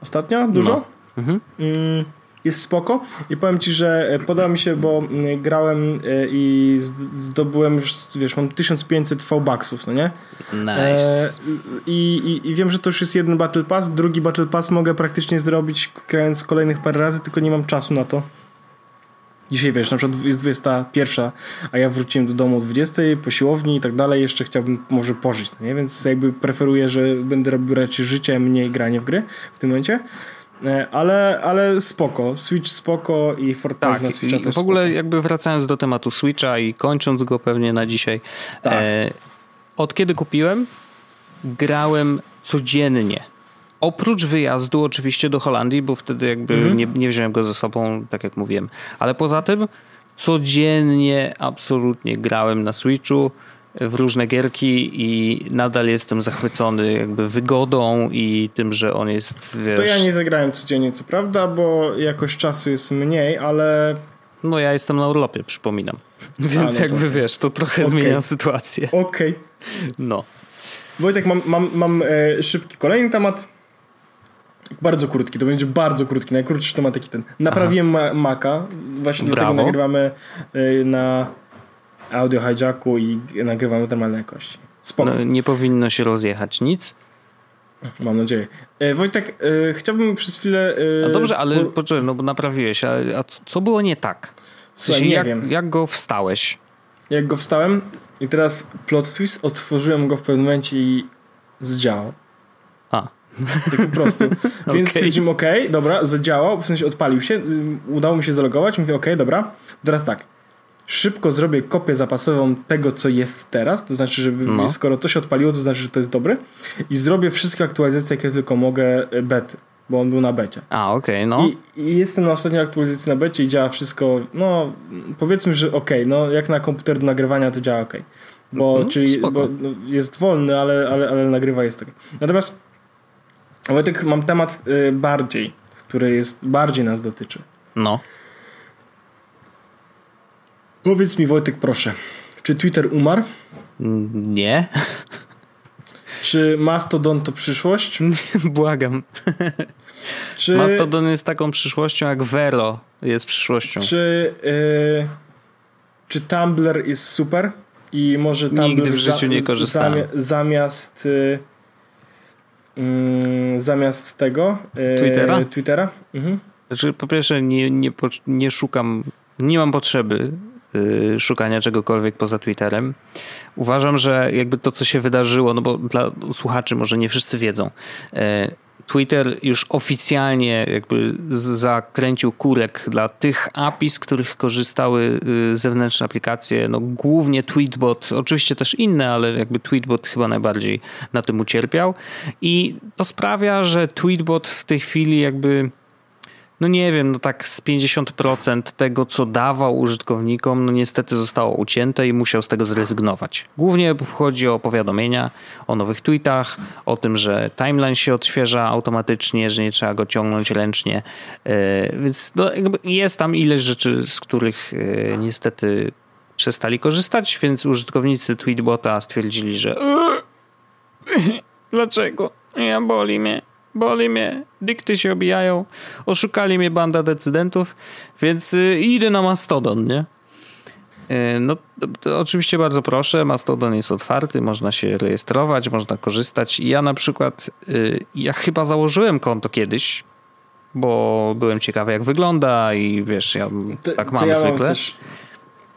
ostatnio, 0.00 0.48
dużo. 0.48 0.72
No. 0.72 0.84
Mhm. 1.18 1.40
Mm, 1.58 2.04
jest 2.46 2.60
spoko 2.60 3.00
i 3.30 3.36
powiem 3.36 3.58
ci, 3.58 3.72
że 3.72 4.08
e, 4.10 4.18
podoba 4.18 4.48
mi 4.48 4.58
się, 4.58 4.76
bo 4.76 5.02
grałem 5.36 5.94
e, 5.94 5.94
i 6.30 6.78
zdobyłem 7.16 7.74
już, 7.74 7.94
wiesz, 8.16 8.36
mam 8.36 8.48
1500 8.48 9.22
V-Bucksów, 9.22 9.86
no 9.86 9.92
nie? 9.92 10.10
Nice. 10.52 10.74
E, 10.76 11.28
i, 11.86 12.16
i, 12.16 12.50
I 12.50 12.54
wiem, 12.54 12.70
że 12.70 12.78
to 12.78 12.90
już 12.90 13.00
jest 13.00 13.14
jeden 13.14 13.38
Battle 13.38 13.64
Pass, 13.64 13.94
drugi 13.94 14.20
Battle 14.20 14.46
Pass 14.46 14.70
mogę 14.70 14.94
praktycznie 14.94 15.40
zrobić 15.40 15.92
grając 16.08 16.44
kolejnych 16.44 16.78
parę 16.78 17.00
razy, 17.00 17.20
tylko 17.20 17.40
nie 17.40 17.50
mam 17.50 17.64
czasu 17.64 17.94
na 17.94 18.04
to. 18.04 18.22
Dzisiaj 19.50 19.72
wiesz, 19.72 19.90
na 19.90 19.96
przykład 19.96 20.24
jest 20.24 20.40
21, 20.40 21.30
a 21.72 21.78
ja 21.78 21.90
wróciłem 21.90 22.26
do 22.26 22.34
domu 22.34 22.58
o 22.58 22.60
20 22.60 23.02
po 23.24 23.30
siłowni 23.30 23.76
i 23.76 23.80
tak 23.80 23.94
dalej, 23.94 24.22
jeszcze 24.22 24.44
chciałbym 24.44 24.84
może 24.90 25.14
pożyć, 25.14 25.50
no 25.60 25.66
nie? 25.66 25.74
Więc 25.74 26.04
jakby 26.04 26.32
preferuję, 26.32 26.88
że 26.88 27.14
będę 27.14 27.50
robił 27.50 27.74
raczej 27.74 28.04
życie, 28.04 28.40
mniej 28.40 28.70
granie 28.70 29.00
w 29.00 29.04
gry 29.04 29.22
w 29.54 29.58
tym 29.58 29.70
momencie. 29.70 30.00
E, 30.64 30.86
ale, 30.90 31.40
ale 31.42 31.80
spoko. 31.80 32.36
Switch 32.36 32.68
spoko 32.68 33.34
i 33.38 33.54
Fortnite 33.54 33.92
tak, 33.92 34.02
na 34.02 34.12
Switcha 34.12 34.38
też 34.38 34.54
W 34.54 34.58
ogóle 34.58 34.80
spoko. 34.80 34.94
jakby 34.94 35.22
wracając 35.22 35.66
do 35.66 35.76
tematu 35.76 36.10
Switcha 36.10 36.58
i 36.58 36.74
kończąc 36.74 37.22
go 37.22 37.38
pewnie 37.38 37.72
na 37.72 37.86
dzisiaj. 37.86 38.20
Tak. 38.62 38.72
E, 38.72 39.10
od 39.76 39.94
kiedy 39.94 40.14
kupiłem, 40.14 40.66
grałem 41.44 42.20
codziennie. 42.42 43.22
Oprócz 43.80 44.24
wyjazdu 44.24 44.84
oczywiście 44.84 45.30
do 45.30 45.40
Holandii, 45.40 45.82
bo 45.82 45.94
wtedy 45.94 46.26
jakby 46.28 46.54
mhm. 46.54 46.76
nie, 46.76 46.86
nie 46.86 47.08
wziąłem 47.08 47.32
go 47.32 47.42
ze 47.42 47.54
sobą, 47.54 48.06
tak 48.10 48.24
jak 48.24 48.36
mówiłem. 48.36 48.68
Ale 48.98 49.14
poza 49.14 49.42
tym 49.42 49.68
codziennie 50.16 51.34
absolutnie 51.38 52.16
grałem 52.16 52.64
na 52.64 52.72
Switchu 52.72 53.30
w 53.80 53.94
różne 53.94 54.26
gierki 54.26 54.90
i 54.94 55.40
nadal 55.50 55.86
jestem 55.86 56.22
zachwycony 56.22 56.92
jakby 56.92 57.28
wygodą 57.28 58.08
i 58.12 58.50
tym, 58.54 58.72
że 58.72 58.94
on 58.94 59.08
jest, 59.08 59.58
wiesz... 59.58 59.76
To 59.76 59.84
ja 59.84 59.98
nie 59.98 60.12
zagrałem 60.12 60.52
codziennie, 60.52 60.92
co 60.92 61.04
prawda, 61.04 61.48
bo 61.48 61.94
jakoś 61.98 62.36
czasu 62.36 62.70
jest 62.70 62.90
mniej, 62.90 63.38
ale... 63.38 63.96
No 64.44 64.58
ja 64.58 64.72
jestem 64.72 64.96
na 64.96 65.08
urlopie, 65.08 65.44
przypominam. 65.44 65.96
Więc 66.38 66.76
A, 66.76 66.78
no 66.78 66.80
jakby 66.80 67.06
to... 67.06 67.10
wiesz, 67.10 67.38
to 67.38 67.50
trochę 67.50 67.82
okay. 67.82 67.90
zmienia 67.90 68.20
sytuację. 68.20 68.88
Okej. 68.92 69.30
Okay. 69.30 69.34
No. 69.98 70.24
Wojtek, 71.00 71.26
mam, 71.26 71.42
mam, 71.46 71.70
mam 71.74 72.02
e, 72.02 72.42
szybki 72.42 72.76
kolejny 72.76 73.10
temat. 73.10 73.48
Bardzo 74.82 75.08
krótki, 75.08 75.38
to 75.38 75.46
będzie 75.46 75.66
bardzo 75.66 76.06
krótki, 76.06 76.34
najkrótszy 76.34 76.74
temat 76.74 76.94
taki 76.94 77.08
ten. 77.08 77.22
Naprawiłem 77.40 77.90
ma 77.90 78.14
Maca, 78.14 78.66
właśnie 79.02 79.28
Brawo. 79.30 79.54
dlatego 79.54 79.62
nagrywamy 79.62 80.10
e, 80.52 80.84
na 80.84 81.26
audio 82.12 82.40
hijacku 82.40 82.98
i 82.98 83.20
nagrywam 83.34 83.86
w 83.86 83.90
normalnej 83.90 84.18
jakości. 84.18 84.58
Spoko. 84.82 85.10
No, 85.10 85.24
nie 85.24 85.42
powinno 85.42 85.90
się 85.90 86.04
rozjechać 86.04 86.60
nic. 86.60 86.94
Mam 88.00 88.16
nadzieję. 88.16 88.46
E, 88.78 88.94
Wojtek, 88.94 89.34
e, 89.70 89.74
chciałbym 89.74 90.14
przez 90.14 90.38
chwilę... 90.38 90.76
E, 91.06 91.10
dobrze, 91.10 91.38
ale 91.38 91.64
bo... 91.64 91.70
poczekaj, 91.70 92.04
no 92.04 92.14
bo 92.14 92.22
naprawiłeś, 92.22 92.84
a, 92.84 92.90
a 93.16 93.24
co 93.46 93.60
było 93.60 93.80
nie 93.82 93.96
tak? 93.96 94.34
Słuchaj, 94.74 95.02
nie 95.02 95.14
jak, 95.14 95.26
wiem. 95.26 95.50
Jak 95.50 95.70
go 95.70 95.86
wstałeś? 95.86 96.58
Jak 97.10 97.26
go 97.26 97.36
wstałem 97.36 97.82
i 98.20 98.28
teraz 98.28 98.66
plot 98.86 99.14
twist, 99.14 99.44
otworzyłem 99.44 100.08
go 100.08 100.16
w 100.16 100.22
pewnym 100.22 100.44
momencie 100.44 100.76
i 100.76 101.06
zdziałał. 101.60 102.12
A. 102.90 103.08
Tak 103.70 103.76
po 103.76 103.96
prostu. 103.96 104.24
Więc 104.66 104.68
okay. 104.68 104.86
stwierdziłem, 104.86 105.28
ok, 105.28 105.42
dobra, 105.70 106.04
zadziałał, 106.04 106.60
w 106.60 106.66
sensie 106.66 106.86
odpalił 106.86 107.20
się, 107.20 107.40
udało 107.88 108.16
mi 108.16 108.24
się 108.24 108.32
zalogować, 108.32 108.78
mówię, 108.78 108.94
ok, 108.94 109.06
dobra, 109.16 109.50
teraz 109.84 110.04
tak, 110.04 110.24
szybko 110.86 111.32
zrobię 111.32 111.62
kopię 111.62 111.94
zapasową 111.94 112.54
tego, 112.54 112.92
co 112.92 113.08
jest 113.08 113.50
teraz, 113.50 113.86
to 113.86 113.96
znaczy, 113.96 114.22
żeby 114.22 114.44
no. 114.44 114.68
skoro 114.68 114.96
to 114.96 115.08
się 115.08 115.20
odpaliło, 115.20 115.52
to 115.52 115.58
znaczy, 115.58 115.80
że 115.80 115.88
to 115.88 116.00
jest 116.00 116.10
dobre 116.10 116.36
i 116.90 116.96
zrobię 116.96 117.30
wszystkie 117.30 117.64
aktualizacje, 117.64 118.16
jakie 118.16 118.30
tylko 118.30 118.56
mogę 118.56 119.10
e, 119.10 119.22
bety, 119.22 119.56
bo 119.90 120.00
on 120.00 120.10
był 120.10 120.20
na 120.20 120.32
becie. 120.32 120.60
A, 120.70 120.92
okej, 120.92 121.16
okay, 121.16 121.26
no. 121.26 121.48
I, 121.76 121.80
I, 121.80 121.96
jestem 121.96 122.24
na 122.24 122.32
ostatniej 122.32 122.62
aktualizacji 122.62 123.10
na 123.10 123.16
becie 123.16 123.42
i 123.42 123.48
działa 123.48 123.68
wszystko, 123.68 124.20
no 124.34 124.72
powiedzmy, 125.18 125.54
że 125.54 125.72
ok, 125.72 125.90
no 126.06 126.30
jak 126.30 126.48
na 126.48 126.60
komputer 126.60 126.98
do 126.98 127.06
nagrywania 127.06 127.50
to 127.50 127.60
działa 127.60 127.80
ok. 127.80 127.94
Bo, 128.52 128.70
mhm, 128.70 128.88
czyli, 128.90 129.18
bo 129.18 129.30
no, 129.30 129.68
jest 129.86 130.18
wolny, 130.18 130.60
ale, 130.60 130.88
ale, 130.92 131.08
ale 131.08 131.24
nagrywa 131.24 131.64
jest 131.64 131.78
tak. 131.78 131.88
Natomiast 132.20 132.66
Wojtek, 133.68 134.04
mam 134.04 134.22
temat 134.22 134.62
y, 134.68 134.92
bardziej, 134.92 135.52
który 135.78 136.10
jest 136.10 136.48
bardziej 136.48 136.84
nas 136.84 137.00
dotyczy. 137.00 137.42
No. 137.76 138.00
Powiedz 140.86 141.18
mi 141.18 141.26
Wojtek 141.26 141.58
proszę, 141.58 141.92
czy 142.42 142.54
Twitter 142.54 142.94
umarł? 142.94 143.22
Nie. 144.14 144.68
Czy 146.22 146.56
Mastodon 146.58 147.20
to 147.20 147.32
przyszłość? 147.32 147.98
Błagam. 148.44 149.02
Czy... 150.36 150.56
Mastodon 150.56 151.08
jest 151.08 151.24
taką 151.24 151.50
przyszłością, 151.50 152.08
jak 152.08 152.22
Vero 152.22 152.80
jest 153.02 153.26
przyszłością. 153.26 153.80
Czy, 153.80 154.34
yy, 154.42 155.08
czy 156.08 156.20
Tumblr 156.20 156.86
jest 156.86 157.04
super? 157.04 157.52
I 157.92 158.18
może 158.18 158.48
Tumblr 158.48 158.68
Nigdy 158.68 158.90
w 158.90 158.96
życiu 158.96 159.26
nie 159.26 159.42
korzystałem. 159.42 159.98
Zami 159.98 160.22
zamiast 160.22 161.08
yy, 162.76 162.84
yy, 162.84 163.60
zamiast 163.60 164.16
tego 164.16 164.58
y, 164.78 164.98
Twittera? 164.98 165.44
Twittera? 165.44 165.88
Mhm. 166.14 166.38
Znaczy, 166.68 166.92
po 166.92 167.06
pierwsze 167.06 167.42
nie, 167.42 167.70
nie, 167.70 167.92
nie 168.26 168.50
szukam, 168.50 169.04
nie 169.38 169.58
mam 169.58 169.72
potrzeby 169.72 170.32
szukania 171.18 171.60
czegokolwiek 171.60 172.16
poza 172.16 172.38
Twitterem. 172.38 172.94
Uważam, 173.56 173.98
że 173.98 174.30
jakby 174.32 174.58
to, 174.58 174.72
co 174.72 174.84
się 174.84 175.00
wydarzyło, 175.00 175.54
no 175.54 175.62
bo 175.62 175.78
dla 175.78 176.10
słuchaczy 176.32 176.76
może 176.76 176.98
nie 176.98 177.08
wszyscy 177.08 177.38
wiedzą, 177.38 177.70
y, 178.12 178.18
Twitter 178.86 179.36
już 179.42 179.66
oficjalnie 179.68 180.66
jakby 180.72 181.14
zakręcił 181.30 182.32
kurek 182.32 182.84
dla 182.88 183.08
tych 183.08 183.48
API, 183.54 183.90
z 183.90 183.98
których 183.98 184.36
korzystały 184.36 185.20
y, 185.52 185.56
zewnętrzne 185.56 186.04
aplikacje, 186.04 186.68
no 186.68 186.80
głównie 186.80 187.42
Tweetbot, 187.42 188.12
oczywiście 188.12 188.56
też 188.56 188.74
inne, 188.74 189.10
ale 189.10 189.32
jakby 189.32 189.60
Tweetbot 189.60 190.06
chyba 190.06 190.28
najbardziej 190.28 190.80
na 191.12 191.22
tym 191.22 191.40
ucierpiał 191.40 191.94
i 192.40 192.76
to 192.96 193.04
sprawia, 193.04 193.64
że 193.64 193.88
Tweetbot 193.88 194.46
w 194.46 194.64
tej 194.64 194.80
chwili 194.80 195.20
jakby 195.20 195.70
no 196.60 196.68
nie 196.68 196.92
wiem, 196.92 197.12
no 197.12 197.18
tak 197.18 197.48
z 197.48 197.60
50% 197.60 198.62
tego, 198.62 199.06
co 199.06 199.26
dawał 199.26 199.78
użytkownikom, 199.78 200.64
no 200.64 200.72
niestety 200.72 201.16
zostało 201.16 201.56
ucięte 201.56 202.08
i 202.08 202.12
musiał 202.12 202.42
z 202.42 202.48
tego 202.48 202.64
zrezygnować. 202.64 203.44
Głównie 203.58 203.94
chodzi 204.12 204.48
o 204.48 204.58
powiadomienia 204.58 205.30
o 205.66 205.76
nowych 205.76 206.00
tweetach, 206.00 206.56
o 206.86 206.96
tym, 206.96 207.16
że 207.16 207.50
timeline 207.56 207.94
się 207.94 208.14
odświeża 208.14 208.68
automatycznie, 208.68 209.50
że 209.50 209.62
nie 209.62 209.72
trzeba 209.72 209.94
go 209.94 210.06
ciągnąć 210.06 210.50
ręcznie. 210.50 211.02
E, 211.44 211.96
więc 212.02 212.32
no 212.34 212.50
jest 212.84 213.18
tam 213.18 213.36
ileś 213.36 213.62
rzeczy, 213.62 214.02
z 214.06 214.20
których 214.20 214.72
e, 214.74 215.16
niestety 215.18 215.92
przestali 216.36 216.78
korzystać, 216.78 217.38
więc 217.42 217.66
użytkownicy 217.66 218.36
Tweetbota 218.36 219.00
stwierdzili, 219.00 219.58
że 219.58 219.76
dlaczego? 221.72 222.30
Ja 222.56 222.80
boli 222.80 223.20
mnie 223.20 223.42
boli 223.76 224.08
mnie, 224.08 224.44
dykty 224.60 224.98
się 224.98 225.12
obijają, 225.12 225.64
oszukali 226.06 226.58
mnie 226.58 226.70
banda 226.70 227.02
decydentów, 227.02 227.76
więc 228.22 228.54
y, 228.54 228.80
idę 228.80 229.10
na 229.10 229.22
Mastodon, 229.22 229.84
nie? 229.84 230.04
Y, 231.10 231.40
no, 231.40 231.56
to, 231.80 231.86
to 232.00 232.20
oczywiście 232.20 232.58
bardzo 232.58 232.82
proszę, 232.82 233.24
Mastodon 233.24 233.74
jest 233.74 233.92
otwarty, 233.92 234.40
można 234.40 234.72
się 234.72 234.98
rejestrować, 234.98 235.70
można 235.70 235.96
korzystać. 235.96 236.60
Ja 236.60 236.82
na 236.82 236.94
przykład, 236.94 237.50
y, 237.68 237.98
ja 238.14 238.32
chyba 238.32 238.64
założyłem 238.64 239.20
konto 239.20 239.48
kiedyś, 239.48 240.04
bo 240.74 241.34
byłem 241.38 241.60
ciekawy 241.60 241.92
jak 241.92 242.02
wygląda 242.02 242.74
i 242.74 243.04
wiesz, 243.04 243.34
ja 243.34 243.48
to, 243.82 243.92
tak 243.92 244.12
mam 244.12 244.28
ja 244.28 244.34
zwykle. 244.34 244.58
Mam 244.58 244.66
też 244.66 244.96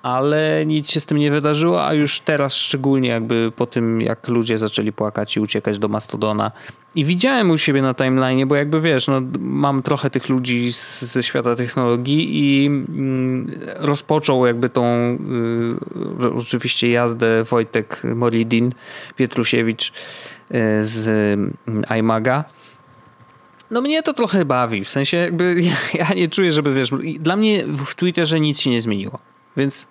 ale 0.01 0.65
nic 0.65 0.89
się 0.89 1.01
z 1.01 1.05
tym 1.05 1.17
nie 1.17 1.31
wydarzyło, 1.31 1.85
a 1.85 1.93
już 1.93 2.19
teraz 2.19 2.55
szczególnie 2.55 3.09
jakby 3.09 3.51
po 3.55 3.65
tym, 3.65 4.01
jak 4.01 4.27
ludzie 4.27 4.57
zaczęli 4.57 4.91
płakać 4.91 5.37
i 5.37 5.39
uciekać 5.39 5.79
do 5.79 5.87
Mastodona 5.87 6.51
i 6.95 7.05
widziałem 7.05 7.51
u 7.51 7.57
siebie 7.57 7.81
na 7.81 7.93
timeline, 7.93 8.47
bo 8.47 8.55
jakby 8.55 8.81
wiesz, 8.81 9.07
no, 9.07 9.21
mam 9.39 9.83
trochę 9.83 10.09
tych 10.09 10.29
ludzi 10.29 10.73
z, 10.73 11.01
ze 11.01 11.23
świata 11.23 11.55
technologii 11.55 12.39
i 12.39 12.67
mm, 12.67 13.51
rozpoczął 13.75 14.45
jakby 14.45 14.69
tą 14.69 14.85
y, 16.21 16.33
oczywiście 16.35 16.89
jazdę 16.89 17.43
Wojtek 17.43 18.01
Molidin, 18.15 18.73
Pietrusiewicz 19.15 19.91
y, 20.51 20.83
z 20.83 21.07
y, 21.67 21.97
iMaga. 21.99 22.43
No 23.71 23.81
mnie 23.81 24.03
to 24.03 24.13
trochę 24.13 24.45
bawi, 24.45 24.83
w 24.83 24.89
sensie 24.89 25.17
jakby 25.17 25.61
ja, 25.61 25.75
ja 26.09 26.15
nie 26.15 26.27
czuję, 26.27 26.51
żeby 26.51 26.73
wiesz, 26.73 26.89
dla 27.19 27.35
mnie 27.35 27.65
w 27.67 27.95
Twitterze 27.95 28.39
nic 28.39 28.59
się 28.59 28.69
nie 28.69 28.81
zmieniło. 28.81 29.19
Więc 29.59 29.87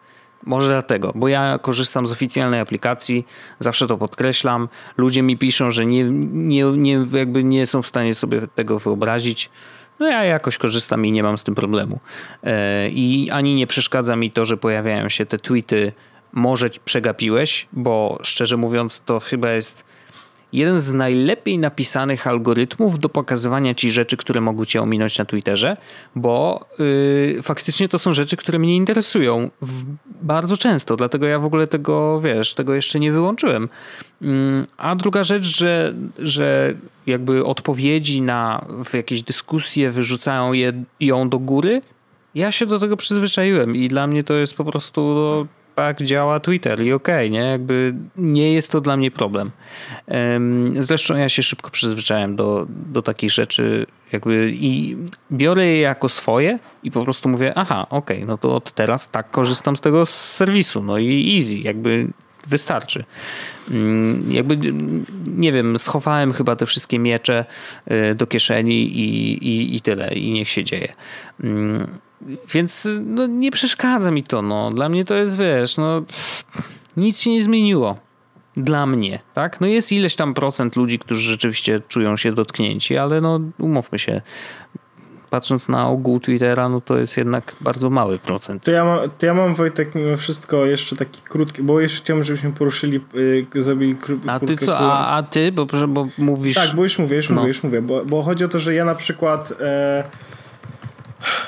Może 0.46 0.68
dlatego, 0.68 1.12
bo 1.14 1.28
ja 1.28 1.58
korzystam 1.62 2.06
z 2.06 2.12
oficjalnej 2.12 2.60
aplikacji, 2.60 3.26
zawsze 3.58 3.86
to 3.86 3.98
podkreślam. 3.98 4.68
Ludzie 4.96 5.22
mi 5.22 5.38
piszą, 5.38 5.70
że 5.70 5.86
nie, 5.86 6.04
nie, 6.04 6.64
nie, 6.64 7.06
jakby 7.12 7.44
nie 7.44 7.66
są 7.66 7.82
w 7.82 7.86
stanie 7.86 8.14
sobie 8.14 8.48
tego 8.54 8.78
wyobrazić. 8.78 9.50
No 9.98 10.08
ja 10.08 10.24
jakoś 10.24 10.58
korzystam 10.58 11.06
i 11.06 11.12
nie 11.12 11.22
mam 11.22 11.38
z 11.38 11.44
tym 11.44 11.54
problemu. 11.54 12.00
E, 12.42 12.88
I 12.88 13.30
ani 13.30 13.54
nie 13.54 13.66
przeszkadza 13.66 14.16
mi 14.16 14.30
to, 14.30 14.44
że 14.44 14.56
pojawiają 14.56 15.08
się 15.08 15.26
te 15.26 15.38
tweety, 15.38 15.92
może 16.32 16.70
przegapiłeś, 16.84 17.68
bo 17.72 18.18
szczerze 18.22 18.56
mówiąc, 18.56 19.00
to 19.00 19.20
chyba 19.20 19.50
jest 19.50 19.84
jeden 20.52 20.80
z 20.80 20.92
najlepiej 20.92 21.58
napisanych 21.58 22.26
algorytmów 22.26 22.98
do 22.98 23.08
pokazywania 23.08 23.74
ci 23.74 23.90
rzeczy, 23.90 24.16
które 24.16 24.40
mogą 24.40 24.64
cię 24.64 24.82
ominąć 24.82 25.18
na 25.18 25.24
Twitterze, 25.24 25.76
bo 26.16 26.66
yy, 26.78 27.42
faktycznie 27.42 27.88
to 27.88 27.98
są 27.98 28.12
rzeczy, 28.12 28.36
które 28.36 28.58
mnie 28.58 28.76
interesują 28.76 29.50
bardzo 30.22 30.56
często, 30.56 30.96
dlatego 30.96 31.26
ja 31.26 31.38
w 31.38 31.44
ogóle 31.44 31.66
tego, 31.66 32.20
wiesz, 32.20 32.54
tego 32.54 32.74
jeszcze 32.74 33.00
nie 33.00 33.12
wyłączyłem. 33.12 33.68
Yy, 34.20 34.28
a 34.76 34.96
druga 34.96 35.22
rzecz, 35.22 35.44
że, 35.44 35.94
że 36.18 36.74
jakby 37.06 37.44
odpowiedzi 37.44 38.22
na 38.22 38.66
w 38.84 38.94
jakieś 38.94 39.22
dyskusje 39.22 39.90
wyrzucają 39.90 40.52
je, 40.52 40.72
ją 41.00 41.28
do 41.28 41.38
góry, 41.38 41.82
ja 42.34 42.52
się 42.52 42.66
do 42.66 42.78
tego 42.78 42.96
przyzwyczaiłem 42.96 43.76
i 43.76 43.88
dla 43.88 44.06
mnie 44.06 44.24
to 44.24 44.34
jest 44.34 44.54
po 44.54 44.64
prostu 44.64 45.00
no, 45.00 45.46
tak 45.78 46.02
działa 46.02 46.40
Twitter 46.40 46.82
i 46.82 46.92
okej, 46.92 47.14
okay, 47.14 47.30
nie? 47.30 47.40
Jakby 47.40 47.94
nie 48.16 48.52
jest 48.52 48.72
to 48.72 48.80
dla 48.80 48.96
mnie 48.96 49.10
problem. 49.10 49.50
Zresztą 50.76 51.16
ja 51.16 51.28
się 51.28 51.42
szybko 51.42 51.70
przyzwyczaiłem 51.70 52.36
do, 52.36 52.66
do 52.68 53.02
takich 53.02 53.30
rzeczy 53.30 53.86
jakby 54.12 54.50
i 54.54 54.96
biorę 55.32 55.66
je 55.66 55.80
jako 55.80 56.08
swoje 56.08 56.58
i 56.82 56.90
po 56.90 57.04
prostu 57.04 57.28
mówię, 57.28 57.52
aha, 57.56 57.86
okej, 57.90 58.16
okay, 58.16 58.28
no 58.28 58.38
to 58.38 58.56
od 58.56 58.72
teraz 58.72 59.10
tak 59.10 59.30
korzystam 59.30 59.76
z 59.76 59.80
tego 59.80 60.06
serwisu, 60.06 60.82
no 60.82 60.98
i 60.98 61.34
easy, 61.34 61.54
jakby 61.54 62.08
wystarczy. 62.46 63.04
Mm, 63.70 64.32
jakby, 64.32 64.58
nie 65.26 65.52
wiem, 65.52 65.78
schowałem 65.78 66.32
chyba 66.32 66.56
te 66.56 66.66
wszystkie 66.66 66.98
miecze 66.98 67.44
y, 68.10 68.14
do 68.14 68.26
kieszeni 68.26 68.98
i, 68.98 69.32
i, 69.48 69.76
i 69.76 69.80
tyle, 69.80 70.14
i 70.14 70.30
niech 70.30 70.48
się 70.48 70.64
dzieje. 70.64 70.92
Więc 72.54 72.88
no, 73.00 73.26
nie 73.26 73.50
przeszkadza 73.50 74.10
mi 74.10 74.22
to. 74.22 74.42
No. 74.42 74.70
Dla 74.70 74.88
mnie 74.88 75.04
to 75.04 75.14
jest, 75.14 75.38
wiesz, 75.38 75.76
no, 75.76 76.02
nic 76.96 77.20
się 77.20 77.30
nie 77.30 77.42
zmieniło. 77.42 77.98
Dla 78.56 78.86
mnie, 78.86 79.18
tak? 79.34 79.60
No 79.60 79.66
jest 79.66 79.92
ileś 79.92 80.16
tam 80.16 80.34
procent 80.34 80.76
ludzi, 80.76 80.98
którzy 80.98 81.30
rzeczywiście 81.30 81.80
czują 81.88 82.16
się 82.16 82.32
dotknięci, 82.32 82.96
ale 82.96 83.20
no 83.20 83.40
umówmy 83.58 83.98
się, 83.98 84.20
patrząc 85.30 85.68
na 85.68 85.88
ogół 85.88 86.20
Twittera, 86.20 86.68
no 86.68 86.80
to 86.80 86.98
jest 86.98 87.16
jednak 87.16 87.54
bardzo 87.60 87.90
mały 87.90 88.18
procent. 88.18 88.64
To 88.64 88.70
ja, 88.70 88.84
ma, 88.84 89.00
to 89.18 89.26
ja 89.26 89.34
mam 89.34 89.54
Wojtek 89.54 89.94
mimo 89.94 90.16
wszystko 90.16 90.66
jeszcze 90.66 90.96
taki 90.96 91.22
krótki, 91.22 91.62
bo 91.62 91.80
jeszcze 91.80 92.00
chciałbym, 92.00 92.24
żebyśmy 92.24 92.52
poruszyli, 92.52 93.00
yy, 93.54 93.62
zrobili 93.62 93.94
kró, 93.94 94.16
A 94.26 94.40
ty 94.40 94.56
co, 94.56 94.78
a, 94.78 95.16
a, 95.16 95.22
ty, 95.22 95.52
bo, 95.52 95.66
bo 95.88 96.08
mówisz... 96.18 96.56
Tak, 96.56 96.74
bo 96.76 96.82
już 96.82 96.98
mówię, 96.98 97.16
już 97.16 97.28
no. 97.28 97.34
mówię, 97.34 97.48
już 97.48 97.62
mówię, 97.62 97.82
bo, 97.82 98.04
bo 98.04 98.22
chodzi 98.22 98.44
o 98.44 98.48
to, 98.48 98.58
że 98.58 98.74
ja 98.74 98.84
na 98.84 98.94
przykład... 98.94 99.52
E, 99.60 100.04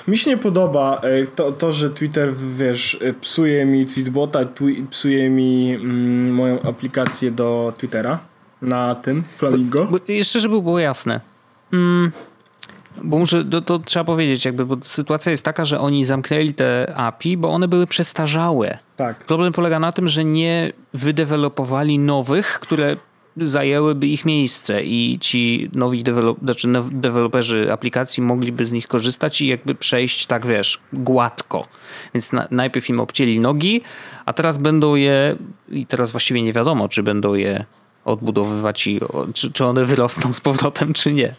mi 0.09 0.19
się 0.19 0.31
nie 0.31 0.37
podoba 0.37 1.01
e, 1.03 1.27
to, 1.27 1.53
to, 1.53 1.73
że 1.73 1.91
Twitter, 1.91 2.35
wiesz, 2.57 2.99
e, 3.01 3.13
psuje 3.13 3.67
mi 3.67 3.87
tweetbota, 3.87 4.41
psuje 4.91 5.31
mi 5.31 5.75
mm, 5.75 6.35
moją 6.35 6.63
aplikację 6.63 7.31
do 7.31 7.73
Twittera 7.79 8.19
na 8.63 8.95
tym, 8.95 9.25
Flamingo. 9.37 9.85
Bo, 9.85 9.91
bo 9.91 9.99
jeszcze, 10.09 10.41
żeby 10.41 10.63
było 10.63 10.79
jasne. 10.79 11.21
Mm, 11.73 12.13
bo 13.03 13.19
muszę, 13.19 13.45
to, 13.45 13.63
to, 13.63 13.79
trzeba 13.79 14.05
powiedzieć, 14.05 14.45
jakby, 14.45 14.67
bo 14.67 14.77
sytuacja 14.85 15.31
jest 15.31 15.45
taka, 15.45 15.65
że 15.65 15.81
oni 15.81 16.05
zamknęli 16.05 16.55
te 16.55 16.95
API, 16.97 17.37
bo 17.37 17.51
one 17.51 17.69
były 17.69 17.87
przestarzałe. 17.87 18.79
Tak. 18.97 19.25
Problem 19.25 19.53
polega 19.53 19.79
na 19.79 19.93
tym, 19.93 20.09
że 20.09 20.25
nie 20.25 20.73
wydewelopowali 20.95 21.99
nowych, 21.99 22.61
które 22.61 22.97
zajęłyby 23.37 24.07
ich 24.07 24.25
miejsce 24.25 24.85
i 24.85 25.19
ci 25.21 25.71
nowi 25.75 26.03
dewelop, 26.03 26.39
znaczy 26.43 26.69
deweloperzy 26.93 27.73
aplikacji 27.73 28.23
mogliby 28.23 28.65
z 28.65 28.73
nich 28.73 28.89
korzystać 28.89 29.41
i 29.41 29.47
jakby 29.47 29.75
przejść 29.75 30.27
tak, 30.27 30.47
wiesz, 30.47 30.81
gładko. 30.93 31.69
Więc 32.15 32.33
na, 32.33 32.49
najpierw 32.51 32.89
im 32.89 33.01
obcięli 33.01 33.41
nogi, 33.41 33.83
a 34.27 34.33
teraz 34.33 34.59
będą 34.59 34.95
je, 34.95 35.37
i 35.69 35.87
teraz 35.87 36.11
właściwie 36.11 36.43
nie 36.43 36.53
wiadomo, 36.53 36.89
czy 36.89 37.03
będą 37.03 37.35
je 37.35 37.65
odbudowywać 38.05 38.87
i 38.87 39.01
czy, 39.35 39.53
czy 39.53 39.65
one 39.65 39.85
wyrosną 39.85 40.33
z 40.33 40.41
powrotem, 40.41 40.95
czy 40.95 41.13
nie. 41.13 41.35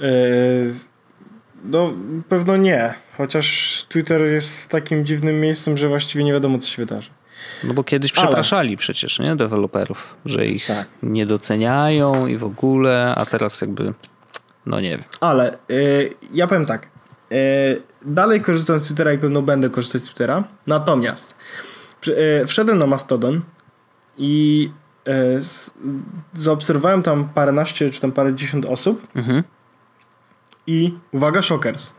Yy, 0.00 0.74
no, 1.64 1.92
pewno 2.28 2.56
nie. 2.56 2.94
Chociaż 3.16 3.84
Twitter 3.88 4.22
jest 4.22 4.70
takim 4.70 5.06
dziwnym 5.06 5.40
miejscem, 5.40 5.76
że 5.76 5.88
właściwie 5.88 6.24
nie 6.24 6.32
wiadomo, 6.32 6.58
co 6.58 6.68
się 6.68 6.82
wydarzy. 6.82 7.10
No 7.64 7.74
bo 7.74 7.84
kiedyś 7.84 8.12
przepraszali 8.12 8.68
Ale. 8.68 8.76
przecież, 8.76 9.18
nie? 9.18 9.36
Deweloperów, 9.36 10.16
że 10.24 10.46
ich 10.46 10.66
tak. 10.66 10.88
nie 11.02 11.26
doceniają 11.26 12.26
i 12.26 12.36
w 12.36 12.44
ogóle, 12.44 13.14
a 13.16 13.26
teraz 13.26 13.60
jakby, 13.60 13.94
no 14.66 14.80
nie 14.80 14.90
wiem. 14.90 15.02
Ale 15.20 15.56
yy, 15.68 16.10
ja 16.32 16.46
powiem 16.46 16.66
tak. 16.66 16.88
Yy, 17.30 17.36
dalej 18.04 18.40
korzystam 18.40 18.78
z 18.78 18.84
Twittera 18.84 19.12
i 19.12 19.18
pewno 19.18 19.42
będę 19.42 19.70
korzystać 19.70 20.02
z 20.02 20.04
Twittera. 20.04 20.44
Natomiast 20.66 21.38
yy, 22.06 22.14
wszedłem 22.46 22.78
na 22.78 22.86
Mastodon 22.86 23.40
i 24.18 24.70
zaobserwowałem 26.34 27.02
tam 27.02 27.28
paręnaście 27.28 27.90
czy 27.90 28.00
tam 28.00 28.12
parę 28.12 28.34
dziesiąt 28.34 28.66
osób. 28.66 29.06
Mhm. 29.14 29.42
I 30.66 30.94
uwaga, 31.12 31.42
shockers. 31.42 31.92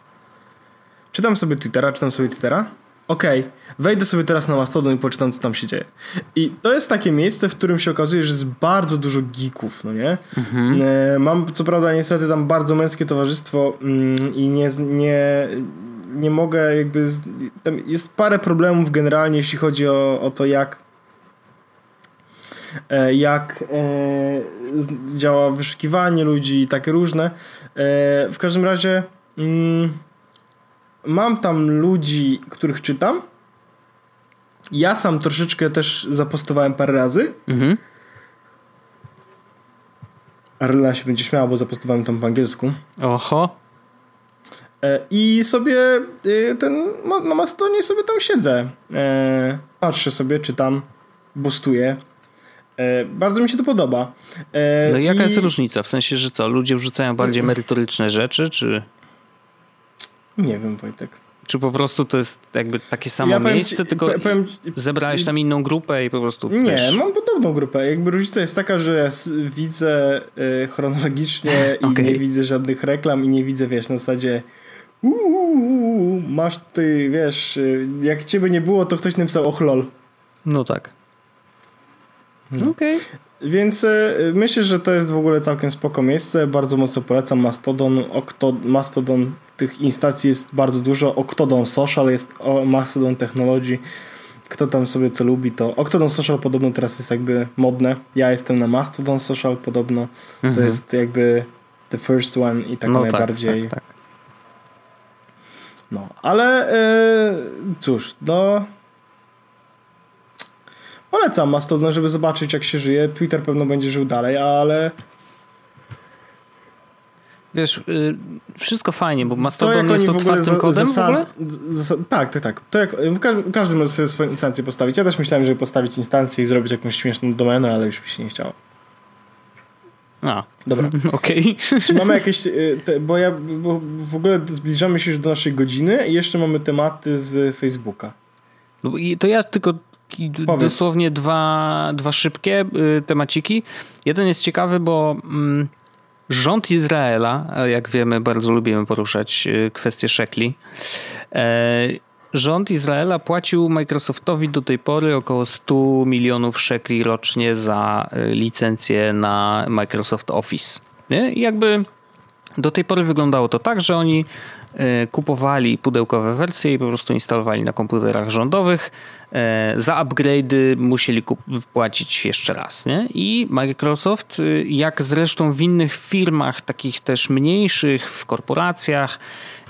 Czytam 1.12 1.36
sobie 1.36 1.56
Twittera, 1.56 1.92
czytam 1.92 2.12
sobie 2.12 2.30
Twittera 2.30 2.66
okej, 3.12 3.40
okay, 3.40 3.52
wejdę 3.80 4.06
sobie 4.06 4.24
teraz 4.24 4.48
na 4.48 4.56
Mastodon 4.56 4.96
i 4.96 4.98
poczytam, 4.98 5.32
co 5.32 5.42
tam 5.42 5.54
się 5.54 5.68
dzieje. 5.68 5.86
I 6.36 6.52
to 6.62 6.74
jest 6.74 6.90
takie 6.90 7.12
miejsce, 7.12 7.50
w 7.50 7.56
którym 7.56 7.80
się 7.80 7.92
okazuje, 7.92 8.24
że 8.24 8.32
jest 8.32 8.46
bardzo 8.46 8.98
dużo 8.98 9.20
geeków, 9.40 9.84
no 9.84 9.94
nie? 9.94 10.18
Mhm. 10.38 10.82
E, 10.82 11.20
mam 11.20 11.54
co 11.54 11.64
prawda 11.64 11.94
niestety 11.94 12.28
tam 12.28 12.48
bardzo 12.48 12.76
męskie 12.76 13.06
towarzystwo 13.06 13.78
mm, 13.82 14.36
i 14.36 14.48
nie, 14.48 14.70
nie, 14.80 15.48
nie 16.16 16.30
mogę 16.30 16.76
jakby... 16.78 17.10
Tam 17.64 17.78
jest 17.88 18.14
parę 18.14 18.40
problemów 18.40 18.92
generalnie, 18.92 19.38
jeśli 19.38 19.58
chodzi 19.58 19.88
o, 19.88 20.22
o 20.22 20.32
to, 20.32 20.46
jak 20.46 20.80
e, 22.90 23.14
jak 23.14 23.64
e, 23.64 25.18
działa 25.18 25.52
wyszukiwanie 25.52 26.24
ludzi 26.24 26.62
i 26.62 26.68
takie 26.68 26.92
różne. 26.92 27.32
W 28.32 28.36
każdym 28.40 28.66
razie... 28.66 29.04
Mm, 29.38 29.90
mam 31.06 31.38
tam 31.38 31.72
ludzi, 31.72 32.42
których 32.50 32.82
czytam. 32.82 33.22
Ja 34.72 34.96
sam 34.96 35.20
troszeczkę 35.20 35.70
też 35.70 36.08
zapostowałem 36.10 36.74
parę 36.74 36.94
razy. 36.94 37.34
Mhm. 37.48 37.78
Arlena 40.60 40.96
się 40.96 41.06
będzie 41.06 41.24
śmiała, 41.24 41.48
bo 41.48 41.58
zapostowałem 41.58 42.04
tam 42.04 42.20
po 42.20 42.28
angielsku. 42.28 42.74
Oho. 43.02 43.56
E, 44.84 45.00
I 45.12 45.44
sobie 45.44 45.78
e, 46.50 46.56
ten, 46.60 46.88
na 47.30 47.36
Mastonie 47.36 47.84
sobie 47.84 48.04
tam 48.04 48.20
siedzę. 48.20 48.70
E, 48.94 49.60
patrzę 49.80 50.12
sobie, 50.12 50.40
czytam, 50.40 50.82
boostuję. 51.36 51.98
Bardzo 53.06 53.42
mi 53.42 53.50
się 53.50 53.58
to 53.58 53.64
podoba. 53.64 54.12
No 54.92 54.98
i 54.98 55.04
jaka 55.04 55.24
jest 55.24 55.38
różnica? 55.38 55.84
W 55.84 55.88
sensie, 55.88 56.18
że 56.18 56.32
co? 56.32 56.48
Ludzie 56.48 56.76
wrzucają 56.76 57.16
bardziej 57.16 57.44
merytoryczne 57.44 58.10
rzeczy, 58.10 58.50
czy... 58.50 58.84
Nie 60.38 60.60
wiem, 60.60 60.78
Wojtek. 60.78 61.10
Czy 61.48 61.60
po 61.60 61.72
prostu 61.72 62.06
to 62.06 62.18
jest 62.18 62.40
jakby 62.54 62.80
takie 62.80 63.10
samo 63.10 63.32
ja 63.32 63.40
miejsce, 63.40 63.76
ci, 63.76 63.86
tylko 63.86 64.20
powiem, 64.20 64.46
zebrałeś 64.76 65.24
tam 65.24 65.40
inną 65.40 65.64
grupę 65.64 66.06
i 66.06 66.10
po 66.10 66.22
prostu... 66.22 66.50
Nie, 66.50 66.72
wiesz... 66.72 66.96
mam 66.96 67.14
podobną 67.14 67.54
grupę. 67.54 67.90
Jakby 67.90 68.12
różnica 68.12 68.42
jest 68.42 68.56
taka, 68.56 68.80
że 68.80 68.96
ja 68.96 69.10
widzę 69.56 70.22
y, 70.64 70.68
chronologicznie 70.68 71.78
i 71.82 71.86
okay. 71.86 72.06
nie 72.06 72.16
widzę 72.16 72.44
żadnych 72.44 72.84
reklam 72.84 73.26
i 73.26 73.28
nie 73.28 73.44
widzę, 73.44 73.68
wiesz, 73.68 73.90
na 73.90 73.98
zasadzie 73.98 74.44
uuu, 75.02 76.22
masz 76.28 76.60
ty, 76.74 77.10
wiesz, 77.10 77.58
y, 77.58 77.88
jak 78.02 78.26
ciebie 78.26 78.50
nie 78.50 78.62
było, 78.62 78.86
to 78.86 78.98
ktoś 78.98 79.18
napisał 79.18 79.48
ochlol. 79.48 79.86
No 80.46 80.64
tak. 80.64 80.90
No. 82.52 82.72
Okej. 82.72 82.96
Okay. 82.96 83.20
Więc 83.42 83.84
e, 83.84 84.14
myślę, 84.34 84.64
że 84.64 84.80
to 84.80 84.94
jest 84.94 85.12
w 85.12 85.18
ogóle 85.18 85.42
całkiem 85.42 85.72
spoko 85.72 86.02
miejsce. 86.02 86.48
Bardzo 86.48 86.78
mocno 86.78 87.02
polecam 87.02 87.40
Mastodon. 87.40 88.04
Octo, 88.12 88.56
Mastodon 88.64 89.32
tych 89.62 89.82
instacji 89.82 90.28
jest 90.28 90.56
bardzo 90.56 90.80
dużo. 90.80 91.16
Octodon 91.16 91.66
Social 91.66 92.10
jest 92.10 92.34
Mastodon 92.66 93.16
Technology. 93.16 93.78
Kto 94.50 94.68
tam 94.68 94.88
sobie 94.88 95.10
co 95.10 95.24
lubi, 95.24 95.52
to 95.52 95.76
Octodon 95.76 96.10
Social 96.10 96.40
podobno 96.40 96.70
teraz 96.72 97.00
jest 97.00 97.12
jakby 97.12 97.48
modne. 97.58 97.96
Ja 98.16 98.32
jestem 98.32 98.60
na 98.60 98.68
Mastodon 98.68 99.20
Social 99.20 99.58
podobno. 99.58 100.08
Mhm. 100.44 100.56
To 100.56 100.62
jest 100.62 100.94
jakby 100.94 101.46
the 101.90 101.98
first 101.98 102.38
one 102.38 102.62
i 102.62 102.78
tak 102.78 102.90
no 102.90 103.02
najbardziej. 103.02 103.62
Tak, 103.62 103.72
tak, 103.72 103.84
tak. 103.84 103.94
No, 105.92 106.08
ale 106.22 106.74
yy, 107.68 107.76
cóż, 107.80 108.16
no 108.22 108.66
Polecam 111.12 111.50
Mastodon, 111.50 111.92
żeby 111.92 112.10
zobaczyć 112.10 112.54
jak 112.54 112.64
się 112.64 112.80
żyje. 112.80 113.08
Twitter 113.08 113.44
pewno 113.44 113.66
będzie 113.66 113.92
żył 113.92 114.06
dalej, 114.06 114.38
ale... 114.38 114.92
wiesz, 117.54 117.78
y, 117.78 118.18
wszystko 118.60 118.92
fajnie, 118.92 119.26
bo 119.26 119.36
Mastodon 119.36 119.88
to, 119.88 119.94
jest 119.94 120.10
otwartym 120.10 120.56
kodem 120.56 120.88
zasad, 120.88 121.06
w 121.06 121.10
ogóle? 121.10 121.26
Zasad, 121.70 122.00
tak, 122.10 122.30
tak, 122.30 122.44
tak. 122.44 122.62
To 122.70 122.80
jak, 122.80 122.96
każdy, 123.22 123.52
każdy 123.52 123.76
może 123.76 123.90
sobie 123.90 124.08
swoją 124.08 124.30
instancję 124.30 124.64
postawić. 124.64 124.98
Ja 124.98 125.04
też 125.04 125.20
myślałem, 125.20 125.46
żeby 125.46 125.60
postawić 125.60 125.98
instancję 125.98 126.44
i 126.44 126.48
zrobić 126.48 126.72
jakąś 126.72 126.96
śmieszną 126.96 127.34
domenę, 127.34 127.74
ale 127.74 127.86
już 127.86 128.02
mi 128.02 128.08
się 128.08 128.24
nie 128.24 128.30
chciało. 128.30 128.54
A, 130.22 130.44
dobra. 130.68 130.90
Okej. 131.12 131.58
Okay. 131.68 131.82
Czy 131.82 131.94
mamy 131.94 132.14
jakieś. 132.14 132.48
Y, 132.48 132.82
te, 132.86 133.00
bo 133.00 133.18
ja 133.18 133.32
bo 133.32 133.82
w 133.98 134.16
ogóle 134.16 134.42
zbliżamy 134.48 135.00
się 135.00 135.12
już 135.12 135.20
do 135.20 135.30
naszej 135.30 135.54
godziny 135.54 136.08
i 136.08 136.14
jeszcze 136.14 136.38
mamy 136.38 136.60
tematy 136.60 137.20
z 137.20 137.56
Facebooka. 137.56 138.14
No 138.84 138.98
i 138.98 139.18
to 139.18 139.28
ja 139.28 139.44
tylko 139.44 139.74
Powiedz. 140.46 140.62
dosłownie 140.62 141.12
dwa, 141.12 141.92
dwa 141.96 142.12
szybkie 142.12 142.66
y, 142.98 143.02
temaciki. 143.02 143.64
Jeden 144.06 144.28
jest 144.28 144.42
ciekawy, 144.42 144.80
bo 144.80 145.18
mm, 145.24 145.68
rząd 146.32 146.72
Izraela, 146.72 147.54
jak 147.68 147.90
wiemy, 147.90 148.22
bardzo 148.22 148.52
lubimy 148.52 148.86
poruszać 148.86 149.48
y, 149.48 149.72
kwestie 149.74 150.10
szekli. 150.10 150.54
E, 151.36 151.88
rząd 152.34 152.72
Izraela 152.72 153.20
płacił 153.20 153.70
Microsoftowi 153.70 154.50
do 154.50 154.62
tej 154.62 154.80
pory 154.80 155.16
około 155.16 155.46
100 155.46 155.76
milionów 156.06 156.62
szekli 156.62 157.04
rocznie 157.04 157.56
za 157.56 158.10
licencję 158.30 159.14
na 159.14 159.66
Microsoft 159.70 160.32
Office. 160.32 160.80
Nie? 161.10 161.34
I 161.34 161.40
jakby 161.40 161.86
do 162.58 162.72
tej 162.72 162.86
pory 162.86 163.04
wyglądało 163.04 163.50
to 163.50 163.60
tak, 163.60 163.82
że 163.82 163.98
oni 163.98 164.26
E, 164.74 165.08
kupowali 165.08 165.78
pudełkowe 165.78 166.36
wersje 166.36 166.74
i 166.74 166.80
po 166.80 166.88
prostu 166.88 167.14
instalowali 167.14 167.64
na 167.64 167.74
komputerach 167.74 168.30
rządowych. 168.30 168.92
E, 169.34 169.74
za 169.78 170.04
upgrade'y 170.04 170.78
musieli 170.78 171.24
płacić 171.74 172.26
jeszcze 172.26 172.54
raz. 172.54 172.86
Nie? 172.86 173.08
I 173.14 173.48
Microsoft, 173.50 174.40
y, 174.40 174.66
jak 174.68 175.02
zresztą 175.02 175.52
w 175.52 175.62
innych 175.62 175.94
firmach, 175.94 176.62
takich 176.62 177.00
też 177.00 177.30
mniejszych, 177.30 178.10
w 178.10 178.26
korporacjach, 178.26 179.20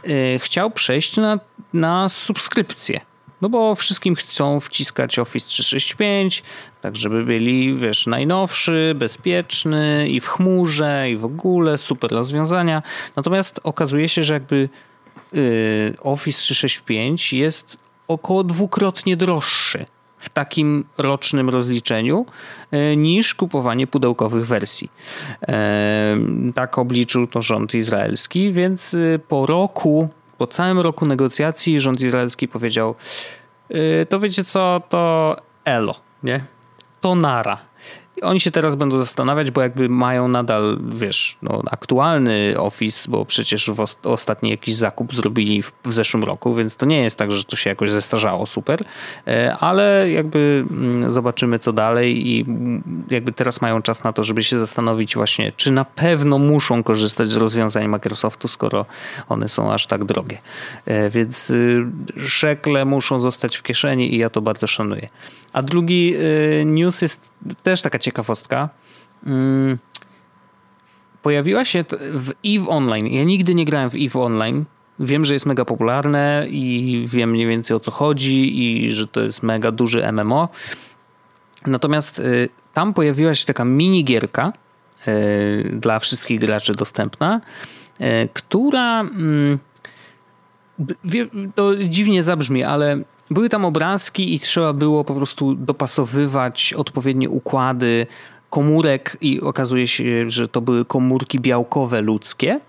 e, 0.04 0.40
chciał 0.40 0.72
przejść 0.72 1.18
na, 1.18 1.40
na 1.74 2.10
subskrypcję. 2.10 3.02
No 3.42 3.50
bo 3.50 3.76
wszystkim 3.76 4.16
chcą 4.16 4.60
wciskać 4.60 5.20
Office 5.20 5.48
365, 5.48 6.44
tak 6.82 6.96
żeby 6.96 7.26
byli, 7.26 7.76
wiesz, 7.76 8.08
najnowszy, 8.08 8.94
bezpieczny 8.96 10.10
i 10.10 10.20
w 10.20 10.28
chmurze 10.28 11.12
i 11.12 11.18
w 11.18 11.26
ogóle 11.26 11.78
super 11.78 12.12
rozwiązania. 12.12 12.84
Natomiast 13.16 13.60
okazuje 13.64 14.10
się, 14.10 14.24
że 14.24 14.34
jakby 14.34 14.70
Y, 15.36 15.94
Office 16.02 16.40
365 16.40 17.34
jest 17.34 17.78
około 18.08 18.44
dwukrotnie 18.44 19.18
droższy 19.18 19.86
w 20.18 20.30
takim 20.30 20.86
rocznym 20.98 21.50
rozliczeniu 21.50 22.26
y, 22.74 22.96
niż 22.96 23.36
kupowanie 23.36 23.88
pudełkowych 23.88 24.48
wersji. 24.48 24.92
Y, 25.42 26.54
tak 26.54 26.78
obliczył 26.78 27.28
to 27.28 27.42
rząd 27.42 27.74
izraelski, 27.76 28.52
więc 28.52 28.96
po 29.28 29.46
roku, 29.46 30.10
po 30.42 30.48
całym 30.48 30.80
roku 30.80 31.06
negocjacji 31.06 31.80
rząd 31.80 32.02
izraelski 32.02 32.48
powiedział 32.48 32.96
to 34.10 34.20
wiecie 34.20 34.44
co, 34.44 34.82
to 34.90 35.36
elo, 35.66 35.96
nie? 36.24 36.46
To 37.02 37.16
nara 37.16 37.58
oni 38.22 38.40
się 38.40 38.52
teraz 38.52 38.76
będą 38.76 38.98
zastanawiać, 38.98 39.52
bo 39.52 39.62
jakby 39.62 39.90
mają 39.90 40.28
nadal, 40.28 40.80
wiesz, 40.92 41.38
no, 41.42 41.62
aktualny 41.72 42.54
Office, 42.58 43.12
bo 43.12 43.26
przecież 43.26 43.72
ostatni 44.04 44.50
jakiś 44.50 44.76
zakup 44.76 45.16
zrobili 45.16 45.64
w, 45.64 45.72
w, 45.86 45.94
zeszłym 45.94 46.24
roku, 46.24 46.56
więc 46.56 46.76
to 46.76 46.86
nie 46.86 47.04
jest 47.04 47.18
tak, 47.18 47.32
że 47.32 47.44
to 47.44 47.56
się 47.56 47.70
jakoś 47.70 47.92
zestarzało 47.92 48.46
super, 48.46 48.84
e, 49.28 49.56
ale 49.60 50.12
jakby 50.12 50.66
mm, 50.72 51.12
zobaczymy 51.12 51.60
co 51.60 51.74
dalej 51.74 52.28
i 52.28 52.42
mm, 52.42 52.84
jakby 53.10 53.32
teraz 53.32 53.62
mają 53.62 53.82
czas 53.82 54.04
na 54.04 54.14
to, 54.14 54.24
żeby 54.24 54.44
się 54.44 54.58
zastanowić 54.58 55.16
właśnie, 55.16 55.52
czy 55.52 55.72
na 55.72 55.86
pewno 55.86 56.38
muszą 56.38 56.84
korzystać 56.84 57.28
z 57.28 57.36
rozwiązań 57.36 57.88
Microsoftu, 57.88 58.48
skoro 58.48 58.86
one 59.30 59.50
są 59.50 59.74
aż 59.74 59.88
tak 59.88 60.06
drogie. 60.06 60.38
E, 60.86 61.10
więc 61.10 61.50
y, 61.50 61.86
szekle 62.28 62.86
muszą 62.86 63.20
zostać 63.20 63.58
w 63.58 63.64
kieszeni 63.64 64.16
i 64.16 64.18
ja 64.18 64.30
to 64.30 64.42
bardzo 64.42 64.68
szanuję. 64.68 65.08
A 65.54 65.62
drugi 65.62 66.16
y, 66.16 66.66
news 66.66 67.02
jest 67.02 67.32
też 67.64 67.82
taka 67.82 68.00
ciekawostka. 68.00 68.70
Mm, 69.26 69.78
pojawiła 71.22 71.66
się 71.66 71.86
w 72.14 72.32
EVE 72.46 72.70
Online. 72.70 73.08
Ja 73.08 73.24
nigdy 73.24 73.56
nie 73.56 73.66
grałem 73.66 73.90
w 73.90 73.96
EVE 73.96 74.20
Online. 74.24 74.66
Wiem, 75.00 75.26
że 75.26 75.34
jest 75.34 75.46
mega 75.46 75.66
popularne 75.66 76.46
i 76.50 77.06
wiem 77.08 77.30
mniej 77.30 77.48
więcej 77.48 77.78
o 77.78 77.80
co 77.80 77.92
chodzi 77.92 78.64
i 78.64 78.92
że 78.92 79.08
to 79.08 79.22
jest 79.22 79.44
mega 79.44 79.72
duży 79.72 80.12
MMO. 80.12 80.50
Natomiast 81.66 82.20
y, 82.20 82.50
tam 82.74 82.94
pojawiła 82.94 83.36
się 83.36 83.46
taka 83.46 83.66
minigierka 83.66 84.54
y, 85.08 85.72
dla 85.74 86.00
wszystkich 86.00 86.40
graczy 86.40 86.76
dostępna, 86.76 87.42
która 88.34 89.00
mm, 89.00 89.60
to 91.56 91.76
dziwnie 91.76 92.24
zabrzmi, 92.24 92.64
ale 92.64 93.04
były 93.32 93.50
tam 93.50 93.66
obrazki 93.66 94.36
i 94.36 94.40
trzeba 94.40 94.74
było 94.74 95.04
po 95.04 95.14
prostu 95.14 95.56
dopasowywać 95.56 96.74
odpowiednie 96.78 97.30
układy 97.30 98.08
komórek 98.50 99.18
i 99.22 99.42
okazuje 99.42 99.88
się, 99.88 100.30
że 100.30 100.48
to 100.48 100.62
były 100.62 100.86
komórki 100.86 101.40
białkowe 101.40 102.02
ludzkie. 102.02 102.60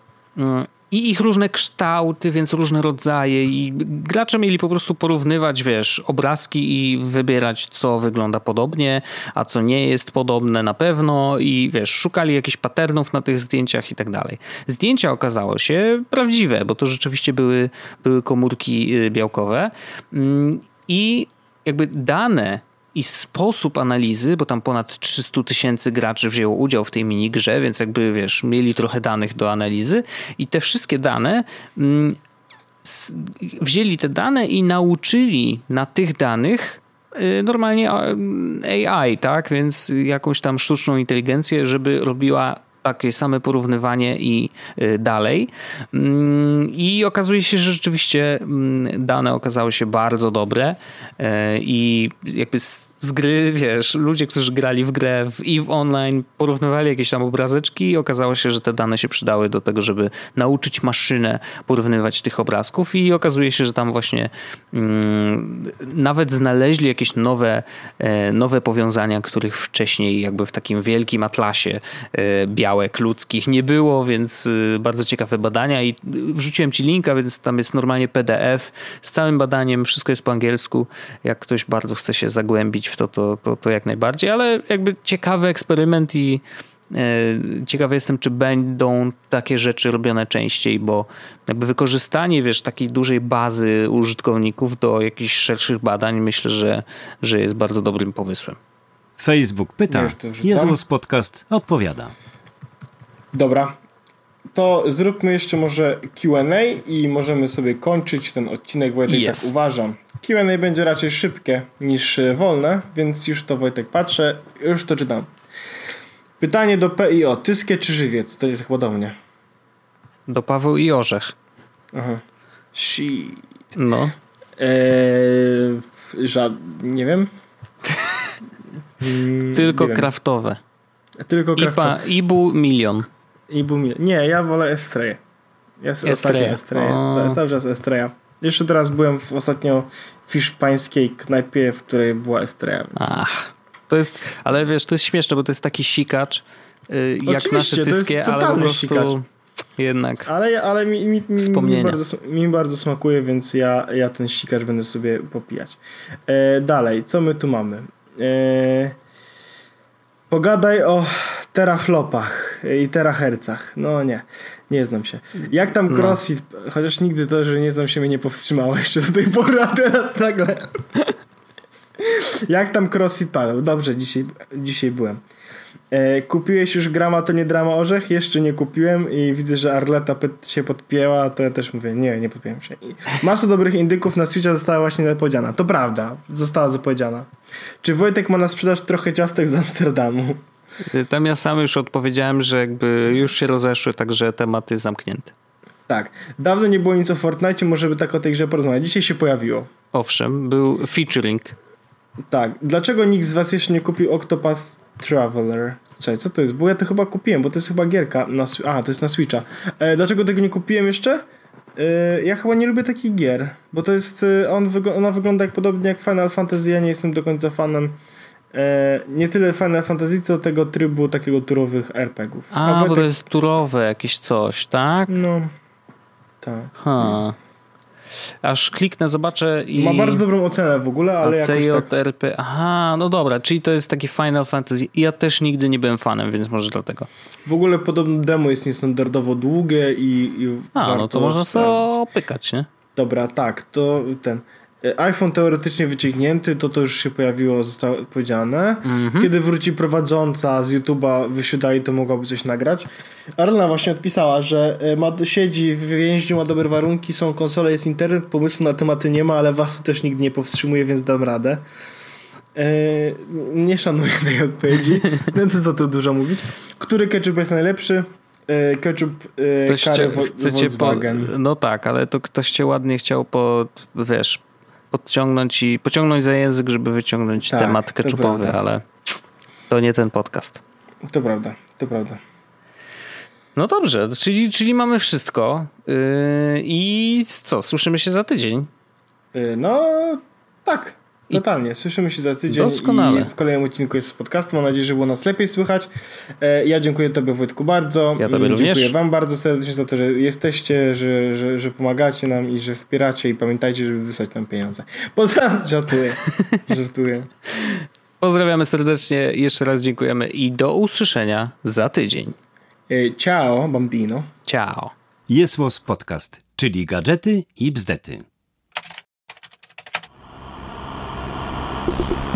I 0.93 1.11
ich 1.11 1.21
różne 1.21 1.49
kształty, 1.49 2.31
więc 2.31 2.53
różne 2.53 2.83
rodzaje. 2.83 3.45
I 3.45 3.73
gracze 3.87 4.39
mieli 4.39 4.59
po 4.59 4.69
prostu 4.69 4.95
porównywać, 4.95 5.63
wiesz, 5.63 5.99
obrazki 6.07 6.93
i 6.93 6.99
wybierać, 6.99 7.67
co 7.67 7.99
wygląda 7.99 8.41
podobnie, 8.41 9.03
a 9.35 9.45
co 9.45 9.61
nie 9.61 9.89
jest 9.89 10.11
podobne 10.11 10.63
na 10.63 10.75
pewno. 10.75 11.39
I 11.39 11.71
wiesz, 11.73 11.91
szukali 11.91 12.35
jakichś 12.35 12.57
patternów 12.57 13.13
na 13.13 13.23
tych 13.23 13.41
zdjęciach 13.41 13.91
i 13.91 13.95
tak 13.95 14.11
dalej. 14.11 14.39
Zdjęcia 14.67 15.13
okazało 15.13 15.59
się 15.59 16.03
prawdziwe, 16.11 16.65
bo 16.65 16.75
to 16.75 16.87
rzeczywiście 16.87 17.33
były, 17.33 17.71
były 18.05 18.23
komórki 18.23 18.97
y, 18.97 19.11
białkowe. 19.11 19.71
Mm, 20.13 20.61
i 20.89 21.27
jakby 21.67 21.87
dane 21.87 22.72
i 22.95 23.03
sposób 23.03 23.79
analizy, 23.79 24.37
bo 24.37 24.47
tam 24.47 24.61
ponad 24.61 24.99
300 24.99 25.43
tysięcy 25.43 25.93
graczy 25.93 26.31
wzięło 26.31 26.57
udział 26.57 26.85
w 26.85 26.91
tej 26.91 27.05
minigrze, 27.05 27.61
więc 27.61 27.81
jakby 27.81 28.13
wiesz, 28.13 28.45
mieli 28.45 28.75
trochę 28.75 29.01
danych 29.01 29.35
do 29.37 29.53
analizy 29.53 30.03
i 30.39 30.47
te 30.47 30.61
wszystkie 30.61 30.99
dane 30.99 31.45
mm, 31.79 32.17
wzięli 33.61 33.99
te 33.99 34.09
dane 34.09 34.47
i 34.47 34.63
nauczyli 34.63 35.61
na 35.69 35.87
tych 35.87 36.17
danych 36.17 36.81
y, 37.17 37.43
normalnie 37.43 37.91
AI, 38.89 39.19
tak? 39.19 39.51
Więc 39.51 39.93
jakąś 40.05 40.41
tam 40.41 40.59
sztuczną 40.59 40.97
inteligencję, 40.97 41.67
żeby 41.67 42.01
robiła 42.01 42.61
takie 42.83 43.13
same 43.13 43.41
porównywanie 43.41 44.17
i 44.19 44.51
y, 44.83 44.99
dalej. 44.99 45.49
Mm, 45.95 46.71
I 46.71 47.05
okazuje 47.05 47.43
się, 47.43 47.59
że 47.59 47.73
rzeczywiście 47.73 48.41
mm, 48.41 49.07
dane 49.07 49.35
okazały 49.35 49.73
się 49.73 49.87
bardzo 49.87 50.31
dobre 50.31 50.75
y, 51.21 51.25
i 51.61 52.11
jakby 52.25 52.59
gry, 53.11 53.53
wiesz, 53.53 53.95
ludzie, 53.95 54.27
którzy 54.27 54.53
grali 54.53 54.85
w 54.85 54.91
grę 54.91 55.25
w 55.31 55.41
EVE 55.41 55.73
Online, 55.73 56.25
porównywali 56.39 56.89
jakieś 56.89 57.11
tam 57.11 57.23
obrazeczki 57.23 57.91
i 57.91 57.97
okazało 57.97 58.35
się, 58.35 58.51
że 58.51 58.61
te 58.61 58.73
dane 58.73 58.99
się 58.99 59.09
przydały 59.09 59.49
do 59.49 59.61
tego, 59.61 59.83
żeby 59.83 60.11
nauczyć 60.37 60.83
maszynę 60.83 61.39
porównywać 61.67 62.23
tych 62.23 62.41
obrazków 62.41 62.95
i 62.95 63.13
okazuje 63.13 63.53
się, 63.53 63.67
że 63.67 63.73
tam 63.73 63.93
właśnie 63.93 64.31
mm, 64.75 65.71
nawet 65.95 66.33
znaleźli 66.33 66.89
jakieś 66.89 67.17
nowe, 67.17 67.63
e, 67.99 68.33
nowe 68.33 68.61
powiązania, 68.61 69.21
których 69.21 69.57
wcześniej 69.57 70.21
jakby 70.21 70.47
w 70.47 70.53
takim 70.53 70.83
wielkim 70.83 71.23
atlasie 71.23 71.81
e, 72.13 72.47
białek 72.47 73.01
ludzkich 73.01 73.47
nie 73.47 73.63
było, 73.63 74.05
więc 74.05 74.49
e, 74.77 74.79
bardzo 74.79 75.05
ciekawe 75.05 75.39
badania 75.39 75.83
i 75.83 75.95
wrzuciłem 76.35 76.73
ci 76.73 76.83
linka, 76.83 77.15
więc 77.15 77.39
tam 77.39 77.59
jest 77.59 77.75
normalnie 77.75 78.09
PDF 78.09 78.73
z 79.03 79.11
całym 79.11 79.39
badaniem, 79.39 79.85
wszystko 79.85 80.13
jest 80.13 80.23
po 80.23 80.33
angielsku, 80.33 80.87
jak 81.25 81.39
ktoś 81.39 81.65
bardzo 81.65 81.95
chce 81.95 82.15
się 82.15 82.31
zagłębić 82.31 82.92
w 82.93 82.97
to, 82.97 83.09
to, 83.09 83.37
to, 83.37 83.57
to 83.57 83.71
jak 83.71 83.87
najbardziej, 83.87 84.31
ale 84.31 84.61
jakby 84.69 84.97
ciekawy 85.05 85.49
eksperyment 85.49 86.15
i 86.15 86.41
e, 86.95 86.97
ciekawy 87.67 87.95
jestem, 87.95 88.19
czy 88.19 88.31
będą 88.31 89.13
takie 89.31 89.59
rzeczy 89.59 89.91
robione 89.91 90.27
częściej, 90.27 90.79
bo 90.79 91.05
jakby 91.49 91.67
wykorzystanie, 91.67 92.43
wiesz, 92.43 92.63
takiej 92.63 92.89
dużej 92.89 93.21
bazy 93.21 93.87
użytkowników 93.91 94.79
do 94.79 95.01
jakichś 95.01 95.35
szerszych 95.35 95.79
badań 95.79 96.21
myślę, 96.21 96.51
że, 96.51 96.83
że 97.23 97.41
jest 97.41 97.55
bardzo 97.55 97.83
dobrym 97.83 98.13
pomysłem. 98.13 98.57
Facebook 99.23 99.73
pyta, 99.73 100.09
Jezus 100.45 100.85
Podcast 100.85 101.47
odpowiada. 101.51 102.07
Dobra, 103.35 103.77
to 104.55 104.85
zróbmy 104.87 105.33
jeszcze 105.33 105.57
może 105.57 105.99
Q&A 106.15 106.63
i 106.87 107.09
możemy 107.09 107.49
sobie 107.49 107.75
kończyć 107.75 108.33
ten 108.33 108.49
odcinek, 108.49 108.95
Wojtek, 108.95 109.21
yes. 109.21 109.41
tak 109.41 109.51
uważam. 109.51 109.95
Q&A 110.23 110.59
będzie 110.59 110.85
raczej 110.85 111.11
szybkie 111.11 111.63
niż 111.81 112.19
e, 112.19 112.35
wolne, 112.35 112.81
więc 112.97 113.29
już 113.29 113.45
to 113.45 113.57
Wojtek 113.57 113.89
patrzę, 113.89 114.37
już 114.65 114.85
to 114.85 114.97
czytam. 114.97 115.25
Pytanie 116.41 116.79
do 116.79 116.91
PIO. 116.91 117.37
Tyskie 117.37 117.79
czy 117.79 117.93
żywiec? 117.93 118.37
To 118.37 118.47
jest 118.47 118.65
chyba 118.65 118.79
do 118.79 118.91
mnie. 118.91 119.15
Do 120.29 120.43
Paweł 120.43 120.77
i 120.77 120.91
Orzech. 120.91 121.33
Aha. 121.97 122.19
Shit. 122.73 123.31
No. 123.77 124.11
Eee, 124.61 125.81
żad... 126.19 126.53
Nie 126.83 127.07
wiem. 127.07 127.27
Tylko 129.57 129.87
nie 129.87 129.95
kraftowe. 129.95 130.57
Wiem. 131.19 131.27
Tylko 131.27 131.57
kraftowe. 131.57 132.01
Ibu 132.07 132.53
milion. 132.55 133.03
I 133.53 133.65
Bumile. 133.65 133.95
Nie, 133.99 134.15
ja 134.15 134.43
wolę 134.43 134.71
Estreję. 134.71 135.17
Jest 135.83 136.05
ostatnio 136.05 136.41
Estreja. 136.41 137.15
Cały 137.35 137.49
czas 137.49 137.67
Estreja. 137.67 138.11
Jeszcze 138.43 138.65
teraz 138.65 138.89
byłem 138.89 139.19
w, 139.19 139.33
ostatnio 139.33 139.85
w 140.27 140.33
hiszpańskiej 140.33 141.11
knajpie, 141.11 141.73
w 141.73 141.83
której 141.83 142.15
była 142.15 142.41
Estreja. 142.41 142.79
Więc... 142.79 143.11
Ach, 143.11 143.53
to 143.89 143.97
jest, 143.97 144.19
ale 144.45 144.67
wiesz, 144.67 144.85
to 144.85 144.95
jest 144.95 145.05
śmieszne, 145.05 145.37
bo 145.37 145.43
to 145.43 145.53
jest 145.53 145.63
taki 145.63 145.85
sikacz, 145.85 146.45
yy, 146.89 147.19
jak 147.23 147.53
nasze 147.53 147.85
tyskie, 147.85 148.25
ale 148.25 148.47
po 148.47 148.61
prostu 148.61 148.79
sikacz. 148.79 149.07
jednak 149.79 150.29
Ale, 150.29 150.63
ale 150.63 150.87
mi, 150.87 151.09
mi, 151.09 151.23
mi, 151.29 151.63
mi, 151.63 151.83
bardzo, 151.83 152.17
mi 152.27 152.49
bardzo 152.49 152.77
smakuje, 152.77 153.23
więc 153.23 153.55
ja, 153.55 153.87
ja 153.95 154.09
ten 154.09 154.29
sikacz 154.29 154.63
będę 154.63 154.85
sobie 154.85 155.19
popijać. 155.19 155.77
E, 156.27 156.61
dalej, 156.61 157.05
co 157.05 157.21
my 157.21 157.35
tu 157.35 157.49
mamy? 157.49 157.83
E, 158.21 158.95
pogadaj 160.31 160.83
o 160.83 161.05
teraflopach 161.53 162.61
i 162.83 162.89
terahercach. 162.89 163.73
No 163.77 164.03
nie, 164.03 164.23
nie 164.71 164.87
znam 164.87 165.05
się. 165.05 165.21
Jak 165.53 165.71
tam 165.71 165.91
no. 165.91 165.97
crossfit, 165.97 166.43
no. 166.53 166.71
chociaż 166.71 167.01
nigdy 167.01 167.27
to, 167.27 167.45
że 167.45 167.61
nie 167.61 167.73
znam 167.73 167.89
się 167.89 168.01
mnie 168.01 168.09
nie 168.09 168.19
powstrzymało 168.19 168.77
jeszcze 168.77 169.01
do 169.01 169.13
tej 169.13 169.27
pory, 169.27 169.61
a 169.61 169.67
teraz 169.67 170.19
nagle... 170.21 170.57
Jak 172.49 172.71
tam 172.71 172.89
crossfit 172.95 173.31
padał? 173.31 173.63
Dobrze, 173.63 173.97
dzisiaj, 173.97 174.25
dzisiaj 174.53 174.91
byłem. 174.91 175.17
E, 175.91 176.23
kupiłeś 176.23 176.75
już 176.75 176.89
grama, 176.89 177.23
to 177.23 177.33
nie 177.33 177.45
drama 177.45 177.75
orzech? 177.75 178.11
Jeszcze 178.11 178.41
nie 178.41 178.53
kupiłem 178.53 179.11
i 179.11 179.33
widzę, 179.33 179.57
że 179.57 179.73
Arleta 179.73 180.17
się 180.43 180.65
podpięła, 180.65 181.31
to 181.31 181.43
ja 181.43 181.51
też 181.51 181.75
mówię, 181.75 181.95
nie, 181.95 182.21
nie 182.21 182.29
podpiąłem 182.29 182.61
się. 182.61 182.75
I 182.75 182.95
masa 183.23 183.47
dobrych 183.47 183.75
indyków 183.75 184.17
na 184.17 184.27
Switcha 184.27 184.53
została 184.53 184.81
właśnie 184.81 185.09
zapowiedziana. 185.09 185.53
To 185.53 185.65
prawda, 185.65 186.17
została 186.31 186.69
zapowiedziana. 186.69 187.25
Czy 187.83 187.95
Wojtek 187.95 188.31
ma 188.31 188.39
na 188.39 188.49
sprzedaż 188.49 188.81
trochę 188.81 189.13
ciastek 189.13 189.49
z 189.49 189.55
Amsterdamu? 189.55 190.35
Tam 191.09 191.27
ja 191.27 191.37
sam 191.37 191.59
już 191.59 191.77
odpowiedziałem, 191.77 192.43
że 192.43 192.59
jakby 192.59 193.13
już 193.15 193.37
się 193.37 193.47
rozeszły, 193.47 193.95
także 193.95 194.33
temat 194.33 194.71
jest 194.71 194.83
zamknięty. 194.83 195.33
Tak. 195.87 196.11
Dawno 196.39 196.67
nie 196.67 196.81
było 196.81 196.95
nic 196.95 197.11
o 197.11 197.15
Fortnite, 197.15 197.65
może 197.65 197.89
by 197.89 197.97
tak 197.97 198.15
o 198.15 198.21
tej 198.21 198.33
grze 198.33 198.49
porozmawiać. 198.49 198.85
Dzisiaj 198.85 199.03
się 199.03 199.15
pojawiło. 199.15 199.67
Owszem, 199.93 200.49
był 200.49 200.87
featuring. 200.87 201.43
Tak. 202.31 202.53
Dlaczego 202.63 203.05
nikt 203.05 203.27
z 203.27 203.35
was 203.35 203.53
jeszcze 203.53 203.73
nie 203.73 203.81
kupił 203.81 204.13
Octopath 204.13 204.63
Traveler? 204.99 205.75
Czekaj, 206.01 206.19
co 206.19 206.31
to 206.31 206.41
jest? 206.43 206.55
Bo 206.55 206.69
ja 206.69 206.75
to 206.75 206.85
chyba 206.85 207.07
kupiłem, 207.07 207.43
bo 207.43 207.51
to 207.51 207.57
jest 207.59 207.69
chyba 207.69 207.87
gierka. 207.87 208.27
Na, 208.27 208.45
a, 208.65 208.83
to 208.83 208.91
jest 208.91 209.03
na 209.03 209.09
Switcha. 209.09 209.43
E, 209.79 209.97
dlaczego 209.97 210.25
tego 210.25 210.41
nie 210.41 210.49
kupiłem 210.49 210.87
jeszcze? 210.87 211.21
E, 211.79 212.23
ja 212.23 212.37
chyba 212.37 212.55
nie 212.55 212.67
lubię 212.67 212.83
takich 212.83 213.15
gier, 213.15 213.51
bo 213.73 213.83
to 213.83 213.93
jest, 213.93 214.27
e, 214.45 214.51
on 214.51 214.69
wyg 214.69 214.87
ona 214.87 215.11
wygląda 215.11 215.45
jak 215.45 215.55
podobnie 215.55 215.89
jak 215.89 216.01
Final 216.01 216.31
Fantasy, 216.31 216.71
ja 216.71 216.81
nie 216.81 216.89
jestem 216.89 217.13
do 217.13 217.23
końca 217.23 217.51
fanem 217.51 217.89
nie 219.09 219.29
tyle 219.29 219.53
Final 219.53 219.83
Fantasy, 219.83 220.21
co 220.21 220.39
tego 220.39 220.67
trybu 220.67 221.09
takiego 221.09 221.41
turowych 221.41 221.91
RPGów. 221.95 222.49
A, 222.53 222.75
A 222.75 222.89
bo 222.89 222.95
to 222.95 223.03
jest 223.03 223.25
turowe 223.25 223.87
jakieś 223.87 224.19
coś, 224.19 224.67
tak? 224.67 225.09
No, 225.09 225.41
tak. 226.41 226.65
Ha. 226.73 227.35
Aż 228.43 228.71
kliknę, 228.71 229.09
zobaczę 229.09 229.65
i... 229.67 229.85
Ma 229.85 229.95
bardzo 229.95 230.19
dobrą 230.27 230.45
ocenę 230.45 230.79
w 230.79 230.89
ogóle, 230.89 231.19
ale 231.19 231.37
jakoś 231.37 231.67
tak... 231.67 231.93
RP. 231.93 232.35
Aha, 232.39 232.97
no 232.99 233.09
dobra, 233.09 233.41
czyli 233.41 233.63
to 233.63 233.71
jest 233.71 233.91
taki 233.91 234.09
Final 234.09 234.45
Fantasy. 234.45 234.89
Ja 234.95 235.13
też 235.13 235.41
nigdy 235.41 235.69
nie 235.69 235.79
byłem 235.79 235.99
fanem, 235.99 236.33
więc 236.33 236.49
może 236.49 236.69
dlatego. 236.71 237.07
W 237.47 237.53
ogóle 237.53 237.79
podobno 237.79 238.21
demo 238.21 238.51
jest 238.51 238.67
niestandardowo 238.67 239.35
długie 239.35 239.93
i, 239.93 240.33
i 240.39 240.61
A, 240.75 240.97
no 240.97 241.09
to 241.09 241.21
można 241.21 241.45
sobie 241.45 241.67
opykać, 241.67 242.53
nie? 242.53 242.65
Dobra, 242.97 243.29
tak, 243.29 243.63
to 243.63 244.01
ten 244.23 244.41
iPhone 244.97 245.33
teoretycznie 245.33 245.87
wyciągnięty, 245.87 246.57
to 246.57 246.69
to 246.69 246.81
już 246.81 246.97
się 246.97 247.11
pojawiło, 247.11 247.65
zostało 247.65 247.97
powiedziane. 247.97 248.77
Mm-hmm. 248.85 249.23
Kiedy 249.23 249.41
wróci 249.41 249.73
prowadząca 249.73 250.63
z 250.63 250.73
YouTube'a, 250.73 251.33
wysiadali, 251.33 251.81
to 251.81 251.93
mogłaby 251.93 252.27
coś 252.27 252.45
nagrać. 252.45 252.87
Arlena 253.37 253.69
właśnie 253.69 253.93
odpisała, 253.93 254.43
że 254.43 254.79
e, 254.81 254.97
ma, 254.97 255.13
siedzi 255.25 255.75
w 255.75 255.87
więźniu, 255.87 256.37
ma 256.37 256.45
dobre 256.45 256.69
warunki, 256.69 257.13
są 257.13 257.35
konsole, 257.35 257.73
jest 257.73 257.87
internet, 257.87 258.25
pomysłu 258.25 258.65
na 258.65 258.75
tematy 258.75 259.11
nie 259.11 259.25
ma, 259.25 259.35
ale 259.35 259.53
was 259.53 259.83
też 259.83 260.03
nikt 260.03 260.21
nie 260.21 260.31
powstrzymuje, 260.31 260.85
więc 260.85 261.03
dam 261.03 261.23
radę. 261.23 261.57
Eee, 262.57 263.15
nie 263.55 263.79
szanuję 263.79 264.13
tej 264.25 264.43
odpowiedzi, 264.43 265.01
to 265.53 265.61
co 265.65 265.73
tu 265.73 265.89
dużo 265.89 266.13
mówić. 266.13 266.39
Który 266.79 267.09
ketchup 267.09 267.37
jest 267.37 267.51
najlepszy? 267.51 268.05
Eee, 268.49 268.77
ketchup 268.77 269.11
e, 269.37 269.65
ktoś 269.65 269.83
cię, 269.83 270.09
Volkswagen. 270.09 271.27
Po, 271.27 271.39
no 271.39 271.57
tak, 271.57 271.87
ale 271.87 272.07
to 272.07 272.21
ktoś 272.21 272.51
cię 272.51 272.67
ładnie 272.67 272.99
chciał 272.99 273.25
po, 273.25 273.67
wiesz, 273.97 274.43
podciągnąć 274.93 275.63
i 275.63 275.79
pociągnąć 275.79 276.25
za 276.25 276.33
język, 276.33 276.69
żeby 276.69 276.93
wyciągnąć 276.93 277.51
tak, 277.51 277.61
temat 277.61 277.93
keczupowy, 277.93 278.53
ale 278.53 278.81
to 279.69 279.81
nie 279.81 279.93
ten 279.93 280.11
podcast. 280.11 280.63
To 281.13 281.23
prawda, 281.23 281.55
to 281.79 281.87
prawda. 281.87 282.19
No 283.57 283.67
dobrze, 283.67 284.09
czyli, 284.19 284.51
czyli 284.51 284.75
mamy 284.75 284.99
wszystko. 284.99 285.67
Yy, 285.87 285.95
I 286.65 287.27
co, 287.29 287.63
słyszymy 287.63 287.99
się 287.99 288.11
za 288.11 288.25
tydzień? 288.25 288.67
Yy, 289.35 289.57
no 289.57 289.81
tak. 290.65 290.95
Totalnie. 291.33 291.75
Słyszymy 291.75 292.11
się 292.11 292.23
za 292.23 292.35
tydzień 292.35 292.65
Doskonale. 292.65 293.21
i 293.21 293.25
w 293.25 293.35
kolejnym 293.35 293.65
odcinku 293.65 293.97
jest 293.97 294.09
z 294.09 294.13
podcastu. 294.13 294.57
Mam 294.57 294.65
nadzieję, 294.65 294.85
że 294.85 294.95
było 294.95 295.07
nas 295.07 295.27
lepiej 295.27 295.49
słychać. 295.49 295.89
E, 296.41 296.67
ja 296.67 296.81
dziękuję 296.81 297.11
Tobie 297.11 297.33
Wojtku 297.33 297.65
bardzo. 297.65 298.17
Ja 298.21 298.29
Tobie 298.29 298.49
dziękuję 298.49 298.73
również. 298.73 298.93
Wam 298.93 299.11
bardzo 299.11 299.37
serdecznie 299.37 299.73
za 299.73 299.85
to, 299.85 299.97
że 299.97 300.13
jesteście, 300.13 300.95
że, 300.95 301.37
że, 301.37 301.59
że 301.59 301.71
pomagacie 301.71 302.27
nam 302.27 302.51
i 302.51 302.59
że 302.59 302.75
wspieracie 302.75 303.29
i 303.29 303.35
pamiętajcie, 303.35 303.85
żeby 303.85 303.99
wysłać 303.99 304.35
nam 304.35 304.47
pieniądze. 304.47 304.85
Pozdrawiam. 305.15 305.67
Żartuję. 305.73 306.13
Żartuję. 306.71 307.27
Pozdrawiamy 308.21 308.67
serdecznie. 308.67 309.33
Jeszcze 309.35 309.65
raz 309.65 309.81
dziękujemy 309.81 310.29
i 310.29 310.53
do 310.53 310.75
usłyszenia 310.75 311.51
za 311.65 311.89
tydzień. 311.89 312.33
E, 312.91 313.15
ciao, 313.15 313.69
bambino. 313.69 314.23
Ciao. 314.47 314.91
Jest 315.29 315.57
podcast, 315.87 316.41
czyli 316.57 316.87
gadżety 316.87 317.45
i 317.57 317.73
bzdety. 317.73 318.32
Thank 321.85 322.27
you. 322.27 322.32